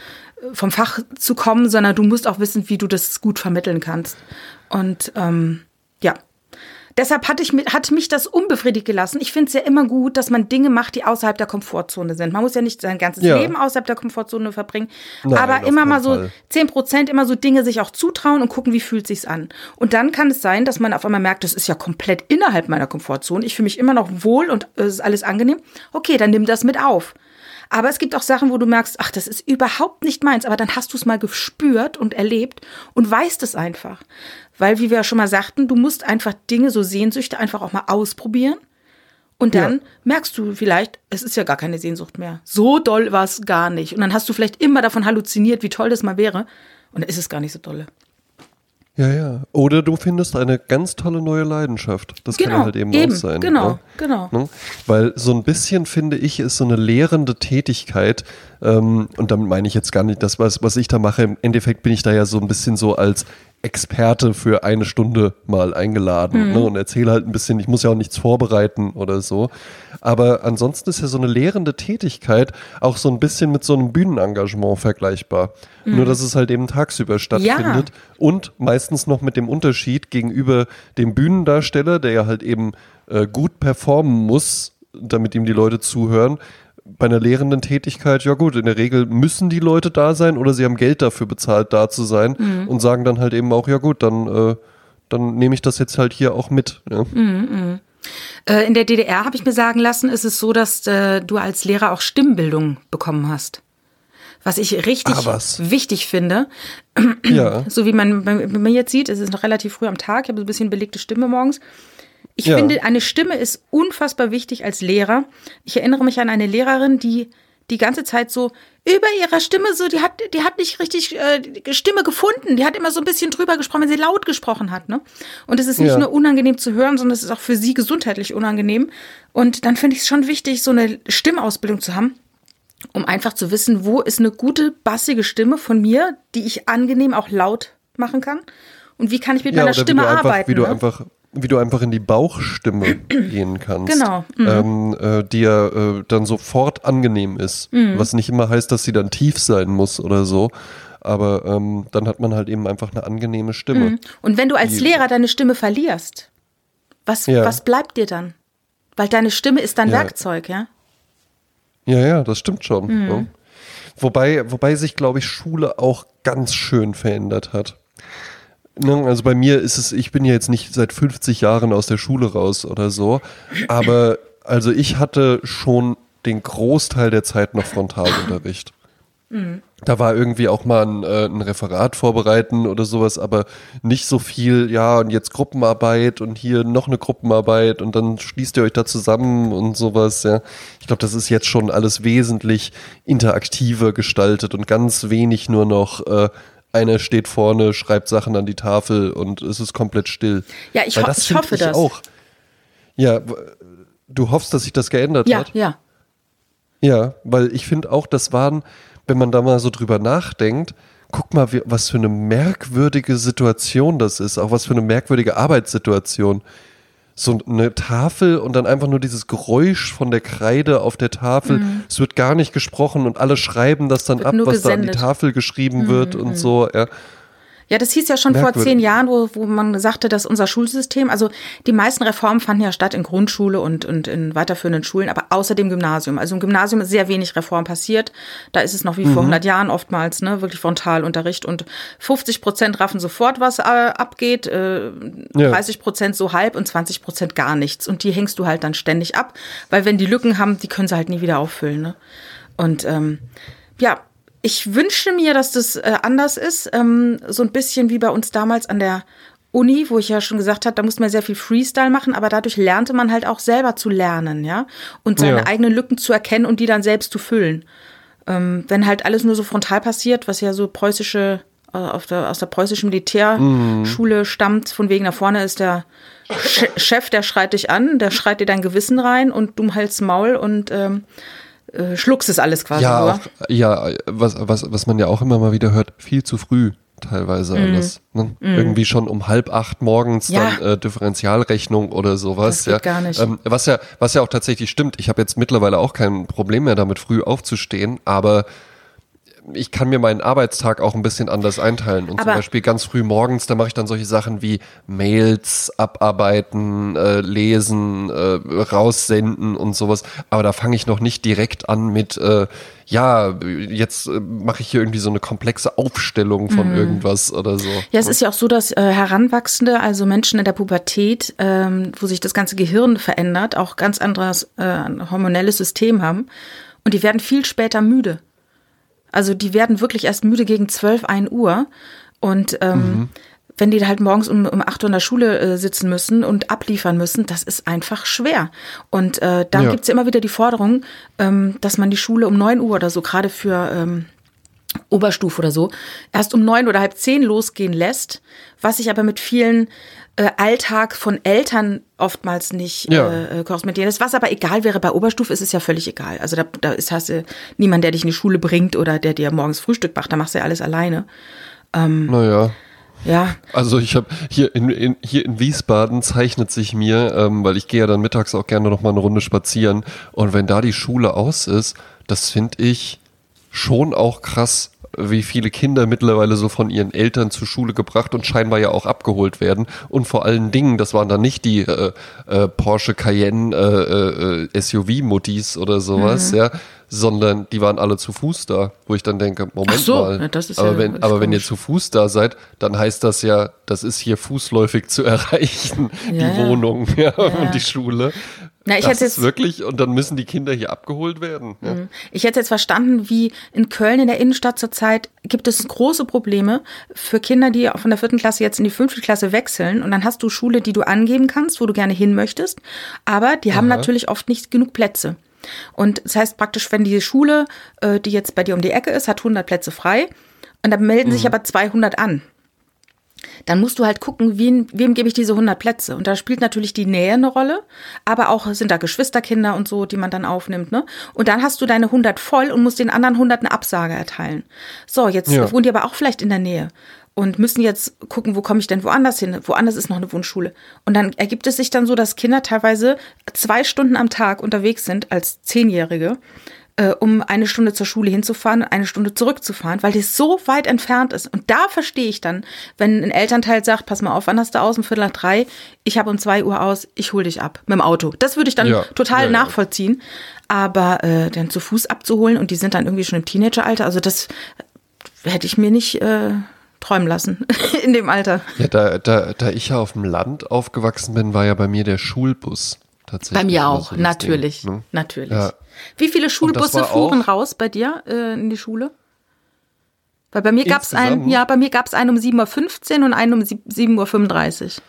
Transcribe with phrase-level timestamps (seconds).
[0.54, 4.18] vom Fach zu kommen, sondern du musst auch wissen, wie du das gut vermitteln kannst.
[4.70, 5.62] Und ähm,
[6.02, 6.14] ja.
[6.98, 9.20] Deshalb hatte ich, hat mich das unbefriedigt gelassen.
[9.22, 12.34] Ich finde es ja immer gut, dass man Dinge macht, die außerhalb der Komfortzone sind.
[12.34, 13.38] Man muss ja nicht sein ganzes Ja.
[13.38, 14.90] Leben außerhalb der Komfortzone verbringen,
[15.24, 16.26] Nein, aber immer mal so.
[16.50, 19.48] 10 Prozent immer so Dinge sich auch zutrauen und gucken, wie fühlt sich's an.
[19.78, 22.68] Und dann kann es sein, dass man auf einmal merkt, das ist ja komplett innerhalb
[22.68, 23.46] meiner Komfortzone.
[23.46, 25.62] Ich fühle mich immer noch wohl und äh, es ist alles angenehm.
[25.94, 27.14] Okay, dann nimm das mit auf.
[27.70, 30.58] Aber es gibt auch Sachen, wo du merkst, ach, das ist überhaupt nicht meins, aber
[30.58, 32.62] dann hast du es mal gespürt und erlebt
[32.96, 34.02] und weißt es einfach.
[34.58, 37.72] Weil, wie wir ja schon mal sagten, du musst einfach Dinge, so Sehnsüchte einfach auch
[37.72, 38.58] mal ausprobieren.
[39.38, 39.80] Und dann Ja.
[40.04, 42.42] merkst du vielleicht, es ist ja gar keine Sehnsucht mehr.
[42.44, 43.94] So doll war es gar nicht.
[43.94, 46.48] Und dann hast du vielleicht immer davon halluziniert, wie toll das mal wäre.
[46.92, 47.86] Und dann ist es gar nicht so dolle.
[49.00, 49.42] Ja, ja.
[49.54, 52.28] Oder du findest eine ganz tolle neue Leidenschaft.
[52.28, 53.40] Das kann Genau, ja halt eben, eben, auch sein.
[53.40, 53.80] genau, ne?
[53.96, 54.28] genau.
[54.34, 54.50] Ne?
[54.88, 58.26] Weil so ein bisschen finde ich, ist so eine lehrende Tätigkeit,
[58.62, 61.24] ähm, und damit meine ich jetzt gar nicht das, was, was ich da mache.
[61.24, 63.26] Im Endeffekt bin ich da ja so ein bisschen so als
[63.62, 66.54] Experte für eine Stunde mal eingeladen Mhm.
[66.54, 69.50] ne, und erzähle halt ein bisschen, ich muss ja auch nichts vorbereiten oder so.
[70.00, 73.92] Aber ansonsten ist ja so eine lehrende Tätigkeit auch so ein bisschen mit so einem
[73.92, 75.54] Bühnenengagement vergleichbar.
[75.84, 81.14] Nur, dass es halt eben tagsüber stattfindet und meistens noch mit dem Unterschied gegenüber dem
[81.16, 82.72] Bühnendarsteller, der ja halt eben
[83.08, 86.38] äh, gut performen muss, damit ihm die Leute zuhören.
[86.98, 90.54] Bei einer lehrenden Tätigkeit, ja gut, in der Regel müssen die Leute da sein oder
[90.54, 92.68] sie haben Geld dafür bezahlt, da zu sein Mhm.
[92.68, 94.56] und sagen dann halt eben auch, ja gut, dann, äh,
[95.10, 96.82] dann nehme ich das jetzt halt hier auch mit.
[96.90, 97.04] Ja.
[97.12, 97.80] Mhm.
[98.48, 101.38] Äh, in der DDR habe ich mir sagen lassen, ist es so, dass äh, du
[101.38, 103.62] als Lehrer auch Stimmbildung bekommen hast.
[104.44, 105.70] Was ich richtig Ah, was?
[105.70, 106.48] wichtig finde,
[107.26, 107.66] ja.
[107.68, 110.30] so wie man bei mir jetzt sieht, es ist noch relativ früh am Tag, ich
[110.30, 111.60] habe so ein bisschen belegte Stimme morgens.
[112.40, 112.56] Ich Ja.
[112.58, 115.26] finde, eine Stimme ist unfassbar wichtig als Lehrer.
[115.66, 117.30] Ich erinnere mich an eine Lehrerin, die
[117.70, 118.52] die ganze Zeit so
[118.86, 121.42] über ihrer Stimme so, die hat, die hat nicht richtig äh,
[121.74, 122.56] Stimme gefunden.
[122.56, 124.88] Die hat immer so ein bisschen drüber gesprochen, wenn sie laut gesprochen hat.
[124.88, 125.02] Ne?
[125.48, 126.00] Und es ist nicht Ja.
[126.00, 128.90] nur unangenehm zu hören, sondern es ist auch für sie gesundheitlich unangenehm.
[129.34, 132.16] Und dann finde ich es schon wichtig, so eine Stimmausbildung zu haben
[132.94, 137.14] um einfach zu wissen, wo ist eine gute, bassige Stimme von mir, die ich angenehm
[137.14, 138.40] auch laut machen kann.
[138.98, 140.50] Und wie kann ich mit ja, meiner Stimme wie einfach, arbeiten?
[140.50, 140.70] Wie du ne?
[140.70, 143.94] einfach wie du einfach in die Bauchstimme gehen kannst.
[143.94, 144.48] Genau, mhm.
[144.48, 147.72] Ähm, äh, die ja äh, dann sofort angenehm ist.
[147.72, 147.98] Mhm.
[148.00, 150.50] Was nicht immer heißt, dass sie dann tief sein muss oder so.
[151.02, 153.92] Aber ähm, dann hat man halt eben einfach eine angenehme Stimme.
[153.92, 154.00] Mhm.
[154.22, 156.30] Und wenn du als die- Lehrer deine Stimme verlierst,
[157.06, 157.46] was, Ja.
[157.46, 158.34] was bleibt dir dann?
[158.98, 160.00] Weil deine Stimme ist dein Ja.
[160.00, 160.68] Werkzeug, ja?
[161.86, 162.86] Ja, ja, das stimmt schon.
[162.88, 163.08] Mhm.
[163.08, 163.28] ne?
[163.98, 167.78] Wobei, wobei sich, glaube ich, Schule auch ganz schön verändert hat.
[168.78, 171.88] Ne, Also bei mir ist es, ich bin ja jetzt nicht seit 50 Jahren aus
[171.88, 173.22] der Schule raus oder so,
[173.68, 178.72] aber also ich hatte schon den Großteil der Zeit noch Frontalunterricht.
[179.86, 183.46] Da war irgendwie auch mal ein, äh, ein Referat vorbereiten oder sowas, aber
[183.84, 188.58] nicht so viel, ja, und jetzt Gruppenarbeit und hier noch eine Gruppenarbeit und dann schließt
[188.58, 190.42] ihr euch da zusammen und sowas, ja.
[190.82, 192.72] Ich glaube, das ist jetzt schon alles wesentlich
[193.06, 196.30] interaktiver gestaltet und ganz wenig nur noch, äh,
[196.72, 200.44] einer steht vorne, schreibt Sachen an die Tafel und es ist komplett still.
[200.74, 201.76] Ja, ich ho- ich find hoffe das.
[201.76, 202.02] Auch.
[202.96, 203.22] Ja,
[204.08, 205.52] du hoffst, dass sich das geändert Ja, hat?
[205.54, 205.78] ja.
[206.82, 208.64] Ja, weil ich finde auch, das waren,
[209.08, 210.74] wenn man da mal so drüber nachdenkt,
[211.12, 216.42] guck mal, was für eine merkwürdige Situation das ist, auch was für eine merkwürdige Arbeitssituation.
[217.20, 221.62] So eine Tafel und dann einfach nur dieses Geräusch von der Kreide auf der Tafel.
[221.90, 224.88] Es wird gar nicht gesprochen und alle schreiben das dann ab, was da an die
[224.88, 224.96] gesendet.
[224.96, 226.70] Tafel geschrieben wird und so.
[226.74, 226.88] Ja.
[227.70, 228.70] Ja, das hieß ja schon vor Merkwürdig.
[228.72, 231.30] zehn Jahren, wo, wo man sagte, dass unser Schulsystem, also
[231.68, 235.54] die meisten Reformen fanden ja statt in Grundschule und, und in weiterführenden Schulen, aber außer
[235.56, 236.18] dem Gymnasium.
[236.18, 238.12] Also im Gymnasium ist sehr wenig Reform passiert.
[238.52, 239.14] Da ist es noch wie Mhm.
[239.14, 241.64] vor 100 Jahren oftmals, ne, wirklich Frontalunterricht und
[242.00, 244.88] 50 Prozent raffen sofort, was äh, abgeht, äh,
[245.36, 245.50] Ja.
[245.52, 247.88] 30 Prozent so halb und 20 Prozent gar nichts.
[247.88, 249.34] Und die hängst du halt dann ständig ab,
[249.70, 251.82] weil wenn die Lücken haben, die können sie halt nie wieder auffüllen.
[251.82, 251.96] Ne?
[252.58, 253.20] Und ähm,
[253.80, 254.00] ja,
[254.42, 256.70] ich wünsche mir, dass das äh, anders ist.
[256.74, 259.04] Ähm, so ein bisschen wie bei uns damals an der
[259.52, 262.30] Uni, wo ich ja schon gesagt habe, da musste man sehr viel Freestyle machen, aber
[262.30, 264.68] dadurch lernte man halt auch selber zu lernen, ja.
[265.04, 265.48] Und seine Ja.
[265.48, 267.66] eigenen Lücken zu erkennen und die dann selbst zu füllen.
[268.28, 271.42] Ähm, wenn halt alles nur so frontal passiert, was ja so preußische,
[271.74, 275.86] äh, der, aus der preußischen Militärschule stammt, von wegen da vorne ist der
[276.30, 280.00] Che- Chef, der schreit dich an, der schreit dir dein Gewissen rein und du hältst
[280.02, 281.06] Maul und ähm,
[281.74, 283.14] äh, schluckst es alles quasi Ja, nur.
[283.14, 286.72] auch, ja, was, was, was man ja auch immer mal wieder hört, viel zu früh
[287.00, 288.02] teilweise alles.
[288.14, 288.36] Ne?
[288.40, 290.28] Irgendwie schon um halb acht morgens.
[290.30, 290.52] Ja.
[290.60, 292.58] dann äh, Differentialrechnung oder sowas.
[292.58, 292.80] Das geht ja.
[292.80, 293.20] gar nicht.
[293.20, 294.96] Ähm, was ja, was ja auch tatsächlich stimmt.
[295.00, 298.46] Ich habe jetzt mittlerweile auch kein Problem mehr damit, früh aufzustehen, aber
[299.54, 302.10] ich kann mir meinen Arbeitstag auch ein bisschen anders einteilen.
[302.10, 305.72] Und zum Aber- Beispiel ganz früh morgens, da mache ich dann solche Sachen wie Mails
[305.78, 310.04] abarbeiten, äh, lesen, äh, raussenden und sowas.
[310.30, 312.48] Aber da fange ich noch nicht direkt an mit, äh,
[312.86, 313.36] ja,
[313.70, 317.70] jetzt äh, mache ich hier irgendwie so eine komplexe Aufstellung von irgendwas oder so.
[317.92, 321.92] Ja, es ist ja auch so, dass äh, Heranwachsende, also Menschen in der Pubertät, ähm,
[322.00, 326.28] wo sich das ganze Gehirn verändert, auch ganz anderes äh, hormonelles System haben.
[326.84, 328.20] Und die werden viel später müde.
[329.12, 331.68] Also die werden wirklich erst müde gegen 12, 1 Uhr.
[332.20, 333.10] Und ähm,
[333.58, 336.50] wenn die halt morgens um, um 8 Uhr in der Schule äh, sitzen müssen und
[336.50, 338.52] abliefern müssen, das ist einfach schwer.
[338.90, 339.72] Und äh, dann Ja.
[339.72, 340.84] gibt's ja immer wieder die Forderung,
[341.18, 344.06] ähm, dass man die Schule um 9 Uhr oder so, gerade für ähm,
[344.90, 345.70] Oberstufe oder so,
[346.12, 348.22] erst um neun oder halb zehn losgehen lässt,
[348.62, 349.68] was sich aber mit vielen
[350.16, 353.10] äh, Alltag von Eltern oftmals nicht Ja.
[353.10, 354.02] äh, äh, korrespondieren ist.
[354.02, 356.18] Was aber egal wäre, bei Oberstufe ist es ja völlig egal.
[356.18, 357.24] Also da, da ist, hast du
[357.58, 360.34] niemand, der dich in die Schule bringt oder der dir morgens Frühstück macht, da machst
[360.34, 361.06] du ja alles alleine.
[362.08, 362.52] Naja.
[363.06, 367.56] Ja, Also ich habe hier in, in, hier in Wiesbaden zeichnet sich mir, ähm, weil
[367.56, 370.60] ich gehe ja dann mittags auch gerne noch mal eine Runde spazieren und wenn da
[370.60, 371.78] die Schule aus ist,
[372.08, 373.00] das finde ich
[373.52, 374.72] schon auch krass.
[374.98, 378.86] Wie viele Kinder mittlerweile so von ihren Eltern zur Schule gebracht und scheinbar ja auch
[378.86, 379.68] abgeholt werden.
[379.88, 381.92] Und vor allen Dingen, das waren dann nicht die äh,
[382.28, 386.38] äh, Porsche Cayenne äh, äh, SUV-Muttis oder sowas, mhm.
[386.38, 386.52] ja,
[386.90, 390.42] sondern die waren alle zu Fuß da, wo ich dann denke, Moment so, mal, ja,
[390.58, 393.84] aber, ja, wenn, aber wenn ihr zu Fuß da seid, dann heißt das ja, das
[393.84, 398.12] ist hier fußläufig zu erreichen, ja, die Wohnung ja, und die Schule.
[398.70, 401.56] Na, ich das hätte jetzt wirklich und dann müssen die Kinder hier abgeholt werden.
[401.62, 401.74] Ja.
[401.74, 401.90] Mhm.
[402.12, 406.62] Ich hätte jetzt verstanden, wie in Köln in der Innenstadt zurzeit gibt es große Probleme
[406.94, 410.04] für Kinder, die von der vierten Klasse jetzt in die fünfte Klasse wechseln und dann
[410.04, 412.60] hast du Schule, die du angeben kannst, wo du gerne hin möchtest,
[413.06, 415.16] aber die haben natürlich oft nicht genug Plätze.
[415.74, 417.46] Und das heißt praktisch, wenn die Schule,
[417.82, 420.10] äh, die jetzt bei dir um die Ecke ist, hat 100 Plätze frei
[420.64, 421.14] und dann melden mhm.
[421.14, 422.22] sich aber 200 an
[423.46, 425.96] dann musst du halt gucken, wem, wem gebe ich diese 100 Plätze.
[425.96, 427.64] Und da spielt natürlich die Nähe eine Rolle,
[428.06, 430.72] aber auch sind da Geschwisterkinder und so, die man dann aufnimmt.
[430.72, 430.86] Ne?
[431.14, 434.44] Und dann hast du deine 100 voll und musst den anderen 100 eine Absage erteilen.
[434.88, 435.52] So, jetzt ja.
[435.52, 436.70] wohnen die aber auch vielleicht in der Nähe
[437.20, 439.38] und müssen jetzt gucken, wo komme ich denn woanders hin?
[439.44, 440.54] Woanders ist noch eine Wohnschule.
[440.86, 442.98] Und dann ergibt es sich dann so, dass Kinder teilweise
[443.34, 446.18] zwei Stunden am Tag unterwegs sind als Zehnjährige
[446.80, 450.66] äh, um eine Stunde zur Schule hinzufahren und eine Stunde zurückzufahren, weil das so weit
[450.66, 451.28] entfernt ist.
[451.28, 452.46] Und da verstehe ich dann,
[452.78, 454.78] wenn ein Elternteil sagt, pass mal auf, wann hast du aus?
[454.78, 455.46] Um Viertel nach drei,
[455.84, 458.14] ich habe um zwei Uhr aus, ich hole dich ab mit dem Auto.
[458.18, 460.02] Das würde ich dann ja, total ja, nachvollziehen.
[460.48, 464.00] Aber äh, dann zu Fuß abzuholen und die sind dann irgendwie schon im Teenageralter, also
[464.00, 464.30] das
[465.24, 466.32] hätte ich mir nicht äh,
[466.80, 467.46] träumen lassen
[467.84, 468.40] in dem Alter.
[468.58, 471.84] Ja, da, da, da ich ja auf dem Land aufgewachsen bin, war ja bei mir
[471.84, 472.80] der Schulbus
[473.10, 473.40] tatsächlich.
[473.40, 474.84] Bei mir auch, natürlich, Ding, ne?
[474.92, 475.32] natürlich.
[475.32, 475.54] Ja.
[475.98, 478.92] Wie viele Schulbusse fuhren raus bei dir äh, in die Schule?
[480.32, 483.06] Weil bei mir gab es einen, ja, bei mir gab es einen um 7.15 Uhr
[483.06, 484.84] und einen um 7.35 Uhr.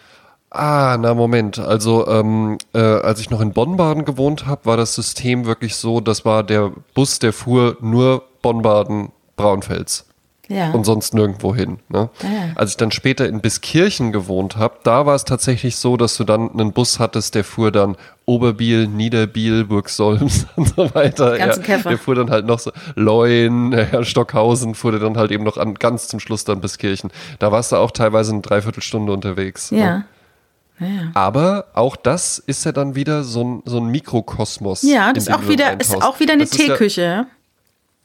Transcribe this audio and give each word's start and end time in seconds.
Ah, 0.51 0.99
na 1.01 1.15
Moment. 1.15 1.59
Also 1.59 2.07
ähm, 2.09 2.59
äh, 2.75 2.79
als 2.79 3.21
ich 3.21 3.31
noch 3.31 3.41
in 3.41 3.53
Bonn-Baden 3.53 4.05
gewohnt 4.05 4.47
habe, 4.47 4.67
war 4.67 4.77
das 4.77 4.95
System 4.95 5.47
wirklich 5.47 5.77
so, 5.77 6.01
das 6.01 6.25
war 6.25 6.43
der 6.43 6.73
Bus, 6.95 7.21
der 7.21 7.33
fuhr 7.33 7.77
nur 7.81 8.25
Bonn-Baden-Braunfels 8.43 10.10
ja. 10.51 10.73
und 10.73 10.85
sonst 10.85 11.15
nirgendwo 11.15 11.55
hin. 11.55 11.79
Ne? 11.89 12.11
Ja. 12.23 12.29
Als 12.57 12.73
ich 12.73 12.77
dann 12.77 12.91
später 12.91 13.29
in 13.29 13.41
Biskirchen 13.41 14.13
gewohnt 14.13 14.57
habe, 14.57 14.75
da 14.83 15.07
war 15.07 15.15
es 15.15 15.25
tatsächlich 15.25 15.77
so, 15.77 15.97
dass 15.97 16.17
du 16.17 16.25
dann 16.25 16.51
einen 16.51 16.73
Bus 16.73 16.99
hattest, 16.99 17.37
der 17.37 17.45
fuhr 17.45 17.71
dann 17.71 17.97
Oberbiel, 18.27 18.89
Niederbiel, 18.89 19.65
Burgsolms 19.65 20.47
und 20.57 20.75
so 20.75 20.95
weiter. 20.95 21.39
Ja, 21.39 21.57
der 21.57 21.99
fuhr 21.99 22.17
dann 22.17 22.31
halt 22.31 22.47
noch 22.47 22.59
so 22.59 22.73
Leuen, 22.97 23.73
ja, 23.93 24.05
Stockhausen, 24.05 24.75
fuhr 24.75 24.99
dann 24.99 25.17
halt 25.17 25.31
eben 25.31 25.45
noch 25.45 25.57
an, 25.57 25.75
ganz 25.75 26.09
zum 26.09 26.19
Schluss 26.19 26.45
dann 26.45 26.61
Biskirchen. 26.61 27.11
Da 27.39 27.53
warst 27.53 27.71
du 27.73 27.77
auch 27.77 27.93
teilweise 27.93 28.33
eine 28.33 28.43
Dreiviertelstunde 28.43 29.13
unterwegs. 29.13 29.71
Ja. 29.71 29.99
Ne? 29.99 30.05
Ja. 30.81 31.11
Aber 31.13 31.67
auch 31.75 31.95
das 31.95 32.39
ist 32.39 32.65
ja 32.65 32.73
dann 32.73 32.95
wieder 32.95 33.23
so 33.23 33.45
ein, 33.45 33.63
so 33.67 33.79
ein 33.79 33.89
Mikrokosmos. 33.89 34.83
Ja, 34.83 35.13
das 35.13 35.29
ist 35.29 35.35
auch, 35.35 35.47
wieder, 35.47 35.79
ist 35.79 35.95
auch 36.03 36.21
wieder 36.21 36.33
eine 36.33 36.47
Teeküche. 36.47 37.27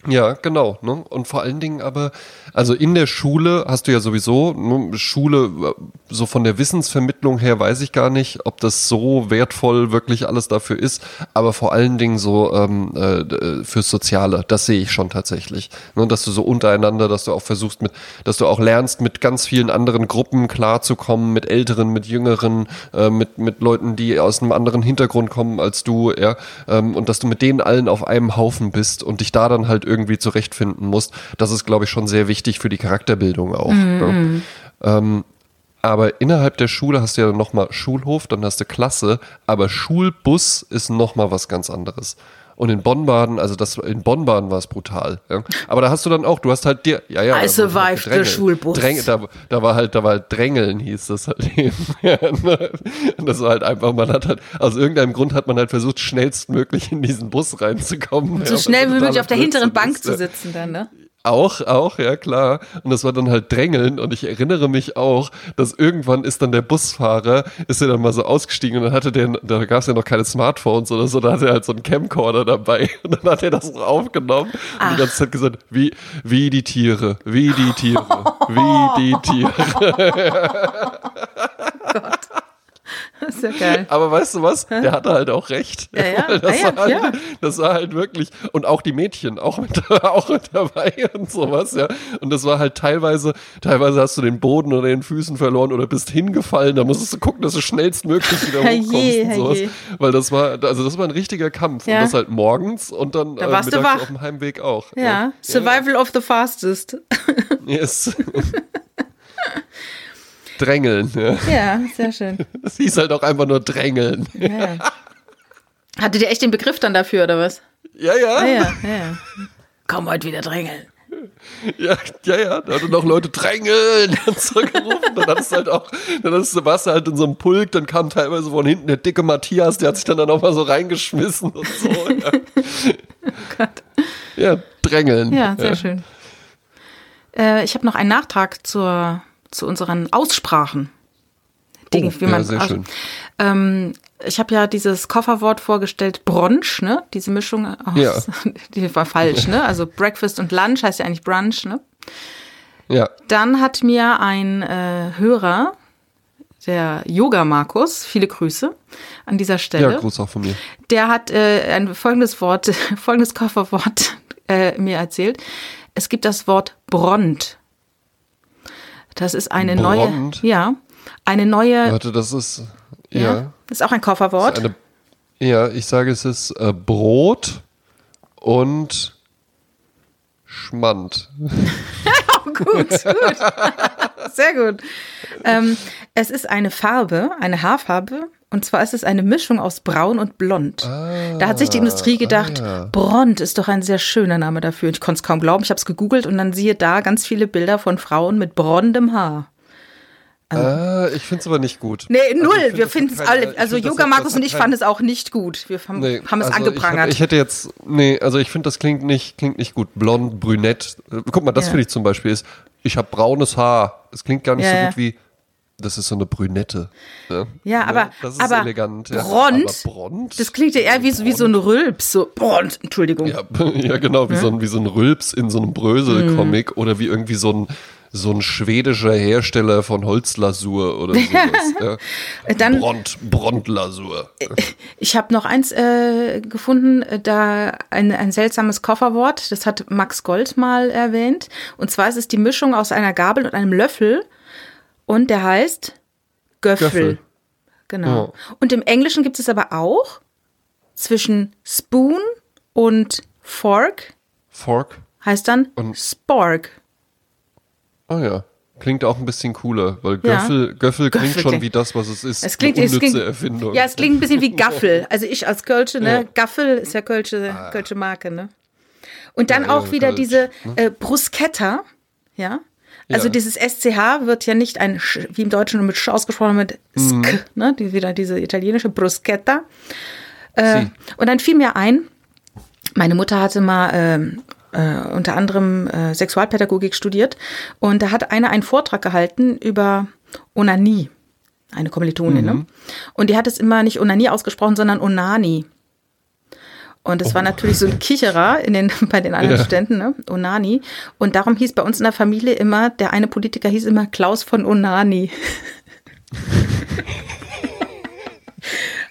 Ja, 0.07 0.33
genau. 0.33 0.77
Ne? 0.81 1.03
Und 1.09 1.27
vor 1.27 1.41
allen 1.41 1.59
Dingen 1.59 1.81
aber, 1.81 2.11
also 2.53 2.73
in 2.73 2.95
der 2.95 3.07
Schule 3.07 3.65
hast 3.67 3.87
du 3.87 3.91
ja 3.91 3.99
sowieso, 3.99 4.53
ne, 4.53 4.97
Schule, 4.97 5.45
äh, 5.45 5.73
so 6.09 6.25
von 6.25 6.43
der 6.43 6.57
Wissensvermittlung 6.57 7.39
her 7.39 7.59
weiß 7.59 7.81
ich 7.81 7.91
gar 7.91 8.09
nicht, 8.09 8.45
ob 8.45 8.59
das 8.59 8.87
so 8.87 9.29
wertvoll 9.29 9.91
wirklich 9.91 10.27
alles 10.27 10.47
dafür 10.47 10.77
ist, 10.77 11.03
aber 11.33 11.53
vor 11.53 11.73
allen 11.73 11.97
Dingen 11.97 12.17
so 12.17 12.53
ähm, 12.53 12.95
äh, 12.95 13.63
fürs 13.63 13.89
Soziale, 13.89 14.43
das 14.47 14.65
sehe 14.65 14.81
ich 14.81 14.91
schon 14.91 15.09
tatsächlich. 15.09 15.69
Ne? 15.95 16.07
Dass 16.07 16.23
du 16.23 16.31
so 16.31 16.43
untereinander, 16.43 17.07
dass 17.07 17.25
du 17.25 17.33
auch 17.33 17.41
versuchst 17.41 17.81
mit, 17.81 17.91
dass 18.23 18.37
du 18.37 18.45
auch 18.47 18.59
lernst, 18.59 19.01
mit 19.01 19.21
ganz 19.21 19.47
vielen 19.47 19.69
anderen 19.69 20.07
Gruppen 20.07 20.47
klarzukommen, 20.47 21.33
mit 21.33 21.49
Älteren, 21.49 21.89
mit 21.89 22.05
Jüngeren, 22.05 22.67
äh, 22.93 23.09
mit, 23.09 23.37
mit 23.37 23.61
Leuten, 23.61 23.95
die 23.95 24.19
aus 24.19 24.41
einem 24.41 24.51
anderen 24.51 24.81
Hintergrund 24.81 25.29
kommen 25.29 25.59
als 25.59 25.83
du, 25.83 26.11
ja, 26.11 26.35
ähm, 26.67 26.95
und 26.95 27.09
dass 27.09 27.19
du 27.19 27.27
mit 27.27 27.41
denen 27.41 27.61
allen 27.61 27.87
auf 27.87 28.05
einem 28.05 28.35
Haufen 28.37 28.71
bist 28.71 29.01
und 29.03 29.21
dich 29.21 29.31
da 29.31 29.49
dann 29.49 29.67
halt 29.67 29.85
irgendwie 29.85 29.94
irgendwie 29.95 30.17
zurechtfinden 30.17 30.87
musst. 30.87 31.13
Das 31.37 31.51
ist, 31.51 31.65
glaube 31.65 31.85
ich, 31.85 31.89
schon 31.89 32.07
sehr 32.07 32.27
wichtig 32.27 32.59
für 32.59 32.69
die 32.69 32.77
Charakterbildung 32.77 33.55
auch. 33.55 33.71
Mhm. 33.71 33.97
Ne? 33.97 34.41
Ähm, 34.83 35.23
aber 35.81 36.19
innerhalb 36.19 36.57
der 36.57 36.67
Schule 36.67 37.01
hast 37.01 37.17
du 37.17 37.21
ja 37.21 37.31
nochmal 37.31 37.67
Schulhof, 37.69 38.25
dann 38.27 38.43
hast 38.43 38.59
du 38.59 38.65
Klasse, 38.65 39.19
aber 39.45 39.69
Schulbus 39.69 40.63
ist 40.63 40.89
nochmal 40.89 41.29
was 41.29 41.47
ganz 41.47 41.69
anderes. 41.69 42.17
Und 42.55 42.69
in 42.69 42.81
Bonn-Baden, 42.81 43.37
also 43.37 43.55
das 43.55 43.77
in 43.77 44.01
Bonn-Baden 44.01 44.49
war 44.49 44.57
es 44.57 44.67
brutal. 44.67 45.19
Ja. 45.29 45.43
Aber 45.67 45.81
da 45.81 45.89
hast 45.89 46.05
du 46.05 46.09
dann 46.09 46.23
auch, 46.23 46.39
du 46.39 46.51
hast 46.51 46.65
halt 46.65 46.85
dir, 46.85 47.03
ja, 47.09 47.21
ja. 47.21 47.43
I 47.43 47.49
survived 47.49 48.07
halt 48.07 48.25
the 48.25 48.31
Schulbus. 48.31 48.79
Dräng, 48.79 49.01
da, 49.05 49.21
da, 49.49 49.61
war 49.61 49.75
halt, 49.75 49.93
da 49.93 50.03
war 50.03 50.11
halt 50.11 50.25
Drängeln, 50.29 50.79
hieß 50.79 51.07
das 51.07 51.27
halt 51.27 51.57
eben. 51.57 51.75
Ne. 52.45 52.69
Und 53.17 53.27
das 53.27 53.39
war 53.39 53.49
halt 53.49 53.63
einfach, 53.63 53.93
man 53.93 54.09
hat 54.09 54.27
halt, 54.27 54.39
aus 54.59 54.75
irgendeinem 54.75 55.13
Grund 55.13 55.33
hat 55.33 55.47
man 55.47 55.57
halt 55.57 55.69
versucht, 55.69 55.99
schnellstmöglich 55.99 56.91
in 56.91 57.01
diesen 57.01 57.29
Bus 57.29 57.59
reinzukommen. 57.59 58.45
So 58.45 58.53
ja, 58.53 58.59
schnell 58.59 58.87
wie 58.89 58.99
möglich 58.99 59.19
auf 59.19 59.27
der 59.27 59.37
hinteren 59.37 59.71
Bank 59.71 60.01
zu 60.01 60.15
sitzen 60.15 60.53
dann, 60.53 60.71
ne? 60.71 60.89
Auch, 61.25 61.61
auch, 61.61 61.97
ja 61.97 62.15
klar. 62.15 62.59
Und 62.83 62.91
das 62.91 63.03
war 63.03 63.13
dann 63.13 63.29
halt 63.29 63.51
Drängeln. 63.51 63.99
Und 63.99 64.13
ich 64.13 64.23
erinnere 64.23 64.69
mich 64.69 64.95
auch, 64.95 65.31
dass 65.55 65.73
irgendwann 65.73 66.23
ist 66.23 66.41
dann 66.41 66.51
der 66.51 66.61
Busfahrer, 66.61 67.45
ist 67.67 67.81
er 67.81 67.87
dann 67.87 68.01
mal 68.01 68.13
so 68.13 68.23
ausgestiegen 68.23 68.77
und 68.77 68.83
dann 68.83 68.93
hatte 68.93 69.11
der, 69.11 69.29
da 69.41 69.65
gab 69.65 69.79
es 69.79 69.87
ja 69.87 69.93
noch 69.93 70.03
keine 70.03 70.23
Smartphones 70.23 70.91
oder 70.91 71.07
so, 71.07 71.19
da 71.19 71.33
hatte 71.33 71.47
er 71.47 71.53
halt 71.53 71.65
so 71.65 71.71
einen 71.71 71.83
Camcorder 71.83 72.45
dabei. 72.45 72.89
Und 73.03 73.23
dann 73.23 73.31
hat 73.31 73.43
er 73.43 73.51
das 73.51 73.73
aufgenommen 73.73 74.51
Ach. 74.79 74.89
und 74.89 74.95
die 74.95 74.99
ganze 74.99 75.15
Zeit 75.15 75.31
gesagt, 75.31 75.59
wie, 75.69 75.91
wie 76.23 76.49
die 76.49 76.63
Tiere, 76.63 77.17
wie 77.23 77.51
die 77.51 77.71
Tiere, 77.73 78.05
wie 78.47 79.01
die 79.01 79.15
Tiere. 79.21 79.53
Ist 83.35 83.43
ja 83.43 83.51
geil. 83.51 83.85
Aber 83.89 84.11
weißt 84.11 84.35
du 84.35 84.41
was? 84.41 84.67
Der 84.67 84.91
hatte 84.91 85.11
halt 85.11 85.29
auch 85.29 85.49
recht. 85.49 85.89
Ja, 85.95 86.05
ja. 86.05 86.25
Das, 86.45 86.51
ah, 86.51 86.55
ja, 86.55 86.75
war 86.75 86.83
halt, 86.83 86.91
ja. 86.91 87.11
das 87.41 87.57
war 87.57 87.73
halt 87.73 87.93
wirklich, 87.93 88.29
und 88.51 88.65
auch 88.65 88.81
die 88.81 88.93
Mädchen, 88.93 89.39
auch 89.39 89.57
mit, 89.57 89.89
auch 90.03 90.29
mit 90.29 90.49
dabei 90.53 90.93
und 91.13 91.31
sowas, 91.31 91.73
ja. 91.73 91.87
Und 92.19 92.29
das 92.29 92.43
war 92.43 92.59
halt 92.59 92.75
teilweise, 92.75 93.33
teilweise 93.61 94.01
hast 94.01 94.17
du 94.17 94.21
den 94.21 94.39
Boden 94.39 94.73
oder 94.73 94.87
den 94.87 95.03
Füßen 95.03 95.37
verloren 95.37 95.71
oder 95.71 95.87
bist 95.87 96.09
hingefallen, 96.09 96.75
da 96.75 96.83
musstest 96.83 97.13
du 97.13 97.19
gucken, 97.19 97.41
dass 97.41 97.53
du 97.53 97.61
schnellstmöglich 97.61 98.47
wieder 98.47 98.59
hochkommst 98.63 98.93
je, 98.93 99.23
und 99.23 99.35
sowas. 99.35 99.59
Je. 99.59 99.69
Weil 99.97 100.11
das 100.11 100.31
war, 100.31 100.63
also 100.63 100.83
das 100.83 100.97
war 100.97 101.05
ein 101.05 101.11
richtiger 101.11 101.49
Kampf. 101.49 101.87
Und 101.87 101.93
das 101.93 102.13
halt 102.13 102.29
morgens 102.29 102.91
und 102.91 103.15
dann 103.15 103.35
da 103.35 103.47
äh, 103.47 103.51
wach. 103.51 103.95
auf 103.95 104.07
dem 104.07 104.21
Heimweg 104.21 104.59
auch. 104.59 104.87
Ja, 104.95 105.03
ja. 105.03 105.33
Survival 105.41 105.95
of 105.95 106.11
the 106.13 106.21
fastest. 106.21 106.97
Yes. 107.65 108.15
Drängeln. 110.57 111.11
Ja. 111.15 111.37
ja, 111.49 111.81
sehr 111.95 112.11
schön. 112.11 112.37
Das 112.61 112.77
hieß 112.77 112.97
halt 112.97 113.11
auch 113.11 113.23
einfach 113.23 113.45
nur 113.45 113.59
Drängeln. 113.59 114.27
Ja. 114.33 114.77
Hattet 115.99 116.21
ihr 116.21 116.29
echt 116.29 116.41
den 116.41 116.51
Begriff 116.51 116.79
dann 116.79 116.93
dafür, 116.93 117.23
oder 117.23 117.39
was? 117.39 117.61
Ja, 117.93 118.15
ja. 118.17 118.35
Ah, 118.35 118.45
ja, 118.45 118.73
ja. 118.83 119.17
Komm 119.87 120.09
heute 120.09 120.27
wieder 120.27 120.41
drängeln. 120.41 120.87
Ja, 121.77 121.97
ja, 122.23 122.37
ja, 122.37 122.61
da 122.61 122.73
hatten 122.73 122.91
noch 122.91 123.05
Leute 123.05 123.29
drängeln 123.29 124.17
und 124.25 124.39
so 124.39 124.59
gerufen. 124.59 125.15
Dann 125.15 125.25
hattest 125.27 125.51
du 125.51 125.55
halt 125.55 125.69
auch, 125.69 125.89
dann 126.21 126.33
hast 126.33 126.55
du, 126.55 126.63
halt 126.65 127.07
in 127.07 127.15
so 127.15 127.23
einem 127.23 127.35
Pulk, 127.37 127.71
dann 127.71 127.85
kam 127.85 128.09
teilweise 128.09 128.49
von 128.49 128.65
hinten 128.65 128.87
der 128.87 128.97
dicke 128.97 129.23
Matthias, 129.23 129.77
der 129.77 129.89
hat 129.89 129.95
sich 129.95 130.05
dann, 130.05 130.17
dann 130.17 130.29
auch 130.29 130.41
mal 130.41 130.53
so 130.53 130.63
reingeschmissen 130.63 131.51
und 131.51 131.67
so. 131.67 131.89
Ja, 131.89 132.31
oh 133.25 133.31
Gott. 133.57 133.83
ja 134.35 134.57
drängeln. 134.81 135.33
Ja, 135.33 135.55
sehr 135.57 135.69
ja. 135.69 135.75
schön. 135.75 136.03
Äh, 137.37 137.63
ich 137.63 137.75
habe 137.75 137.85
noch 137.85 137.95
einen 137.95 138.09
Nachtrag 138.09 138.65
zur 138.65 139.21
zu 139.55 139.67
unseren 139.67 140.11
Aussprachen. 140.13 140.89
Dinge, 141.93 142.07
oh, 142.15 142.19
wie 142.21 142.25
man, 142.25 142.43
ja, 142.43 142.67
sehr. 142.67 142.79
Ähm, 143.39 143.93
ich 144.25 144.39
habe 144.39 144.53
ja 144.55 144.65
dieses 144.67 145.07
Kofferwort 145.07 145.59
vorgestellt, 145.59 146.25
Brunch, 146.25 146.81
ne? 146.81 147.03
Diese 147.13 147.31
Mischung 147.31 147.65
aus, 147.65 147.95
Ja. 147.95 148.13
die 148.73 148.93
war 148.95 149.05
falsch, 149.05 149.47
ne? 149.47 149.63
Also 149.63 149.85
Breakfast 149.85 150.39
und 150.39 150.51
Lunch 150.51 150.83
heißt 150.83 150.99
ja 150.99 151.05
eigentlich 151.05 151.21
Brunch, 151.23 151.65
ne? 151.65 151.79
Ja. 152.87 153.09
Dann 153.27 153.61
hat 153.61 153.83
mir 153.83 154.19
ein 154.19 154.61
äh, 154.61 155.11
Hörer, 155.17 155.73
der 156.65 157.03
Yoga 157.05 157.45
Markus, 157.45 158.03
viele 158.05 158.27
Grüße 158.27 158.75
an 159.27 159.37
dieser 159.37 159.55
Ja, 159.55 159.59
Stelle. 159.59 159.95
Gruß 159.97 160.19
auch 160.19 160.29
von 160.29 160.41
mir. 160.41 160.55
der 160.89 161.07
hat 161.07 161.29
äh, 161.29 161.71
ein 161.73 161.93
folgendes 161.93 162.41
Wort, 162.41 162.67
folgendes 162.97 163.35
Kofferwort 163.35 164.17
äh, 164.47 164.75
mir 164.79 164.97
erzählt. 164.97 165.37
Es 165.93 166.09
gibt 166.09 166.25
das 166.25 166.47
Wort 166.47 166.75
Bront. 166.87 167.57
Das 169.15 169.33
ist 169.33 169.51
eine 169.51 169.75
Bront? 169.75 170.41
neue, 170.43 170.49
ja, 170.49 170.75
eine 171.25 171.45
neue, 171.45 171.91
Warte, 171.91 172.11
das 172.11 172.31
ist. 172.33 172.63
ja, 173.09 173.21
Ja. 173.21 173.53
ist 173.69 173.81
auch 173.83 173.91
ein 173.91 174.01
Kofferwort. 174.01 174.59
Eine, 174.59 174.75
ja, 175.39 175.67
ich 175.69 175.85
sage, 175.85 176.11
es 176.11 176.25
ist 176.25 176.51
äh, 176.51 176.73
Brot 176.73 177.61
und 178.35 179.15
Schmand. 180.45 181.29
gut, 182.45 182.57
gut. 182.65 182.87
Sehr 184.33 184.53
gut. 184.53 184.81
Ähm, 185.43 185.77
es 186.13 186.29
ist 186.29 186.49
eine 186.49 186.71
Farbe, 186.71 187.31
eine 187.39 187.61
Haarfarbe. 187.61 188.27
Und 188.55 188.63
zwar 188.63 188.81
ist 188.81 188.93
es 188.93 189.03
eine 189.03 189.21
Mischung 189.21 189.59
aus 189.59 189.81
Braun 189.81 190.17
und 190.17 190.37
Blond. 190.37 190.83
da 190.85 191.45
hat 191.45 191.59
sich 191.59 191.67
die 191.69 191.77
Industrie 191.79 192.17
gedacht, 192.17 192.61
ah, 192.61 192.65
ja. 192.65 192.85
Blond 192.85 193.41
ist 193.41 193.57
doch 193.57 193.67
ein 193.67 193.81
sehr 193.81 193.97
schöner 193.99 194.37
Name 194.37 194.61
dafür. 194.61 194.89
Ich 194.91 195.01
konnte 195.01 195.19
es 195.19 195.23
kaum 195.23 195.41
glauben. 195.41 195.61
Ich 195.65 195.69
habe 195.71 195.77
es 195.77 195.83
gegoogelt 195.83 196.25
und 196.25 196.37
dann 196.37 196.53
siehe 196.53 196.73
da 196.73 197.01
ganz 197.01 197.27
viele 197.27 197.47
Bilder 197.47 197.79
von 197.79 197.97
Frauen 197.97 198.37
mit 198.37 198.55
blondem 198.55 199.11
Haar. 199.11 199.51
Ah, 200.49 201.07
ich 201.13 201.23
finde 201.23 201.41
es 201.41 201.47
aber 201.47 201.59
nicht 201.59 201.81
gut. 201.81 202.05
Nee, 202.07 202.19
Also 202.31 202.43
null. 202.45 202.55
ich 202.55 202.61
find, 202.63 202.77
wir 202.77 202.83
das 202.85 202.91
finden 202.93 203.13
es 203.15 203.19
alle. 203.19 203.47
Also 203.57 203.75
find, 203.75 203.85
das 203.85 203.91
Yoga 203.91 204.03
hat- 204.03 204.09
Markus 204.09 204.27
das 204.27 204.35
und 204.37 204.43
ich 204.45 204.55
fanden 204.55 204.73
es 204.73 204.83
auch 204.83 205.01
nicht 205.01 205.31
gut. 205.31 205.65
Wir 205.67 205.79
haben, 205.85 205.99
Nee, 205.99 206.21
haben 206.25 206.39
es 206.39 206.47
also 206.47 206.57
angeprangert. 206.59 207.09
Ich, 207.09 207.15
hab- 207.15 207.15
ich 207.15 207.19
hätte 207.19 207.35
jetzt, 207.35 207.69
nee, 207.85 208.17
also 208.21 208.37
ich 208.37 208.49
finde, 208.51 208.67
das 208.67 208.79
klingt 208.79 209.03
nicht, 209.03 209.37
klingt 209.37 209.57
nicht 209.57 209.73
gut. 209.73 209.89
Blond, 209.95 210.39
brünett. 210.39 210.95
Äh, 211.11 211.23
Guck 211.29 211.43
mal, 211.43 211.51
das 211.51 211.65
Ja. 211.65 211.71
finde 211.71 211.81
ich 211.81 211.89
zum 211.89 212.03
Beispiel 212.03 212.31
ist, 212.31 212.45
ich 212.83 212.95
habe 212.95 213.07
braunes 213.11 213.57
Haar. 213.57 214.07
Es 214.13 214.23
klingt 214.23 214.43
gar 214.45 214.55
nicht 214.55 214.65
Ja, 214.65 214.81
so 214.83 214.87
gut 214.87 214.97
wie, 214.97 215.15
das 215.77 215.97
ist 215.97 216.07
so 216.07 216.15
eine 216.15 216.25
Brünette. 216.25 216.89
Ja, 217.29 217.45
Ja, 217.63 217.79
Ne? 217.79 217.87
aber- 217.87 218.09
das 218.21 218.35
ist 218.35 218.41
aber 218.41 218.61
elegant. 218.61 219.09
Ja. 219.09 219.23
Brond, 219.23 219.63
aber 219.83 219.93
Brond? 219.93 220.39
das 220.39 220.53
klingt 220.53 220.73
ja 220.75 220.81
eher 220.81 221.03
wie, 221.03 221.11
so- 221.11 221.25
wie 221.25 221.33
so 221.33 221.45
ein 221.45 221.55
Rülps. 221.55 222.11
So, 222.13 222.25
Blond, 222.33 222.79
Entschuldigung. 222.81 223.27
Ja, 223.27 223.41
ja 223.75 223.97
genau, 223.97 224.29
wie, 224.29 224.37
so 224.37 224.47
ein, 224.47 224.61
wie 224.61 224.67
so 224.67 224.79
ein 224.79 224.85
Rülps 224.85 225.33
in 225.33 225.49
so 225.49 225.59
einem 225.59 225.73
Brösel-Comic 225.73 226.77
oder 226.77 226.97
wie 226.99 227.05
irgendwie 227.07 227.35
so 227.35 227.51
ein, 227.51 227.67
so 228.11 228.31
ein 228.31 228.41
schwedischer 228.41 229.11
Hersteller 229.13 229.83
von 229.83 230.05
Holzlasur 230.05 230.97
oder 231.01 231.13
sowas. 231.19 231.97
ja. 232.47 232.53
Dann- 232.55 232.79
Brond, 232.79 233.17
Brondlasur. 233.29 234.29
Ich 234.97 235.17
habe 235.17 235.33
noch 235.33 235.43
eins 235.43 235.73
äh, 235.73 236.39
gefunden, 236.41 237.01
äh, 237.01 237.19
da 237.19 237.77
ein, 237.89 238.13
ein 238.13 238.31
seltsames 238.31 238.81
Kofferwort, 238.81 239.51
das 239.51 239.65
hat 239.65 239.85
Max 239.91 240.23
Gold 240.23 240.55
mal 240.55 240.89
erwähnt. 240.89 241.49
Und 241.75 241.91
zwar 241.91 242.07
ist 242.07 242.15
es 242.15 242.29
die 242.29 242.37
Mischung 242.37 242.73
aus 242.73 242.93
einer 242.93 243.11
Gabel 243.11 243.43
und 243.45 243.53
einem 243.53 243.73
Löffel 243.73 244.23
und 245.05 245.29
der 245.29 245.43
heißt 245.43 245.93
Göffel. 246.61 246.85
Göffel. 246.89 247.19
Genau. 247.87 248.33
Und 248.59 248.73
im 248.73 248.81
Englischen 248.81 249.23
gibt 249.23 249.37
es 249.39 249.47
aber 249.49 249.71
auch 249.71 250.21
zwischen 250.95 251.55
Spoon 251.63 252.19
und 252.73 253.21
Fork 253.41 254.13
Fork. 254.49 254.97
heißt 255.23 255.47
dann 255.47 255.67
Und- 255.75 255.95
Spork. 255.97 256.69
Oh 258.09 258.17
ja. 258.17 258.43
Klingt 258.79 259.05
auch 259.05 259.17
ein 259.17 259.25
bisschen 259.25 259.53
cooler, 259.53 259.99
weil 260.01 260.19
Ja. 260.23 260.39
Göffel, 260.41 260.75
Göffel 260.75 261.09
klingt 261.09 261.27
Göffel 261.27 261.41
schon 261.43 261.51
klingt- 261.51 261.63
wie 261.63 261.69
das, 261.69 261.95
was 261.95 262.07
es 262.09 262.23
ist. 262.25 262.43
Es 262.43 262.57
klingt, 262.57 262.75
eine 262.77 262.87
es 262.87 262.93
unnütze 262.93 263.11
klingt, 263.13 263.25
Erfindung. 263.27 263.73
Ja, 263.73 263.85
es 263.85 263.95
klingt 263.95 264.17
ein 264.17 264.19
bisschen 264.19 264.41
wie 264.41 264.51
Gaffel. 264.51 265.07
Also 265.09 265.25
ich 265.25 265.47
als 265.47 265.63
Kölsche, 265.63 266.01
ne? 266.01 266.09
Ja. 266.11 266.23
Gaffel 266.33 266.79
ist 266.79 266.93
ja 266.93 267.01
Kölsche, 267.01 267.55
Kölsche 267.71 267.95
Marke, 267.95 268.31
ne? 268.31 268.49
Und 269.33 269.49
dann 269.49 269.63
Ja, 269.63 269.67
ja, 269.69 269.77
auch 269.77 269.91
wieder 269.91 270.07
Kölsch, 270.09 270.17
diese 270.17 270.49
äh, 270.75 270.89
Bruschetta, 270.89 271.83
ja? 272.35 272.59
Also 273.11 273.29
dieses 273.29 273.55
SCH 273.55 274.25
wird 274.25 274.45
ja 274.45 274.55
nicht 274.55 274.79
ein, 274.79 274.99
Sch, 274.99 275.19
wie 275.31 275.43
im 275.43 275.49
Deutschen 275.49 275.85
mit 275.85 275.95
Sch 275.95 276.09
ausgesprochen, 276.09 276.55
mit 276.55 276.79
Mhm. 276.95 277.23
Sk, 277.23 277.45
ne? 277.55 277.75
Die, 277.77 277.93
wieder 277.93 278.13
diese 278.13 278.39
italienische 278.39 278.89
Bruschetta. 278.89 279.61
Äh, 280.53 280.81
Sie. 280.81 280.91
und 281.17 281.27
dann 281.27 281.39
fiel 281.39 281.55
mir 281.55 281.75
ein, 281.75 282.07
meine 282.95 283.13
Mutter 283.15 283.39
hatte 283.41 283.61
mal 283.61 283.91
ähm, 283.93 284.41
äh, 284.71 285.07
unter 285.09 285.35
anderem 285.35 285.87
äh, 285.87 286.13
Sexualpädagogik 286.15 286.95
studiert 286.95 287.37
und 287.79 288.01
da 288.01 288.11
hat 288.11 288.31
einer 288.31 288.49
einen 288.49 288.63
Vortrag 288.63 289.01
gehalten 289.01 289.57
über 289.57 290.07
Onanie, 290.55 291.09
eine 291.73 291.89
Kommilitonin. 291.89 292.45
Ne? 292.45 292.65
Und 293.13 293.29
die 293.29 293.37
hat 293.37 293.47
es 293.47 293.57
immer 293.57 293.83
nicht 293.83 293.99
Onanie 293.99 294.29
ausgesprochen, 294.29 294.75
sondern 294.75 294.99
Onani. 295.01 295.65
Und 297.05 297.21
es 297.21 297.35
war 297.35 297.41
natürlich 297.43 297.77
so 297.77 297.85
ein 297.85 297.99
Kicherer 297.99 298.59
in 298.65 298.73
den, 298.73 298.91
bei 299.09 299.21
den 299.21 299.33
anderen 299.35 299.57
Ja. 299.57 299.63
Studenten, 299.63 299.97
ne? 299.97 300.15
Onani. 300.29 300.81
Und 301.19 301.35
darum 301.35 301.55
hieß 301.55 301.73
bei 301.73 301.83
uns 301.83 301.99
in 301.99 302.03
der 302.03 302.11
Familie 302.13 302.53
immer, 302.55 302.89
der 302.89 303.13
eine 303.13 303.27
Politiker 303.27 303.69
hieß 303.69 303.85
immer 303.85 304.07
Klaus 304.07 304.41
von 304.43 304.65
Onani. 304.65 305.29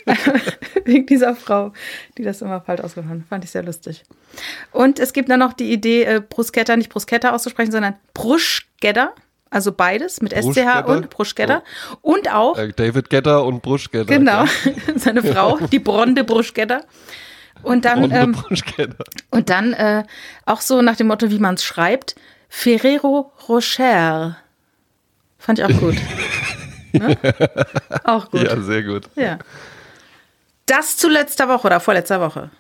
Wegen 0.85 1.07
dieser 1.07 1.35
Frau, 1.35 1.73
die 2.19 2.23
das 2.25 2.43
immer 2.43 2.61
falsch 2.61 2.81
ausgesprochen 2.83 3.21
hat. 3.23 3.29
Fand 3.29 3.45
ich 3.45 3.51
sehr 3.51 3.63
lustig. 3.63 4.03
Und 4.73 4.99
es 4.99 5.13
gibt 5.13 5.31
dann 5.31 5.39
noch 5.41 5.53
die 5.55 5.73
Idee, 5.73 6.03
äh, 6.05 6.21
Bruschetta 6.21 6.77
nicht 6.77 6.91
Bruschetta 6.91 7.31
auszusprechen, 7.31 7.73
sondern 7.73 7.95
Bruschgedda. 8.13 9.15
Also 9.51 9.71
beides 9.73 10.21
mit 10.21 10.33
SCH 10.33 10.85
und 10.87 11.11
Bruschgedda. 11.11 11.63
Und 12.03 12.31
auch, 12.33 12.59
Äh, 12.59 12.73
David 12.75 13.09
Getter 13.09 13.45
und 13.45 13.63
Bruschgetter. 13.63 14.05
genau, 14.07 14.45
seine 14.97 15.23
Frau, 15.23 15.59
die 15.71 15.79
Bronde 15.79 16.25
Bruschgedda. 16.25 16.81
Und 17.63 17.85
dann, 17.85 18.11
ähm, 18.11 18.37
und 19.31 19.49
dann 19.49 19.73
äh, 19.73 20.05
auch 20.45 20.61
so 20.61 20.83
nach 20.83 20.97
dem 20.97 21.07
Motto, 21.07 21.31
wie 21.31 21.39
man 21.39 21.55
es 21.55 21.65
schreibt, 21.65 22.15
Ferrero 22.49 23.33
Rocher. 23.49 24.37
Fand 25.39 25.59
ich 25.59 25.65
auch 25.65 25.81
gut. 25.81 25.97
ne? 26.93 27.17
Auch 28.05 28.31
gut. 28.31 28.43
Ja, 28.43 28.61
sehr 28.61 28.83
gut. 28.83 29.09
Ja. 29.17 29.39
Das 30.67 30.97
zu 30.97 31.09
letzter 31.09 31.49
Woche 31.49 31.67
oder 31.67 31.81
vorletzter 31.81 32.21
Woche. 32.21 32.51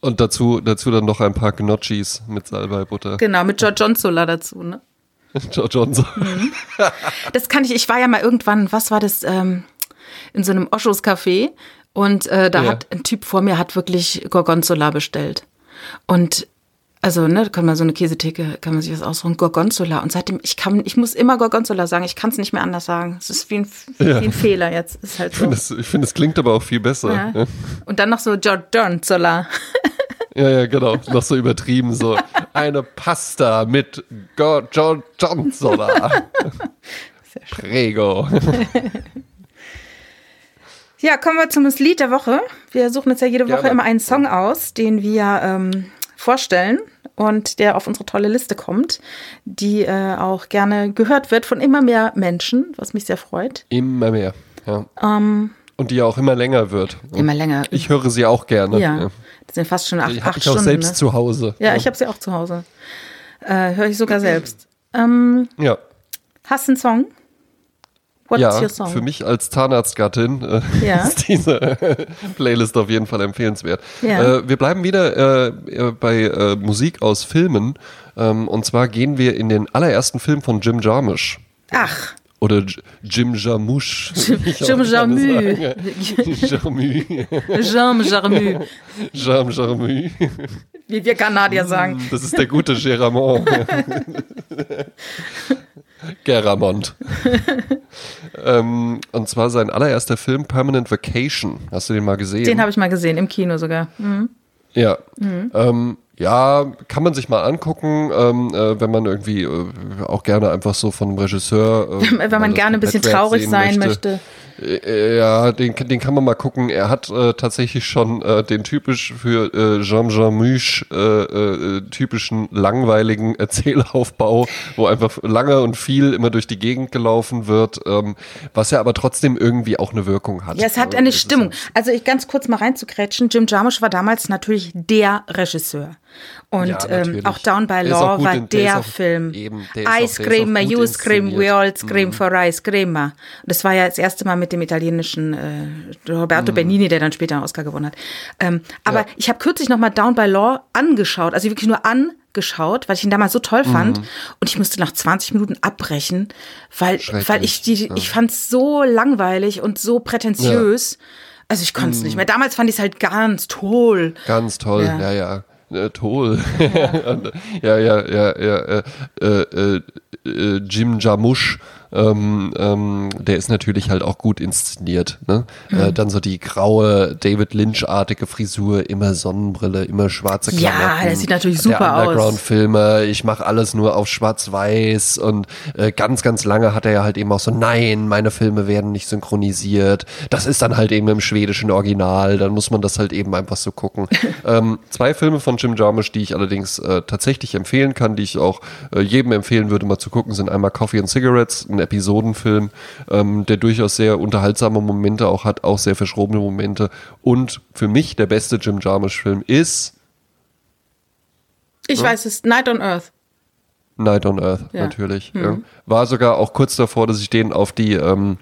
Und 0.00 0.20
dazu, 0.20 0.60
dazu 0.60 0.90
dann 0.90 1.04
noch 1.04 1.20
ein 1.20 1.34
paar 1.34 1.52
Gnocchis 1.52 2.22
mit 2.28 2.46
Salbeibutter. 2.46 3.16
Genau, 3.16 3.44
mit 3.44 3.58
George 3.58 3.82
Johnsola 3.82 4.26
dazu. 4.26 4.62
Ne? 4.62 4.80
George 5.50 5.78
Johnson. 5.78 6.06
Mhm. 6.16 6.52
Das 7.32 7.48
kann 7.48 7.64
ich, 7.64 7.74
ich 7.74 7.88
war 7.88 7.98
ja 7.98 8.08
mal 8.08 8.20
irgendwann, 8.20 8.70
was 8.70 8.90
war 8.90 9.00
das, 9.00 9.24
ähm, 9.24 9.64
in 10.32 10.44
so 10.44 10.52
einem 10.52 10.68
Oschos 10.70 11.02
Café 11.02 11.50
und 11.98 12.26
äh, 12.28 12.50
da 12.50 12.62
Ja. 12.62 12.70
hat 12.70 12.86
ein 12.90 13.02
Typ 13.02 13.24
vor 13.24 13.40
mir 13.42 13.58
hat 13.58 13.74
wirklich 13.76 14.26
Gorgonzola 14.30 14.90
bestellt. 14.90 15.44
Und 16.06 16.46
also, 17.00 17.28
ne, 17.28 17.44
da 17.44 17.48
kann 17.48 17.64
man 17.64 17.76
so 17.76 17.84
eine 17.84 17.92
Käsetheke, 17.92 18.58
kann 18.60 18.72
man 18.72 18.82
sich 18.82 18.92
was 18.92 19.02
aussuchen, 19.02 19.36
Gorgonzola. 19.36 20.00
Und 20.00 20.10
seitdem, 20.10 20.40
ich 20.42 20.56
kann, 20.56 20.82
ich 20.84 20.96
muss 20.96 21.14
immer 21.14 21.38
Gorgonzola 21.38 21.86
sagen, 21.86 22.04
ich 22.04 22.16
kann 22.16 22.30
es 22.30 22.38
nicht 22.38 22.52
mehr 22.52 22.62
anders 22.62 22.86
sagen. 22.86 23.16
Es 23.20 23.30
ist 23.30 23.50
wie 23.50 23.58
ein, 23.58 23.68
Ja. 24.00 24.20
wie 24.20 24.24
ein 24.26 24.32
Fehler 24.32 24.72
jetzt. 24.72 24.96
Ist 25.04 25.18
halt 25.20 25.32
Ich 25.32 25.38
so. 25.38 25.44
finde, 25.44 25.56
es, 25.56 25.70
ich 25.70 25.86
finde, 25.86 26.06
es 26.08 26.14
klingt 26.14 26.38
aber 26.40 26.54
auch 26.54 26.62
viel 26.62 26.80
besser. 26.80 27.12
Ja. 27.12 27.32
Ja, 27.42 27.46
Und 27.86 28.00
dann 28.00 28.10
noch 28.10 28.18
so 28.18 28.36
Gorgonzola. 28.36 29.46
ja, 30.34 30.48
ja 30.50 30.66
genau. 30.66 30.96
Noch 31.12 31.22
so 31.22 31.36
übertrieben. 31.36 31.94
So 31.94 32.18
eine 32.52 32.82
Pasta 32.82 33.64
mit 33.64 34.04
schön. 34.36 36.22
Prego. 37.50 38.26
Ja, 41.00 41.16
kommen 41.16 41.36
wir 41.38 41.48
zum 41.48 41.64
Lied 41.78 42.00
der 42.00 42.10
Woche. 42.10 42.40
Wir 42.72 42.90
suchen 42.90 43.12
uns 43.12 43.20
ja 43.20 43.26
jede 43.28 43.48
Woche 43.48 43.68
immer 43.68 43.84
einen 43.84 44.00
Song 44.00 44.26
aus, 44.26 44.74
den 44.74 45.00
wir 45.02 45.40
ähm, 45.42 45.86
vorstellen 46.16 46.80
und 47.14 47.60
der 47.60 47.76
auf 47.76 47.86
unsere 47.86 48.04
tolle 48.04 48.28
Liste 48.28 48.54
kommt, 48.56 49.00
die 49.44 49.82
äh, 49.82 50.16
auch 50.16 50.48
gerne 50.48 50.92
gehört 50.92 51.30
wird 51.30 51.46
von 51.46 51.60
immer 51.60 51.82
mehr 51.82 52.12
Menschen, 52.16 52.72
was 52.76 52.94
mich 52.94 53.04
sehr 53.04 53.16
freut. 53.16 53.64
Immer 53.68 54.10
mehr. 54.10 54.34
Ja. 54.66 54.86
Ähm, 55.00 55.50
Und 55.76 55.92
die 55.92 55.96
ja 55.96 56.04
auch 56.04 56.18
immer 56.18 56.34
länger 56.34 56.72
wird. 56.72 56.96
immer 57.14 57.34
länger. 57.34 57.62
Ich 57.70 57.88
höre 57.88 58.10
sie 58.10 58.26
auch 58.26 58.46
gerne. 58.46 58.78
ja, 58.80 59.08
das 59.46 59.54
sind 59.54 59.68
fast 59.68 59.86
schon 59.88 60.00
acht, 60.00 60.12
Die 60.12 60.20
habe 60.20 60.30
acht 60.30 60.38
ich 60.38 60.48
auch 60.48 60.52
Stunden. 60.54 60.64
selbst 60.64 60.88
ne? 60.88 60.94
zu 60.94 61.12
Hause. 61.12 61.54
Ja, 61.60 61.76
ich 61.76 61.86
habe 61.86 61.96
sie 61.96 62.06
auch 62.08 62.18
zu 62.18 62.32
Hause. 62.32 62.64
Äh, 63.40 63.76
Höre 63.76 63.86
ich 63.86 63.96
sogar 63.98 64.18
selbst. 64.18 64.66
Ähm, 64.92 65.48
Ja. 65.58 65.78
hast 66.44 66.66
du 66.66 66.72
einen 66.72 66.76
Song? 66.76 67.06
What's 68.28 68.42
ja, 68.42 68.60
your 68.60 68.68
song? 68.68 68.88
für 68.88 69.00
mich 69.00 69.24
als 69.24 69.48
Zahnarztgattin 69.50 70.42
äh, 70.42 70.60
Ja. 70.86 71.06
ist 71.06 71.28
diese 71.28 71.58
Playlist 72.36 72.76
auf 72.76 72.90
jeden 72.90 73.06
Fall 73.06 73.22
empfehlenswert. 73.22 73.80
Ja. 74.02 74.38
Äh, 74.38 74.48
wir 74.48 74.56
bleiben 74.56 74.84
wieder 74.84 75.16
äh, 75.16 75.46
äh, 75.70 75.92
bei 75.92 76.22
äh, 76.24 76.56
Musik 76.56 77.00
aus 77.00 77.24
Filmen. 77.24 77.74
Ähm, 78.16 78.48
und 78.48 78.66
zwar 78.66 78.88
gehen 78.88 79.16
wir 79.16 79.36
in 79.36 79.48
den 79.48 79.72
allerersten 79.74 80.18
Film 80.20 80.42
von 80.42 80.60
Jim 80.60 80.80
Jarmusch. 80.80 81.38
Ach, 81.70 82.14
Oder 82.40 82.64
Jim 83.02 83.34
Jarmusch. 83.34 84.12
Jim 84.14 84.40
Jarmusch. 84.44 84.90
Jarmusch. 84.90 85.74
Jean 87.62 88.02
Jarmu, 88.02 88.60
Jam 89.12 89.50
Jarmusch. 89.50 90.10
wie 90.86 91.04
wir 91.04 91.14
Kanadier 91.14 91.64
sagen. 91.64 92.00
Das 92.10 92.22
ist 92.22 92.36
der 92.36 92.46
gute 92.46 92.74
Geramont. 92.74 93.48
Geramond. 96.24 96.94
ähm, 98.44 99.00
und 99.12 99.28
zwar 99.28 99.50
sein 99.50 99.70
allererster 99.70 100.16
Film 100.16 100.44
Permanent 100.44 100.90
Vacation. 100.90 101.60
Hast 101.70 101.90
du 101.90 101.94
den 101.94 102.04
mal 102.04 102.16
gesehen? 102.16 102.44
Den 102.44 102.60
habe 102.60 102.70
ich 102.70 102.76
mal 102.76 102.88
gesehen, 102.88 103.16
im 103.18 103.28
Kino 103.28 103.58
sogar. 103.58 103.88
Mhm. 103.98 104.30
Ja. 104.74 104.98
Mhm. 105.18 105.50
Ähm, 105.54 105.96
ja, 106.18 106.66
kann 106.88 107.04
man 107.04 107.14
sich 107.14 107.28
mal 107.28 107.42
angucken, 107.44 108.10
ähm, 108.12 108.52
äh, 108.52 108.80
wenn 108.80 108.90
man 108.90 109.06
irgendwie 109.06 109.42
äh, 109.42 109.66
auch 110.04 110.24
gerne 110.24 110.50
einfach 110.50 110.74
so 110.74 110.90
von 110.90 111.10
einem 111.10 111.18
Regisseur. 111.18 112.02
Äh, 112.02 112.30
wenn 112.30 112.40
man 112.40 112.54
gerne 112.54 112.76
ein 112.76 112.80
bisschen 112.80 113.02
traurig 113.02 113.48
sein 113.48 113.78
möchte. 113.78 114.10
möchte. 114.10 114.20
Äh, 114.60 115.16
ja, 115.16 115.52
den, 115.52 115.74
den 115.74 116.00
kann 116.00 116.14
man 116.14 116.24
mal 116.24 116.34
gucken. 116.34 116.70
Er 116.70 116.88
hat 116.88 117.08
äh, 117.10 117.34
tatsächlich 117.34 117.86
schon 117.86 118.22
äh, 118.22 118.42
den 118.42 118.64
typisch 118.64 119.14
für 119.14 119.52
äh, 119.54 119.80
äh, 120.90 121.76
äh, 121.76 121.80
typischen 121.90 122.48
langweiligen 122.50 123.34
Erzählaufbau, 123.38 124.46
wo 124.76 124.86
einfach 124.86 125.18
lange 125.22 125.60
und 125.60 125.76
viel 125.76 126.12
immer 126.14 126.30
durch 126.30 126.46
die 126.46 126.58
Gegend 126.58 126.90
gelaufen 126.90 127.46
wird, 127.46 127.80
ähm, 127.86 128.16
was 128.54 128.70
ja 128.70 128.80
aber 128.80 128.94
trotzdem 128.94 129.36
irgendwie 129.36 129.78
auch 129.78 129.92
eine 129.92 130.06
Wirkung 130.06 130.46
hat. 130.46 130.58
Ja, 130.58 130.66
es 130.66 130.76
hat 130.76 130.94
eine 130.94 131.12
Stimmung. 131.12 131.52
Also 131.74 131.90
ich 131.92 132.04
ganz 132.04 132.26
kurz 132.26 132.48
mal 132.48 132.56
reinzukretschen. 132.56 133.28
Jim 133.28 133.46
Jarmusch 133.46 133.80
war 133.80 133.90
damals 133.90 134.28
natürlich 134.28 134.72
der 134.74 135.22
Regisseur. 135.28 135.90
Und 136.50 136.68
ja, 136.68 136.88
ähm, 136.88 137.20
auch 137.24 137.38
Down 137.38 137.66
by 137.66 137.82
Law 137.82 138.24
war 138.24 138.34
in, 138.34 138.48
der, 138.48 138.74
der 138.74 138.82
Film. 138.82 139.34
Eben, 139.34 139.68
der 139.74 139.84
Ice 140.00 140.22
Cream, 140.22 140.56
you 140.56 140.86
scream, 140.86 141.36
we 141.36 141.52
all 141.52 141.76
scream 141.76 142.08
mhm. 142.08 142.12
for 142.14 142.32
Ice 142.32 142.62
Cream. 142.62 142.96
Und 142.96 143.12
das 143.44 143.64
war 143.64 143.74
ja 143.74 143.86
das 143.86 143.98
erste 143.98 144.24
Mal 144.24 144.36
mit 144.36 144.52
dem 144.52 144.62
italienischen 144.62 145.34
äh, 145.34 146.10
Roberto 146.10 146.52
mhm. 146.52 146.54
Benini, 146.54 146.88
der 146.88 147.00
dann 147.00 147.12
später 147.12 147.34
einen 147.34 147.44
Oscar 147.44 147.64
gewonnen 147.64 147.86
hat. 147.86 147.96
Ähm, 148.40 148.62
aber 148.84 149.00
ja. 149.00 149.06
ich 149.16 149.28
habe 149.28 149.38
kürzlich 149.38 149.68
nochmal 149.68 149.90
Down 149.90 150.14
by 150.14 150.24
Law 150.24 150.60
angeschaut, 150.72 151.34
also 151.34 151.50
wirklich 151.50 151.68
nur 151.68 151.84
angeschaut, 151.84 152.88
weil 152.88 152.96
ich 152.96 153.04
ihn 153.04 153.10
damals 153.10 153.34
so 153.34 153.40
toll 153.40 153.64
fand. 153.64 153.98
Mhm. 153.98 154.04
Und 154.40 154.48
ich 154.48 154.56
musste 154.56 154.80
nach 154.80 154.92
20 154.92 155.34
Minuten 155.34 155.56
abbrechen, 155.60 156.28
weil, 156.78 156.98
weil 157.26 157.44
ich 157.44 157.60
die, 157.60 157.88
ja. 157.88 157.94
ich 157.94 158.08
fand 158.08 158.30
es 158.30 158.48
so 158.48 158.84
langweilig 158.84 159.60
und 159.60 159.78
so 159.78 160.00
prätentiös. 160.00 160.96
Also 161.48 161.62
ich 161.62 161.74
konnte 161.74 161.90
es 161.90 162.02
nicht 162.02 162.12
mhm. 162.12 162.18
mehr. 162.18 162.26
Damals 162.26 162.54
fand 162.54 162.70
ich 162.70 162.76
es 162.76 162.80
halt 162.80 162.98
ganz 163.00 163.48
toll. 163.48 164.14
Ganz 164.26 164.56
toll, 164.56 164.84
ja, 164.84 165.12
ja 165.12 165.44
äh, 165.70 165.90
toll. 165.90 166.38
Ja. 166.58 167.16
ja, 167.62 167.78
ja, 167.78 168.08
ja, 168.08 168.38
ja, 168.38 168.56
äh, 168.58 168.82
äh, 169.20 169.80
äh, 170.26 170.56
Jim 170.68 170.98
Jarmusch 170.98 171.58
ähm, 171.92 172.52
ähm, 172.56 173.08
der 173.18 173.36
ist 173.36 173.48
natürlich 173.48 173.90
halt 173.90 174.02
auch 174.02 174.18
gut 174.18 174.40
inszeniert. 174.40 175.18
Ne? 175.26 175.44
Mhm. 175.70 175.80
Äh, 175.80 175.92
dann 175.92 176.10
so 176.10 176.20
die 176.20 176.38
graue 176.38 177.16
David 177.16 177.54
Lynch-artige 177.54 178.26
Frisur, 178.26 178.88
immer 178.90 179.14
Sonnenbrille, 179.14 179.84
immer 179.84 180.10
schwarze 180.10 180.50
Klamotten. 180.50 180.82
Ja, 180.82 181.04
der 181.04 181.16
sieht 181.16 181.30
natürlich 181.30 181.60
super 181.60 181.96
aus. 181.96 182.08
Underground-Filme, 182.08 183.04
ich 183.04 183.24
mache 183.24 183.46
alles 183.46 183.74
nur 183.74 183.96
auf 183.96 184.08
Schwarz-Weiß 184.08 185.18
und 185.18 185.46
äh, 185.74 185.92
ganz, 185.92 186.22
ganz 186.22 186.44
lange 186.44 186.74
hat 186.74 186.84
er 186.84 186.92
ja 186.92 187.02
halt 187.02 187.16
eben 187.16 187.32
auch 187.32 187.40
so, 187.40 187.50
nein, 187.50 188.08
meine 188.08 188.30
Filme 188.30 188.66
werden 188.66 188.92
nicht 188.92 189.08
synchronisiert. 189.08 190.04
Das 190.30 190.46
ist 190.46 190.62
dann 190.62 190.76
halt 190.76 190.92
eben 190.92 191.08
im 191.08 191.20
schwedischen 191.20 191.70
Original, 191.70 192.38
dann 192.38 192.52
muss 192.52 192.70
man 192.70 192.82
das 192.82 192.98
halt 192.98 193.12
eben 193.12 193.34
einfach 193.34 193.56
so 193.56 193.72
gucken. 193.72 194.08
ähm, 194.44 194.78
zwei 194.90 195.14
Filme 195.14 195.40
von 195.40 195.56
Jim 195.56 195.74
Jarmusch, 195.76 196.12
die 196.12 196.22
ich 196.22 196.34
allerdings 196.34 196.78
äh, 196.78 197.02
tatsächlich 197.06 197.54
empfehlen 197.54 197.94
kann, 197.94 198.16
die 198.16 198.22
ich 198.22 198.36
auch 198.38 198.60
äh, 198.94 199.00
jedem 199.00 199.32
empfehlen 199.32 199.70
würde, 199.70 199.86
mal 199.86 199.98
zu 199.98 200.10
gucken, 200.10 200.34
sind 200.34 200.50
einmal 200.50 200.70
Coffee 200.70 200.98
and 200.98 201.08
Cigarettes, 201.08 201.66
ein 201.68 201.77
Episodenfilm, 201.80 202.70
ähm, 203.10 203.46
der 203.46 203.56
durchaus 203.56 203.96
sehr 203.96 204.18
unterhaltsame 204.18 204.80
Momente 204.80 205.26
auch 205.28 205.44
hat, 205.44 205.64
auch 205.64 205.78
sehr 205.78 205.96
verschrobene 205.96 206.40
Momente. 206.40 206.90
Und 207.22 207.60
für 207.74 207.88
mich 207.88 208.16
der 208.16 208.26
beste 208.26 208.56
Jim 208.56 208.80
Jarmusch-Film 208.80 209.42
ist. 209.46 209.94
Ich 211.86 212.00
hm? 212.00 212.06
weiß 212.06 212.26
es, 212.26 212.44
Night 212.44 212.68
on 212.68 212.80
Earth. 212.82 213.12
Night 213.96 214.26
on 214.26 214.40
Earth, 214.40 214.64
ja. 214.72 214.82
natürlich. 214.82 215.34
Mhm. 215.34 215.42
Ja. 215.42 215.58
War 215.86 216.06
sogar 216.06 216.36
auch 216.36 216.52
kurz 216.52 216.76
davor, 216.76 217.06
dass 217.06 217.20
ich 217.20 217.30
den 217.30 217.52
auf 217.52 217.72
die 217.72 217.94
ähm, 217.94 218.38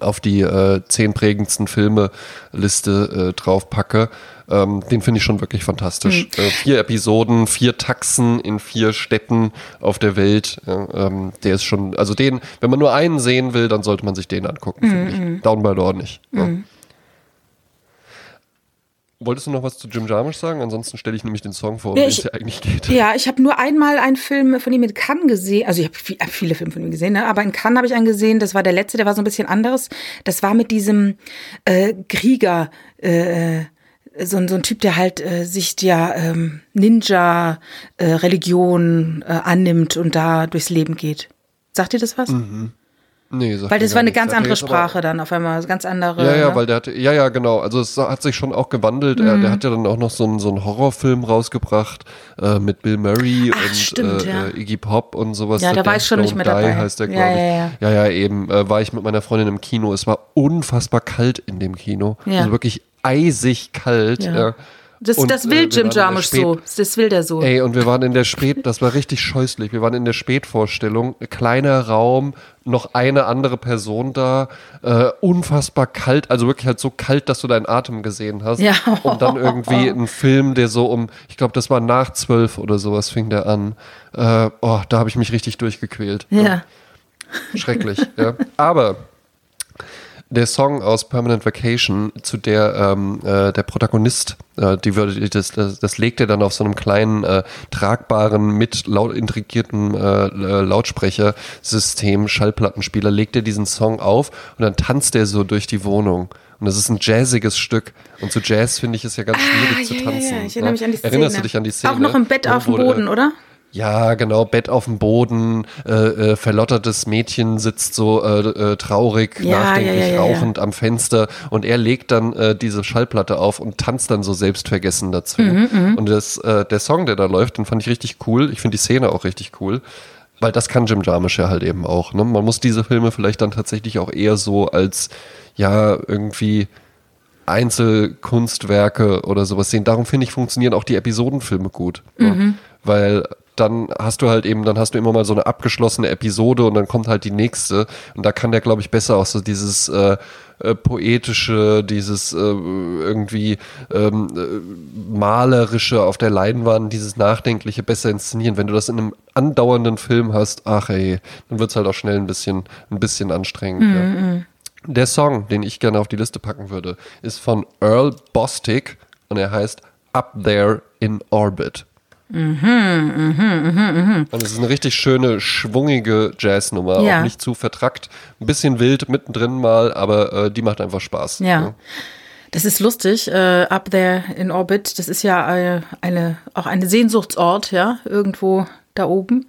auf 0.00 0.20
die 0.20 0.40
äh, 0.40 0.82
zehn 0.88 1.12
prägendsten 1.14 1.66
Filme 1.66 2.10
Liste 2.52 3.30
äh, 3.30 3.32
draufpacke. 3.32 4.10
Ähm, 4.50 4.82
den 4.90 5.02
finde 5.02 5.18
ich 5.18 5.24
schon 5.24 5.40
wirklich 5.40 5.64
fantastisch. 5.64 6.24
Mhm. 6.36 6.44
Äh, 6.44 6.50
vier 6.50 6.78
Episoden, 6.78 7.46
vier 7.46 7.76
Taxen 7.76 8.40
in 8.40 8.58
vier 8.58 8.92
Städten 8.92 9.52
auf 9.80 9.98
der 9.98 10.16
Welt. 10.16 10.60
Ja, 10.66 11.06
ähm, 11.06 11.32
der 11.42 11.54
ist 11.54 11.64
schon, 11.64 11.96
also 11.96 12.14
den, 12.14 12.40
wenn 12.60 12.70
man 12.70 12.78
nur 12.78 12.92
einen 12.92 13.18
sehen 13.18 13.52
will, 13.52 13.68
dann 13.68 13.82
sollte 13.82 14.04
man 14.04 14.14
sich 14.14 14.28
den 14.28 14.46
angucken, 14.46 14.86
mhm. 14.86 14.90
finde 14.90 15.10
ich. 15.10 15.18
Hm. 15.18 15.42
Down 15.42 15.62
by 15.62 15.74
Law 15.74 15.92
nicht. 15.92 16.20
Ja. 16.32 16.46
Mhm. 16.46 16.64
Wolltest 19.20 19.48
du 19.48 19.50
noch 19.50 19.64
was 19.64 19.78
zu 19.78 19.88
Jim 19.88 20.06
Jarmusch 20.06 20.36
sagen? 20.36 20.62
Ansonsten 20.62 20.96
stelle 20.96 21.16
ich 21.16 21.24
nämlich 21.24 21.42
den 21.42 21.52
Song 21.52 21.80
vor, 21.80 21.90
um 21.92 21.96
ja, 21.96 22.04
den 22.04 22.10
es 22.10 22.22
ja 22.22 22.32
eigentlich 22.32 22.60
geht. 22.60 22.88
Ja, 22.88 23.16
ich 23.16 23.26
habe 23.26 23.42
nur 23.42 23.58
einmal 23.58 23.98
einen 23.98 24.14
Film 24.14 24.60
von 24.60 24.72
ihm 24.72 24.84
in 24.84 24.94
Cannes 24.94 25.26
gesehen. 25.26 25.66
Also 25.66 25.82
ich 25.82 25.88
habe 25.88 26.30
viele 26.30 26.54
Filme 26.54 26.72
von 26.72 26.82
ihm 26.82 26.92
gesehen, 26.92 27.14
ne? 27.14 27.26
aber 27.26 27.42
in 27.42 27.50
Cannes 27.50 27.78
habe 27.78 27.88
ich 27.88 27.94
einen 27.94 28.04
gesehen. 28.04 28.38
Das 28.38 28.54
war 28.54 28.62
der 28.62 28.72
letzte, 28.72 28.96
der 28.96 29.06
war 29.06 29.14
so 29.14 29.20
ein 29.20 29.24
bisschen 29.24 29.48
anderes. 29.48 29.88
Das 30.22 30.44
war 30.44 30.54
mit 30.54 30.70
diesem 30.70 31.16
äh, 31.64 31.94
Krieger. 32.08 32.70
Äh, 32.98 33.64
so, 34.20 34.46
so 34.46 34.54
ein 34.54 34.62
Typ, 34.62 34.80
der 34.80 34.96
halt 34.96 35.20
äh, 35.20 35.44
sich 35.44 35.76
der 35.76 36.14
ähm, 36.16 36.60
Ninja-Religion 36.74 39.24
äh, 39.26 39.32
äh, 39.32 39.40
annimmt 39.44 39.96
und 39.96 40.14
da 40.14 40.46
durchs 40.46 40.68
Leben 40.70 40.94
geht. 40.96 41.28
Sagt 41.72 41.92
dir 41.92 41.98
das 41.98 42.16
was? 42.18 42.30
Mhm. 42.30 42.72
Nee, 43.30 43.58
weil 43.60 43.78
das 43.78 43.92
war 43.92 44.00
eine 44.00 44.12
ganz 44.12 44.32
andere 44.32 44.56
Sprache 44.56 45.02
dann 45.02 45.20
auf 45.20 45.30
einmal, 45.32 45.62
ganz 45.64 45.84
andere. 45.84 46.24
Ja, 46.24 46.34
ja, 46.34 46.48
ne? 46.48 46.54
weil 46.54 46.64
der 46.64 46.76
hatte, 46.76 46.92
ja, 46.92 47.12
ja, 47.12 47.28
genau. 47.28 47.58
Also 47.58 47.80
es 47.80 47.94
hat 47.98 48.22
sich 48.22 48.34
schon 48.34 48.54
auch 48.54 48.70
gewandelt. 48.70 49.18
Mhm. 49.18 49.26
Er, 49.26 49.36
der 49.36 49.50
hat 49.50 49.64
ja 49.64 49.70
dann 49.70 49.86
auch 49.86 49.98
noch 49.98 50.08
so 50.08 50.24
einen, 50.24 50.38
so 50.38 50.48
einen 50.48 50.64
Horrorfilm 50.64 51.24
rausgebracht 51.24 52.04
äh, 52.40 52.58
mit 52.58 52.80
Bill 52.80 52.96
Murray 52.96 53.52
Ach, 53.54 53.68
und 53.68 53.76
stimmt, 53.76 54.24
äh, 54.24 54.30
ja. 54.30 54.46
Äh, 54.46 54.60
Iggy 54.60 54.78
Pop 54.78 55.14
und 55.14 55.34
sowas. 55.34 55.60
Ja, 55.60 55.74
da 55.74 55.84
war 55.84 55.96
ich 55.96 56.06
schon 56.06 56.20
nicht 56.20 56.34
mehr 56.34 56.46
dabei. 56.46 56.74
heißt 56.74 57.00
der, 57.00 57.10
ja, 57.10 57.30
ich. 57.30 57.36
Ja, 57.36 57.44
ja. 57.44 57.70
ja, 57.80 57.90
ja 57.90 58.10
eben. 58.10 58.50
Äh, 58.50 58.68
war 58.70 58.80
ich 58.80 58.94
mit 58.94 59.04
meiner 59.04 59.20
Freundin 59.20 59.48
im 59.48 59.60
Kino. 59.60 59.92
Es 59.92 60.06
war 60.06 60.20
unfassbar 60.32 61.02
kalt 61.02 61.38
in 61.38 61.58
dem 61.58 61.76
Kino. 61.76 62.16
Ja. 62.24 62.38
Also 62.38 62.52
wirklich 62.52 62.80
eisig 63.02 63.72
kalt. 63.74 64.24
Ja. 64.24 64.54
Das, 65.00 65.16
und, 65.16 65.30
das 65.30 65.48
will 65.48 65.64
äh, 65.64 65.68
Jim 65.68 65.90
Jarmusch 65.90 66.26
so. 66.26 66.58
Das 66.76 66.96
will 66.96 67.08
der 67.08 67.22
so. 67.22 67.40
Ey, 67.40 67.60
und 67.60 67.74
wir 67.74 67.86
waren 67.86 68.02
in 68.02 68.12
der 68.12 68.24
Spät, 68.24 68.66
das 68.66 68.82
war 68.82 68.94
richtig 68.94 69.20
scheußlich. 69.20 69.72
Wir 69.72 69.80
waren 69.80 69.94
in 69.94 70.04
der 70.04 70.12
Spätvorstellung, 70.12 71.14
kleiner 71.30 71.82
Raum, 71.82 72.34
noch 72.64 72.94
eine 72.94 73.26
andere 73.26 73.56
Person 73.56 74.12
da, 74.12 74.48
äh, 74.82 75.10
unfassbar 75.20 75.86
kalt, 75.86 76.30
also 76.30 76.46
wirklich 76.46 76.66
halt 76.66 76.80
so 76.80 76.90
kalt, 76.90 77.28
dass 77.28 77.40
du 77.40 77.46
deinen 77.46 77.66
Atem 77.66 78.02
gesehen 78.02 78.42
hast. 78.44 78.60
Ja. 78.60 78.74
Und 79.04 79.22
dann 79.22 79.36
irgendwie 79.36 79.88
ein 79.88 80.06
Film, 80.06 80.54
der 80.54 80.68
so 80.68 80.86
um, 80.86 81.08
ich 81.28 81.36
glaube, 81.36 81.52
das 81.52 81.70
war 81.70 81.80
nach 81.80 82.12
zwölf 82.12 82.58
oder 82.58 82.78
sowas 82.78 83.08
fing 83.10 83.30
der 83.30 83.46
an. 83.46 83.74
Äh, 84.14 84.50
oh, 84.60 84.80
da 84.88 84.98
habe 84.98 85.08
ich 85.08 85.16
mich 85.16 85.32
richtig 85.32 85.58
durchgequält. 85.58 86.26
Ja. 86.30 86.42
ja. 86.42 86.62
Schrecklich, 87.54 88.00
ja. 88.16 88.34
Aber 88.56 88.96
der 90.30 90.46
Song 90.46 90.82
aus 90.82 91.08
Permanent 91.08 91.46
Vacation, 91.46 92.12
zu 92.22 92.36
der 92.36 92.74
ähm, 92.74 93.20
äh, 93.24 93.52
der 93.52 93.62
Protagonist, 93.62 94.36
äh, 94.56 94.76
die 94.76 94.94
würde, 94.94 95.28
das, 95.28 95.52
das, 95.52 95.78
das 95.78 95.98
legt 95.98 96.20
er 96.20 96.26
dann 96.26 96.42
auf 96.42 96.52
so 96.52 96.64
einem 96.64 96.74
kleinen 96.74 97.24
äh, 97.24 97.42
tragbaren 97.70 98.50
mit 98.50 98.86
laut 98.86 99.14
integrierten 99.14 99.94
äh, 99.94 100.28
Lautsprechersystem, 100.28 102.28
Schallplattenspieler, 102.28 103.10
legt 103.10 103.36
er 103.36 103.42
diesen 103.42 103.66
Song 103.66 104.00
auf 104.00 104.30
und 104.58 104.64
dann 104.64 104.76
tanzt 104.76 105.14
er 105.14 105.26
so 105.26 105.44
durch 105.44 105.66
die 105.66 105.84
Wohnung. 105.84 106.28
Und 106.60 106.66
das 106.66 106.76
ist 106.76 106.88
ein 106.88 106.98
jazziges 107.00 107.56
Stück. 107.56 107.92
Und 108.20 108.32
zu 108.32 108.40
Jazz 108.42 108.80
finde 108.80 108.96
ich 108.96 109.04
es 109.04 109.16
ja 109.16 109.22
ganz 109.22 109.38
schwierig 109.38 109.76
ah, 109.80 109.84
zu 109.84 110.04
tanzen. 110.04 110.30
Ja, 110.30 110.36
ja. 110.38 110.44
Ich 110.44 110.56
erinnere 110.56 110.72
mich 110.72 110.84
an 110.84 110.90
die 110.90 110.96
Szene. 110.96 111.12
Erinnerst 111.12 111.38
du 111.38 111.42
dich 111.42 111.56
an 111.56 111.64
die 111.64 111.70
Szene? 111.70 111.92
Auch 111.92 111.98
noch 111.98 112.14
im 112.16 112.24
Bett 112.24 112.48
auf 112.48 112.64
dem 112.64 112.74
Boden, 112.74 113.06
oder? 113.06 113.32
Ja, 113.78 114.14
genau, 114.14 114.44
Bett 114.44 114.68
auf 114.68 114.86
dem 114.86 114.98
Boden, 114.98 115.64
äh, 115.86 115.92
äh, 115.92 116.36
verlottertes 116.36 117.06
Mädchen 117.06 117.58
sitzt 117.58 117.94
so 117.94 118.24
äh, 118.24 118.40
äh, 118.40 118.76
traurig, 118.76 119.38
ja, 119.40 119.60
nachdenklich 119.60 120.00
ja, 120.00 120.14
ja, 120.14 120.20
rauchend 120.20 120.58
am 120.58 120.72
Fenster 120.72 121.28
und 121.50 121.64
er 121.64 121.78
legt 121.78 122.10
dann 122.10 122.32
äh, 122.32 122.56
diese 122.56 122.82
Schallplatte 122.82 123.38
auf 123.38 123.60
und 123.60 123.78
tanzt 123.78 124.10
dann 124.10 124.24
so 124.24 124.32
selbstvergessen 124.32 125.12
dazu. 125.12 125.42
Mhm, 125.42 125.68
mhm. 125.70 125.94
und 125.94 126.08
das, 126.08 126.38
äh, 126.38 126.64
der 126.64 126.80
Song, 126.80 127.06
der 127.06 127.14
da 127.14 127.26
läuft, 127.26 127.58
den 127.58 127.66
fand 127.66 127.80
ich 127.82 127.88
richtig 127.88 128.16
cool. 128.26 128.50
Ich 128.52 128.60
finde 128.60 128.74
die 128.74 128.82
Szene 128.82 129.12
auch 129.12 129.22
richtig 129.22 129.52
cool. 129.60 129.80
Weil 130.40 130.52
das 130.52 130.68
kann 130.68 130.86
Jim 130.86 131.02
Jarmusch 131.02 131.38
ja 131.38 131.48
halt 131.48 131.64
eben 131.64 131.84
auch. 131.84 132.12
Ne? 132.14 132.24
Man 132.24 132.44
muss 132.44 132.60
diese 132.60 132.84
Filme 132.84 133.10
vielleicht 133.10 133.40
dann 133.40 133.50
tatsächlich 133.50 133.98
auch 133.98 134.12
eher 134.12 134.36
so 134.36 134.66
als, 134.66 135.08
ja, 135.56 135.98
irgendwie 136.06 136.68
Einzelkunstwerke 137.46 139.22
oder 139.22 139.46
sowas 139.46 139.70
sehen. 139.70 139.82
Darum 139.84 140.06
finde 140.06 140.24
ich, 140.24 140.32
funktionieren 140.32 140.74
auch 140.74 140.84
die 140.84 140.94
Episodenfilme 140.94 141.70
gut. 141.70 142.02
Ne? 142.18 142.30
Mhm. 142.30 142.38
Ne? 142.38 142.54
Weil 142.84 143.24
dann 143.60 143.88
hast 143.98 144.22
du 144.22 144.28
halt 144.28 144.46
eben, 144.46 144.64
dann 144.64 144.78
hast 144.78 144.94
du 144.94 144.98
immer 144.98 145.12
mal 145.12 145.24
so 145.24 145.32
eine 145.32 145.46
abgeschlossene 145.46 146.08
Episode 146.08 146.64
und 146.64 146.74
dann 146.74 146.88
kommt 146.88 147.08
halt 147.08 147.24
die 147.24 147.30
nächste. 147.30 147.86
Und 148.14 148.24
da 148.24 148.32
kann 148.32 148.52
der, 148.52 148.60
glaube 148.60 148.80
ich, 148.80 148.90
besser 148.90 149.16
auch 149.16 149.26
so 149.26 149.40
dieses 149.40 149.88
äh, 149.88 150.16
äh, 150.60 150.74
poetische, 150.74 151.84
dieses 151.84 152.32
äh, 152.32 152.36
irgendwie 152.36 153.58
ähm, 153.92 154.28
äh, 154.36 155.16
malerische 155.16 156.02
auf 156.02 156.18
der 156.18 156.30
Leinwand, 156.30 156.92
dieses 156.92 157.16
nachdenkliche 157.16 157.82
besser 157.82 158.10
inszenieren. 158.10 158.56
Wenn 158.56 158.66
du 158.66 158.72
das 158.72 158.88
in 158.88 158.98
einem 158.98 159.14
andauernden 159.34 159.98
Film 159.98 160.32
hast, 160.32 160.62
ach 160.66 160.88
ey, 160.88 161.20
dann 161.48 161.60
wird 161.60 161.70
es 161.70 161.76
halt 161.76 161.86
auch 161.86 161.94
schnell 161.94 162.16
ein 162.16 162.26
bisschen, 162.26 162.64
ein 162.90 162.98
bisschen 162.98 163.30
anstrengend. 163.30 163.82
Mhm. 163.82 163.94
Ja. 163.94 164.02
Mhm. 164.02 164.46
Der 164.86 165.06
Song, 165.06 165.48
den 165.48 165.62
ich 165.62 165.80
gerne 165.80 166.00
auf 166.00 166.08
die 166.08 166.16
Liste 166.16 166.38
packen 166.38 166.70
würde, 166.70 166.96
ist 167.22 167.38
von 167.38 167.66
Earl 167.80 168.16
Bostic 168.32 168.96
und 169.28 169.36
er 169.36 169.50
heißt 169.50 169.82
Up 170.12 170.34
There 170.42 170.82
in 170.98 171.20
Orbit. 171.30 171.86
Mhm, 172.30 172.58
mhm, 172.60 173.34
mhm, 173.36 173.94
mhm. 173.94 174.26
Und 174.30 174.42
es 174.42 174.52
ist 174.52 174.58
eine 174.58 174.68
richtig 174.68 174.94
schöne, 174.94 175.40
schwungige 175.40 176.32
Jazznummer, 176.38 177.00
ja. 177.00 177.18
auch 177.18 177.22
nicht 177.22 177.40
zu 177.40 177.54
vertrackt. 177.54 178.10
Ein 178.40 178.46
bisschen 178.46 178.78
wild 178.80 179.08
mittendrin 179.08 179.58
mal, 179.60 179.94
aber 179.94 180.32
äh, 180.32 180.50
die 180.50 180.62
macht 180.62 180.80
einfach 180.80 181.00
Spaß. 181.00 181.38
Ja. 181.40 181.46
ja. 181.46 181.74
Das 182.50 182.64
ist 182.64 182.80
lustig, 182.80 183.28
äh, 183.28 183.66
Up 183.68 183.90
There 183.90 184.24
in 184.36 184.50
Orbit, 184.50 184.98
das 184.98 185.08
ist 185.08 185.22
ja 185.22 185.56
äh, 185.56 185.80
eine, 186.00 186.38
auch 186.54 186.66
eine 186.66 186.88
Sehnsuchtsort, 186.88 187.72
ja, 187.72 187.98
irgendwo 188.04 188.66
da 188.94 189.06
oben. 189.06 189.46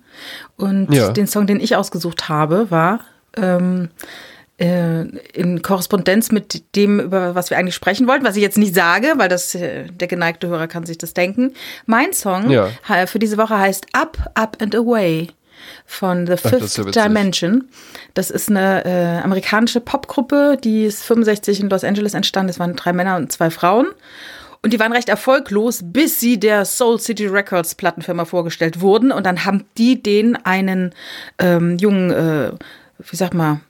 Und 0.57 0.93
ja. 0.93 1.11
den 1.11 1.27
Song, 1.27 1.47
den 1.47 1.59
ich 1.59 1.75
ausgesucht 1.75 2.29
habe, 2.29 2.71
war 2.71 3.01
ähm, 3.37 3.89
äh, 3.89 4.38
in 4.59 5.61
Korrespondenz 5.61 6.31
mit 6.31 6.75
dem, 6.75 6.99
über 6.99 7.33
was 7.33 7.49
wir 7.49 7.57
eigentlich 7.57 7.75
sprechen 7.75 8.07
wollten, 8.07 8.25
was 8.25 8.35
ich 8.35 8.41
jetzt 8.41 8.57
nicht 8.57 8.75
sage, 8.75 9.13
weil 9.15 9.29
das 9.29 9.55
äh, 9.55 9.85
der 9.85 10.07
geneigte 10.07 10.47
Hörer 10.47 10.67
kann 10.67 10.85
sich 10.85 10.97
das 10.97 11.13
denken. 11.13 11.53
Mein 11.85 12.11
Song 12.11 12.49
ja. 12.49 12.69
für 13.05 13.19
diese 13.19 13.37
Woche 13.37 13.57
heißt 13.57 13.87
Up, 13.93 14.17
Up 14.35 14.57
and 14.61 14.75
Away 14.75 15.29
von 15.85 16.27
The 16.27 16.37
Fifth 16.37 16.79
Ach, 16.79 16.91
Dimension. 16.91 17.69
Das 18.13 18.29
ist 18.29 18.49
eine 18.49 18.85
äh, 18.85 19.23
amerikanische 19.23 19.81
Popgruppe, 19.81 20.57
die 20.63 20.85
ist 20.85 21.03
65 21.03 21.61
in 21.61 21.69
Los 21.69 21.83
Angeles 21.83 22.13
entstanden. 22.13 22.49
Es 22.49 22.59
waren 22.59 22.75
drei 22.75 22.93
Männer 22.93 23.15
und 23.15 23.31
zwei 23.31 23.49
Frauen. 23.49 23.87
Und 24.61 24.73
die 24.73 24.79
waren 24.79 24.91
recht 24.91 25.07
erfolglos, 25.07 25.79
bis 25.83 26.19
sie 26.19 26.37
der 26.37 26.65
Soul 26.65 26.99
City 26.99 27.27
Records 27.27 27.75
Plattenfirma 27.75 28.25
vorgestellt 28.25 28.81
wurden. 28.81 29.11
Und 29.11 29.25
dann 29.25 29.45
haben 29.45 29.65
die 29.77 30.03
den 30.03 30.35
einen 30.35 30.93
ähm, 31.37 31.77
jungen, 31.77 32.11
äh, 32.11 32.51
wie 32.99 33.15
sag 33.15 33.33
mal, 33.33 33.53
äh, 33.53 33.68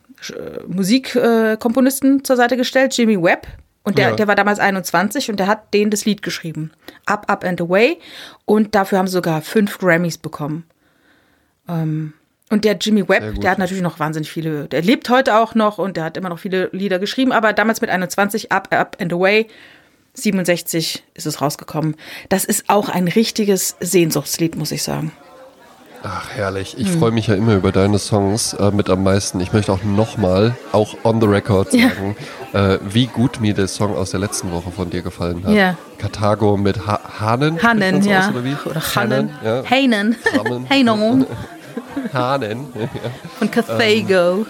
Musikkomponisten 0.68 2.24
zur 2.24 2.36
Seite 2.36 2.58
gestellt, 2.58 2.96
Jimmy 2.98 3.22
Webb. 3.22 3.48
Und 3.84 3.98
der, 3.98 4.10
ja. 4.10 4.16
der 4.16 4.28
war 4.28 4.36
damals 4.36 4.60
21 4.60 5.32
und 5.32 5.40
der 5.40 5.48
hat 5.48 5.74
denen 5.74 5.90
das 5.90 6.06
Lied 6.06 6.22
geschrieben. 6.22 6.72
Up, 7.06 7.26
Up 7.30 7.44
and 7.44 7.62
Away. 7.62 7.98
Und 8.46 8.76
dafür 8.76 8.98
haben 8.98 9.08
sie 9.08 9.14
sogar 9.14 9.41
fünf 9.41 9.80
Grammys 9.80 10.18
bekommen. 10.18 10.66
Ähm, 11.68 12.14
und 12.50 12.66
der 12.66 12.78
Jimmy 12.80 13.08
Webb, 13.08 13.40
der 13.41 13.52
hat 13.52 13.60
natürlich 13.60 13.84
noch 13.84 14.00
wahnsinnig 14.00 14.32
viele, 14.32 14.68
der 14.68 14.82
lebt 14.82 15.10
heute 15.10 15.38
auch 15.38 15.54
noch 15.54 15.78
und 15.78 15.98
der 15.98 16.04
hat 16.04 16.18
immer 16.18 16.30
noch 16.30 16.40
viele 16.40 16.70
Lieder 16.72 16.98
geschrieben, 16.98 17.32
aber 17.32 17.54
damals 17.54 17.80
mit 17.80 17.91
21, 17.91 18.52
Up, 18.52 18.74
Up 18.74 18.98
and 19.00 19.14
Away, 19.14 19.48
67 20.16 21.04
ist 21.14 21.26
es 21.28 21.41
rausgekommen. 21.41 21.96
Das 22.28 22.46
ist 22.46 22.70
auch 22.70 22.90
ein 22.90 23.08
richtiges 23.08 23.76
Sehnsuchtslied, 23.80 24.56
muss 24.56 24.72
ich 24.72 24.82
sagen. 24.82 25.12
Ach, 26.03 26.30
herrlich. 26.30 26.77
Ich 26.77 26.88
hm. 26.88 26.99
freue 26.99 27.11
mich 27.11 27.27
ja 27.27 27.35
immer 27.35 27.55
über 27.55 27.71
deine 27.71 27.99
Songs 27.99 28.53
äh, 28.53 28.71
mit 28.71 28.89
am 28.89 29.03
meisten. 29.03 29.39
Ich 29.41 29.51
möchte 29.51 29.71
auch 29.73 29.84
nochmal, 29.84 30.55
auch 30.71 30.95
on 31.03 31.19
the 31.19 31.27
record 31.27 31.71
sagen, 31.71 32.15
ja. 32.53 32.73
äh, 32.73 32.80
wie 32.84 33.07
gut 33.07 33.41
mir 33.41 33.53
der 33.53 33.67
Song 33.67 33.95
aus 33.95 34.11
der 34.11 34.21
letzten 34.21 34.51
Woche 34.51 34.71
von 34.71 34.89
dir 34.89 35.01
gefallen 35.01 35.43
hat. 35.45 35.53
Ja. 35.53 35.76
Karthago 35.97 36.55
mit 36.55 36.88
ha 36.88 36.99
Hanen. 37.19 37.61
Hanen, 37.61 38.01
ja. 38.03 38.19
Aus, 38.19 38.30
oder 38.30 38.43
wie? 38.45 38.55
Oder 38.65 38.81
Hanen. 38.95 39.30
Hanen. 39.69 40.15
Hanen. 40.69 41.26
Hanen. 42.13 42.67
Von 43.39 43.51
Cathago. 43.51 44.45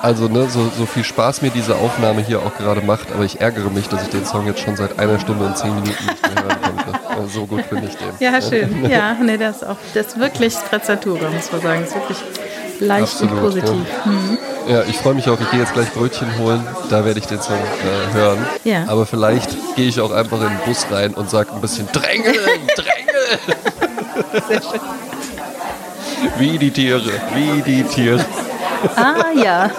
Also, 0.00 0.28
ne, 0.28 0.48
so, 0.48 0.70
so 0.76 0.86
viel 0.86 1.02
Spaß 1.02 1.42
mir 1.42 1.50
diese 1.50 1.74
Aufnahme 1.74 2.20
hier 2.20 2.40
auch 2.40 2.56
gerade 2.56 2.82
macht, 2.82 3.10
aber 3.12 3.24
ich 3.24 3.40
ärgere 3.40 3.68
mich, 3.70 3.88
dass 3.88 4.02
ich 4.02 4.10
den 4.10 4.24
Song 4.24 4.46
jetzt 4.46 4.60
schon 4.60 4.76
seit 4.76 4.98
einer 4.98 5.18
Stunde 5.18 5.44
und 5.44 5.56
zehn 5.56 5.74
Minuten 5.74 5.88
nicht 5.88 6.22
mehr 6.22 6.44
hören 6.44 6.76
konnte. 6.76 6.97
So 7.26 7.46
gut 7.46 7.62
finde 7.68 7.88
ich 7.88 7.96
den. 7.96 8.08
Ja, 8.20 8.40
schön. 8.40 8.84
Ja, 8.90 9.14
nee, 9.14 9.36
das 9.36 9.56
ist 9.56 9.66
auch, 9.66 9.76
das 9.94 10.06
ist 10.06 10.18
wirklich 10.18 10.54
Sprezzatura, 10.54 11.30
muss 11.30 11.50
man 11.52 11.60
sagen. 11.60 11.80
Das 11.80 11.88
ist 11.90 11.94
wirklich 11.96 12.18
leicht 12.80 13.02
Absolut, 13.02 13.32
und 13.32 13.40
positiv. 13.40 13.86
Ja. 14.04 14.10
Mhm. 14.10 14.38
Ja, 14.68 14.82
ich 14.82 14.96
freue 14.98 15.14
mich 15.14 15.28
auch. 15.28 15.40
Ich 15.40 15.50
gehe 15.50 15.60
jetzt 15.60 15.72
gleich 15.72 15.90
Brötchen 15.92 16.38
holen. 16.38 16.64
Da 16.90 17.04
werde 17.04 17.18
ich 17.18 17.26
den 17.26 17.40
Song 17.40 17.56
äh, 17.56 18.14
hören. 18.14 18.46
Ja. 18.64 18.84
Aber 18.86 19.06
vielleicht 19.06 19.48
gehe 19.76 19.88
ich 19.88 19.98
auch 19.98 20.10
einfach 20.12 20.40
in 20.42 20.48
den 20.48 20.58
Bus 20.66 20.86
rein 20.90 21.14
und 21.14 21.30
sage 21.30 21.52
ein 21.52 21.60
bisschen 21.62 21.88
Drängeln, 21.90 22.34
Drängeln. 22.76 24.44
Sehr 24.46 24.60
schön. 24.62 24.80
Wie 26.38 26.58
die 26.58 26.70
Tiere, 26.70 27.02
wie 27.34 27.62
die 27.62 27.82
Tiere. 27.84 28.24
Ah 28.96 29.32
ja. 29.34 29.70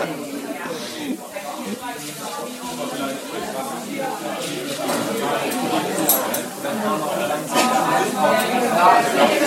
God's 8.79 9.38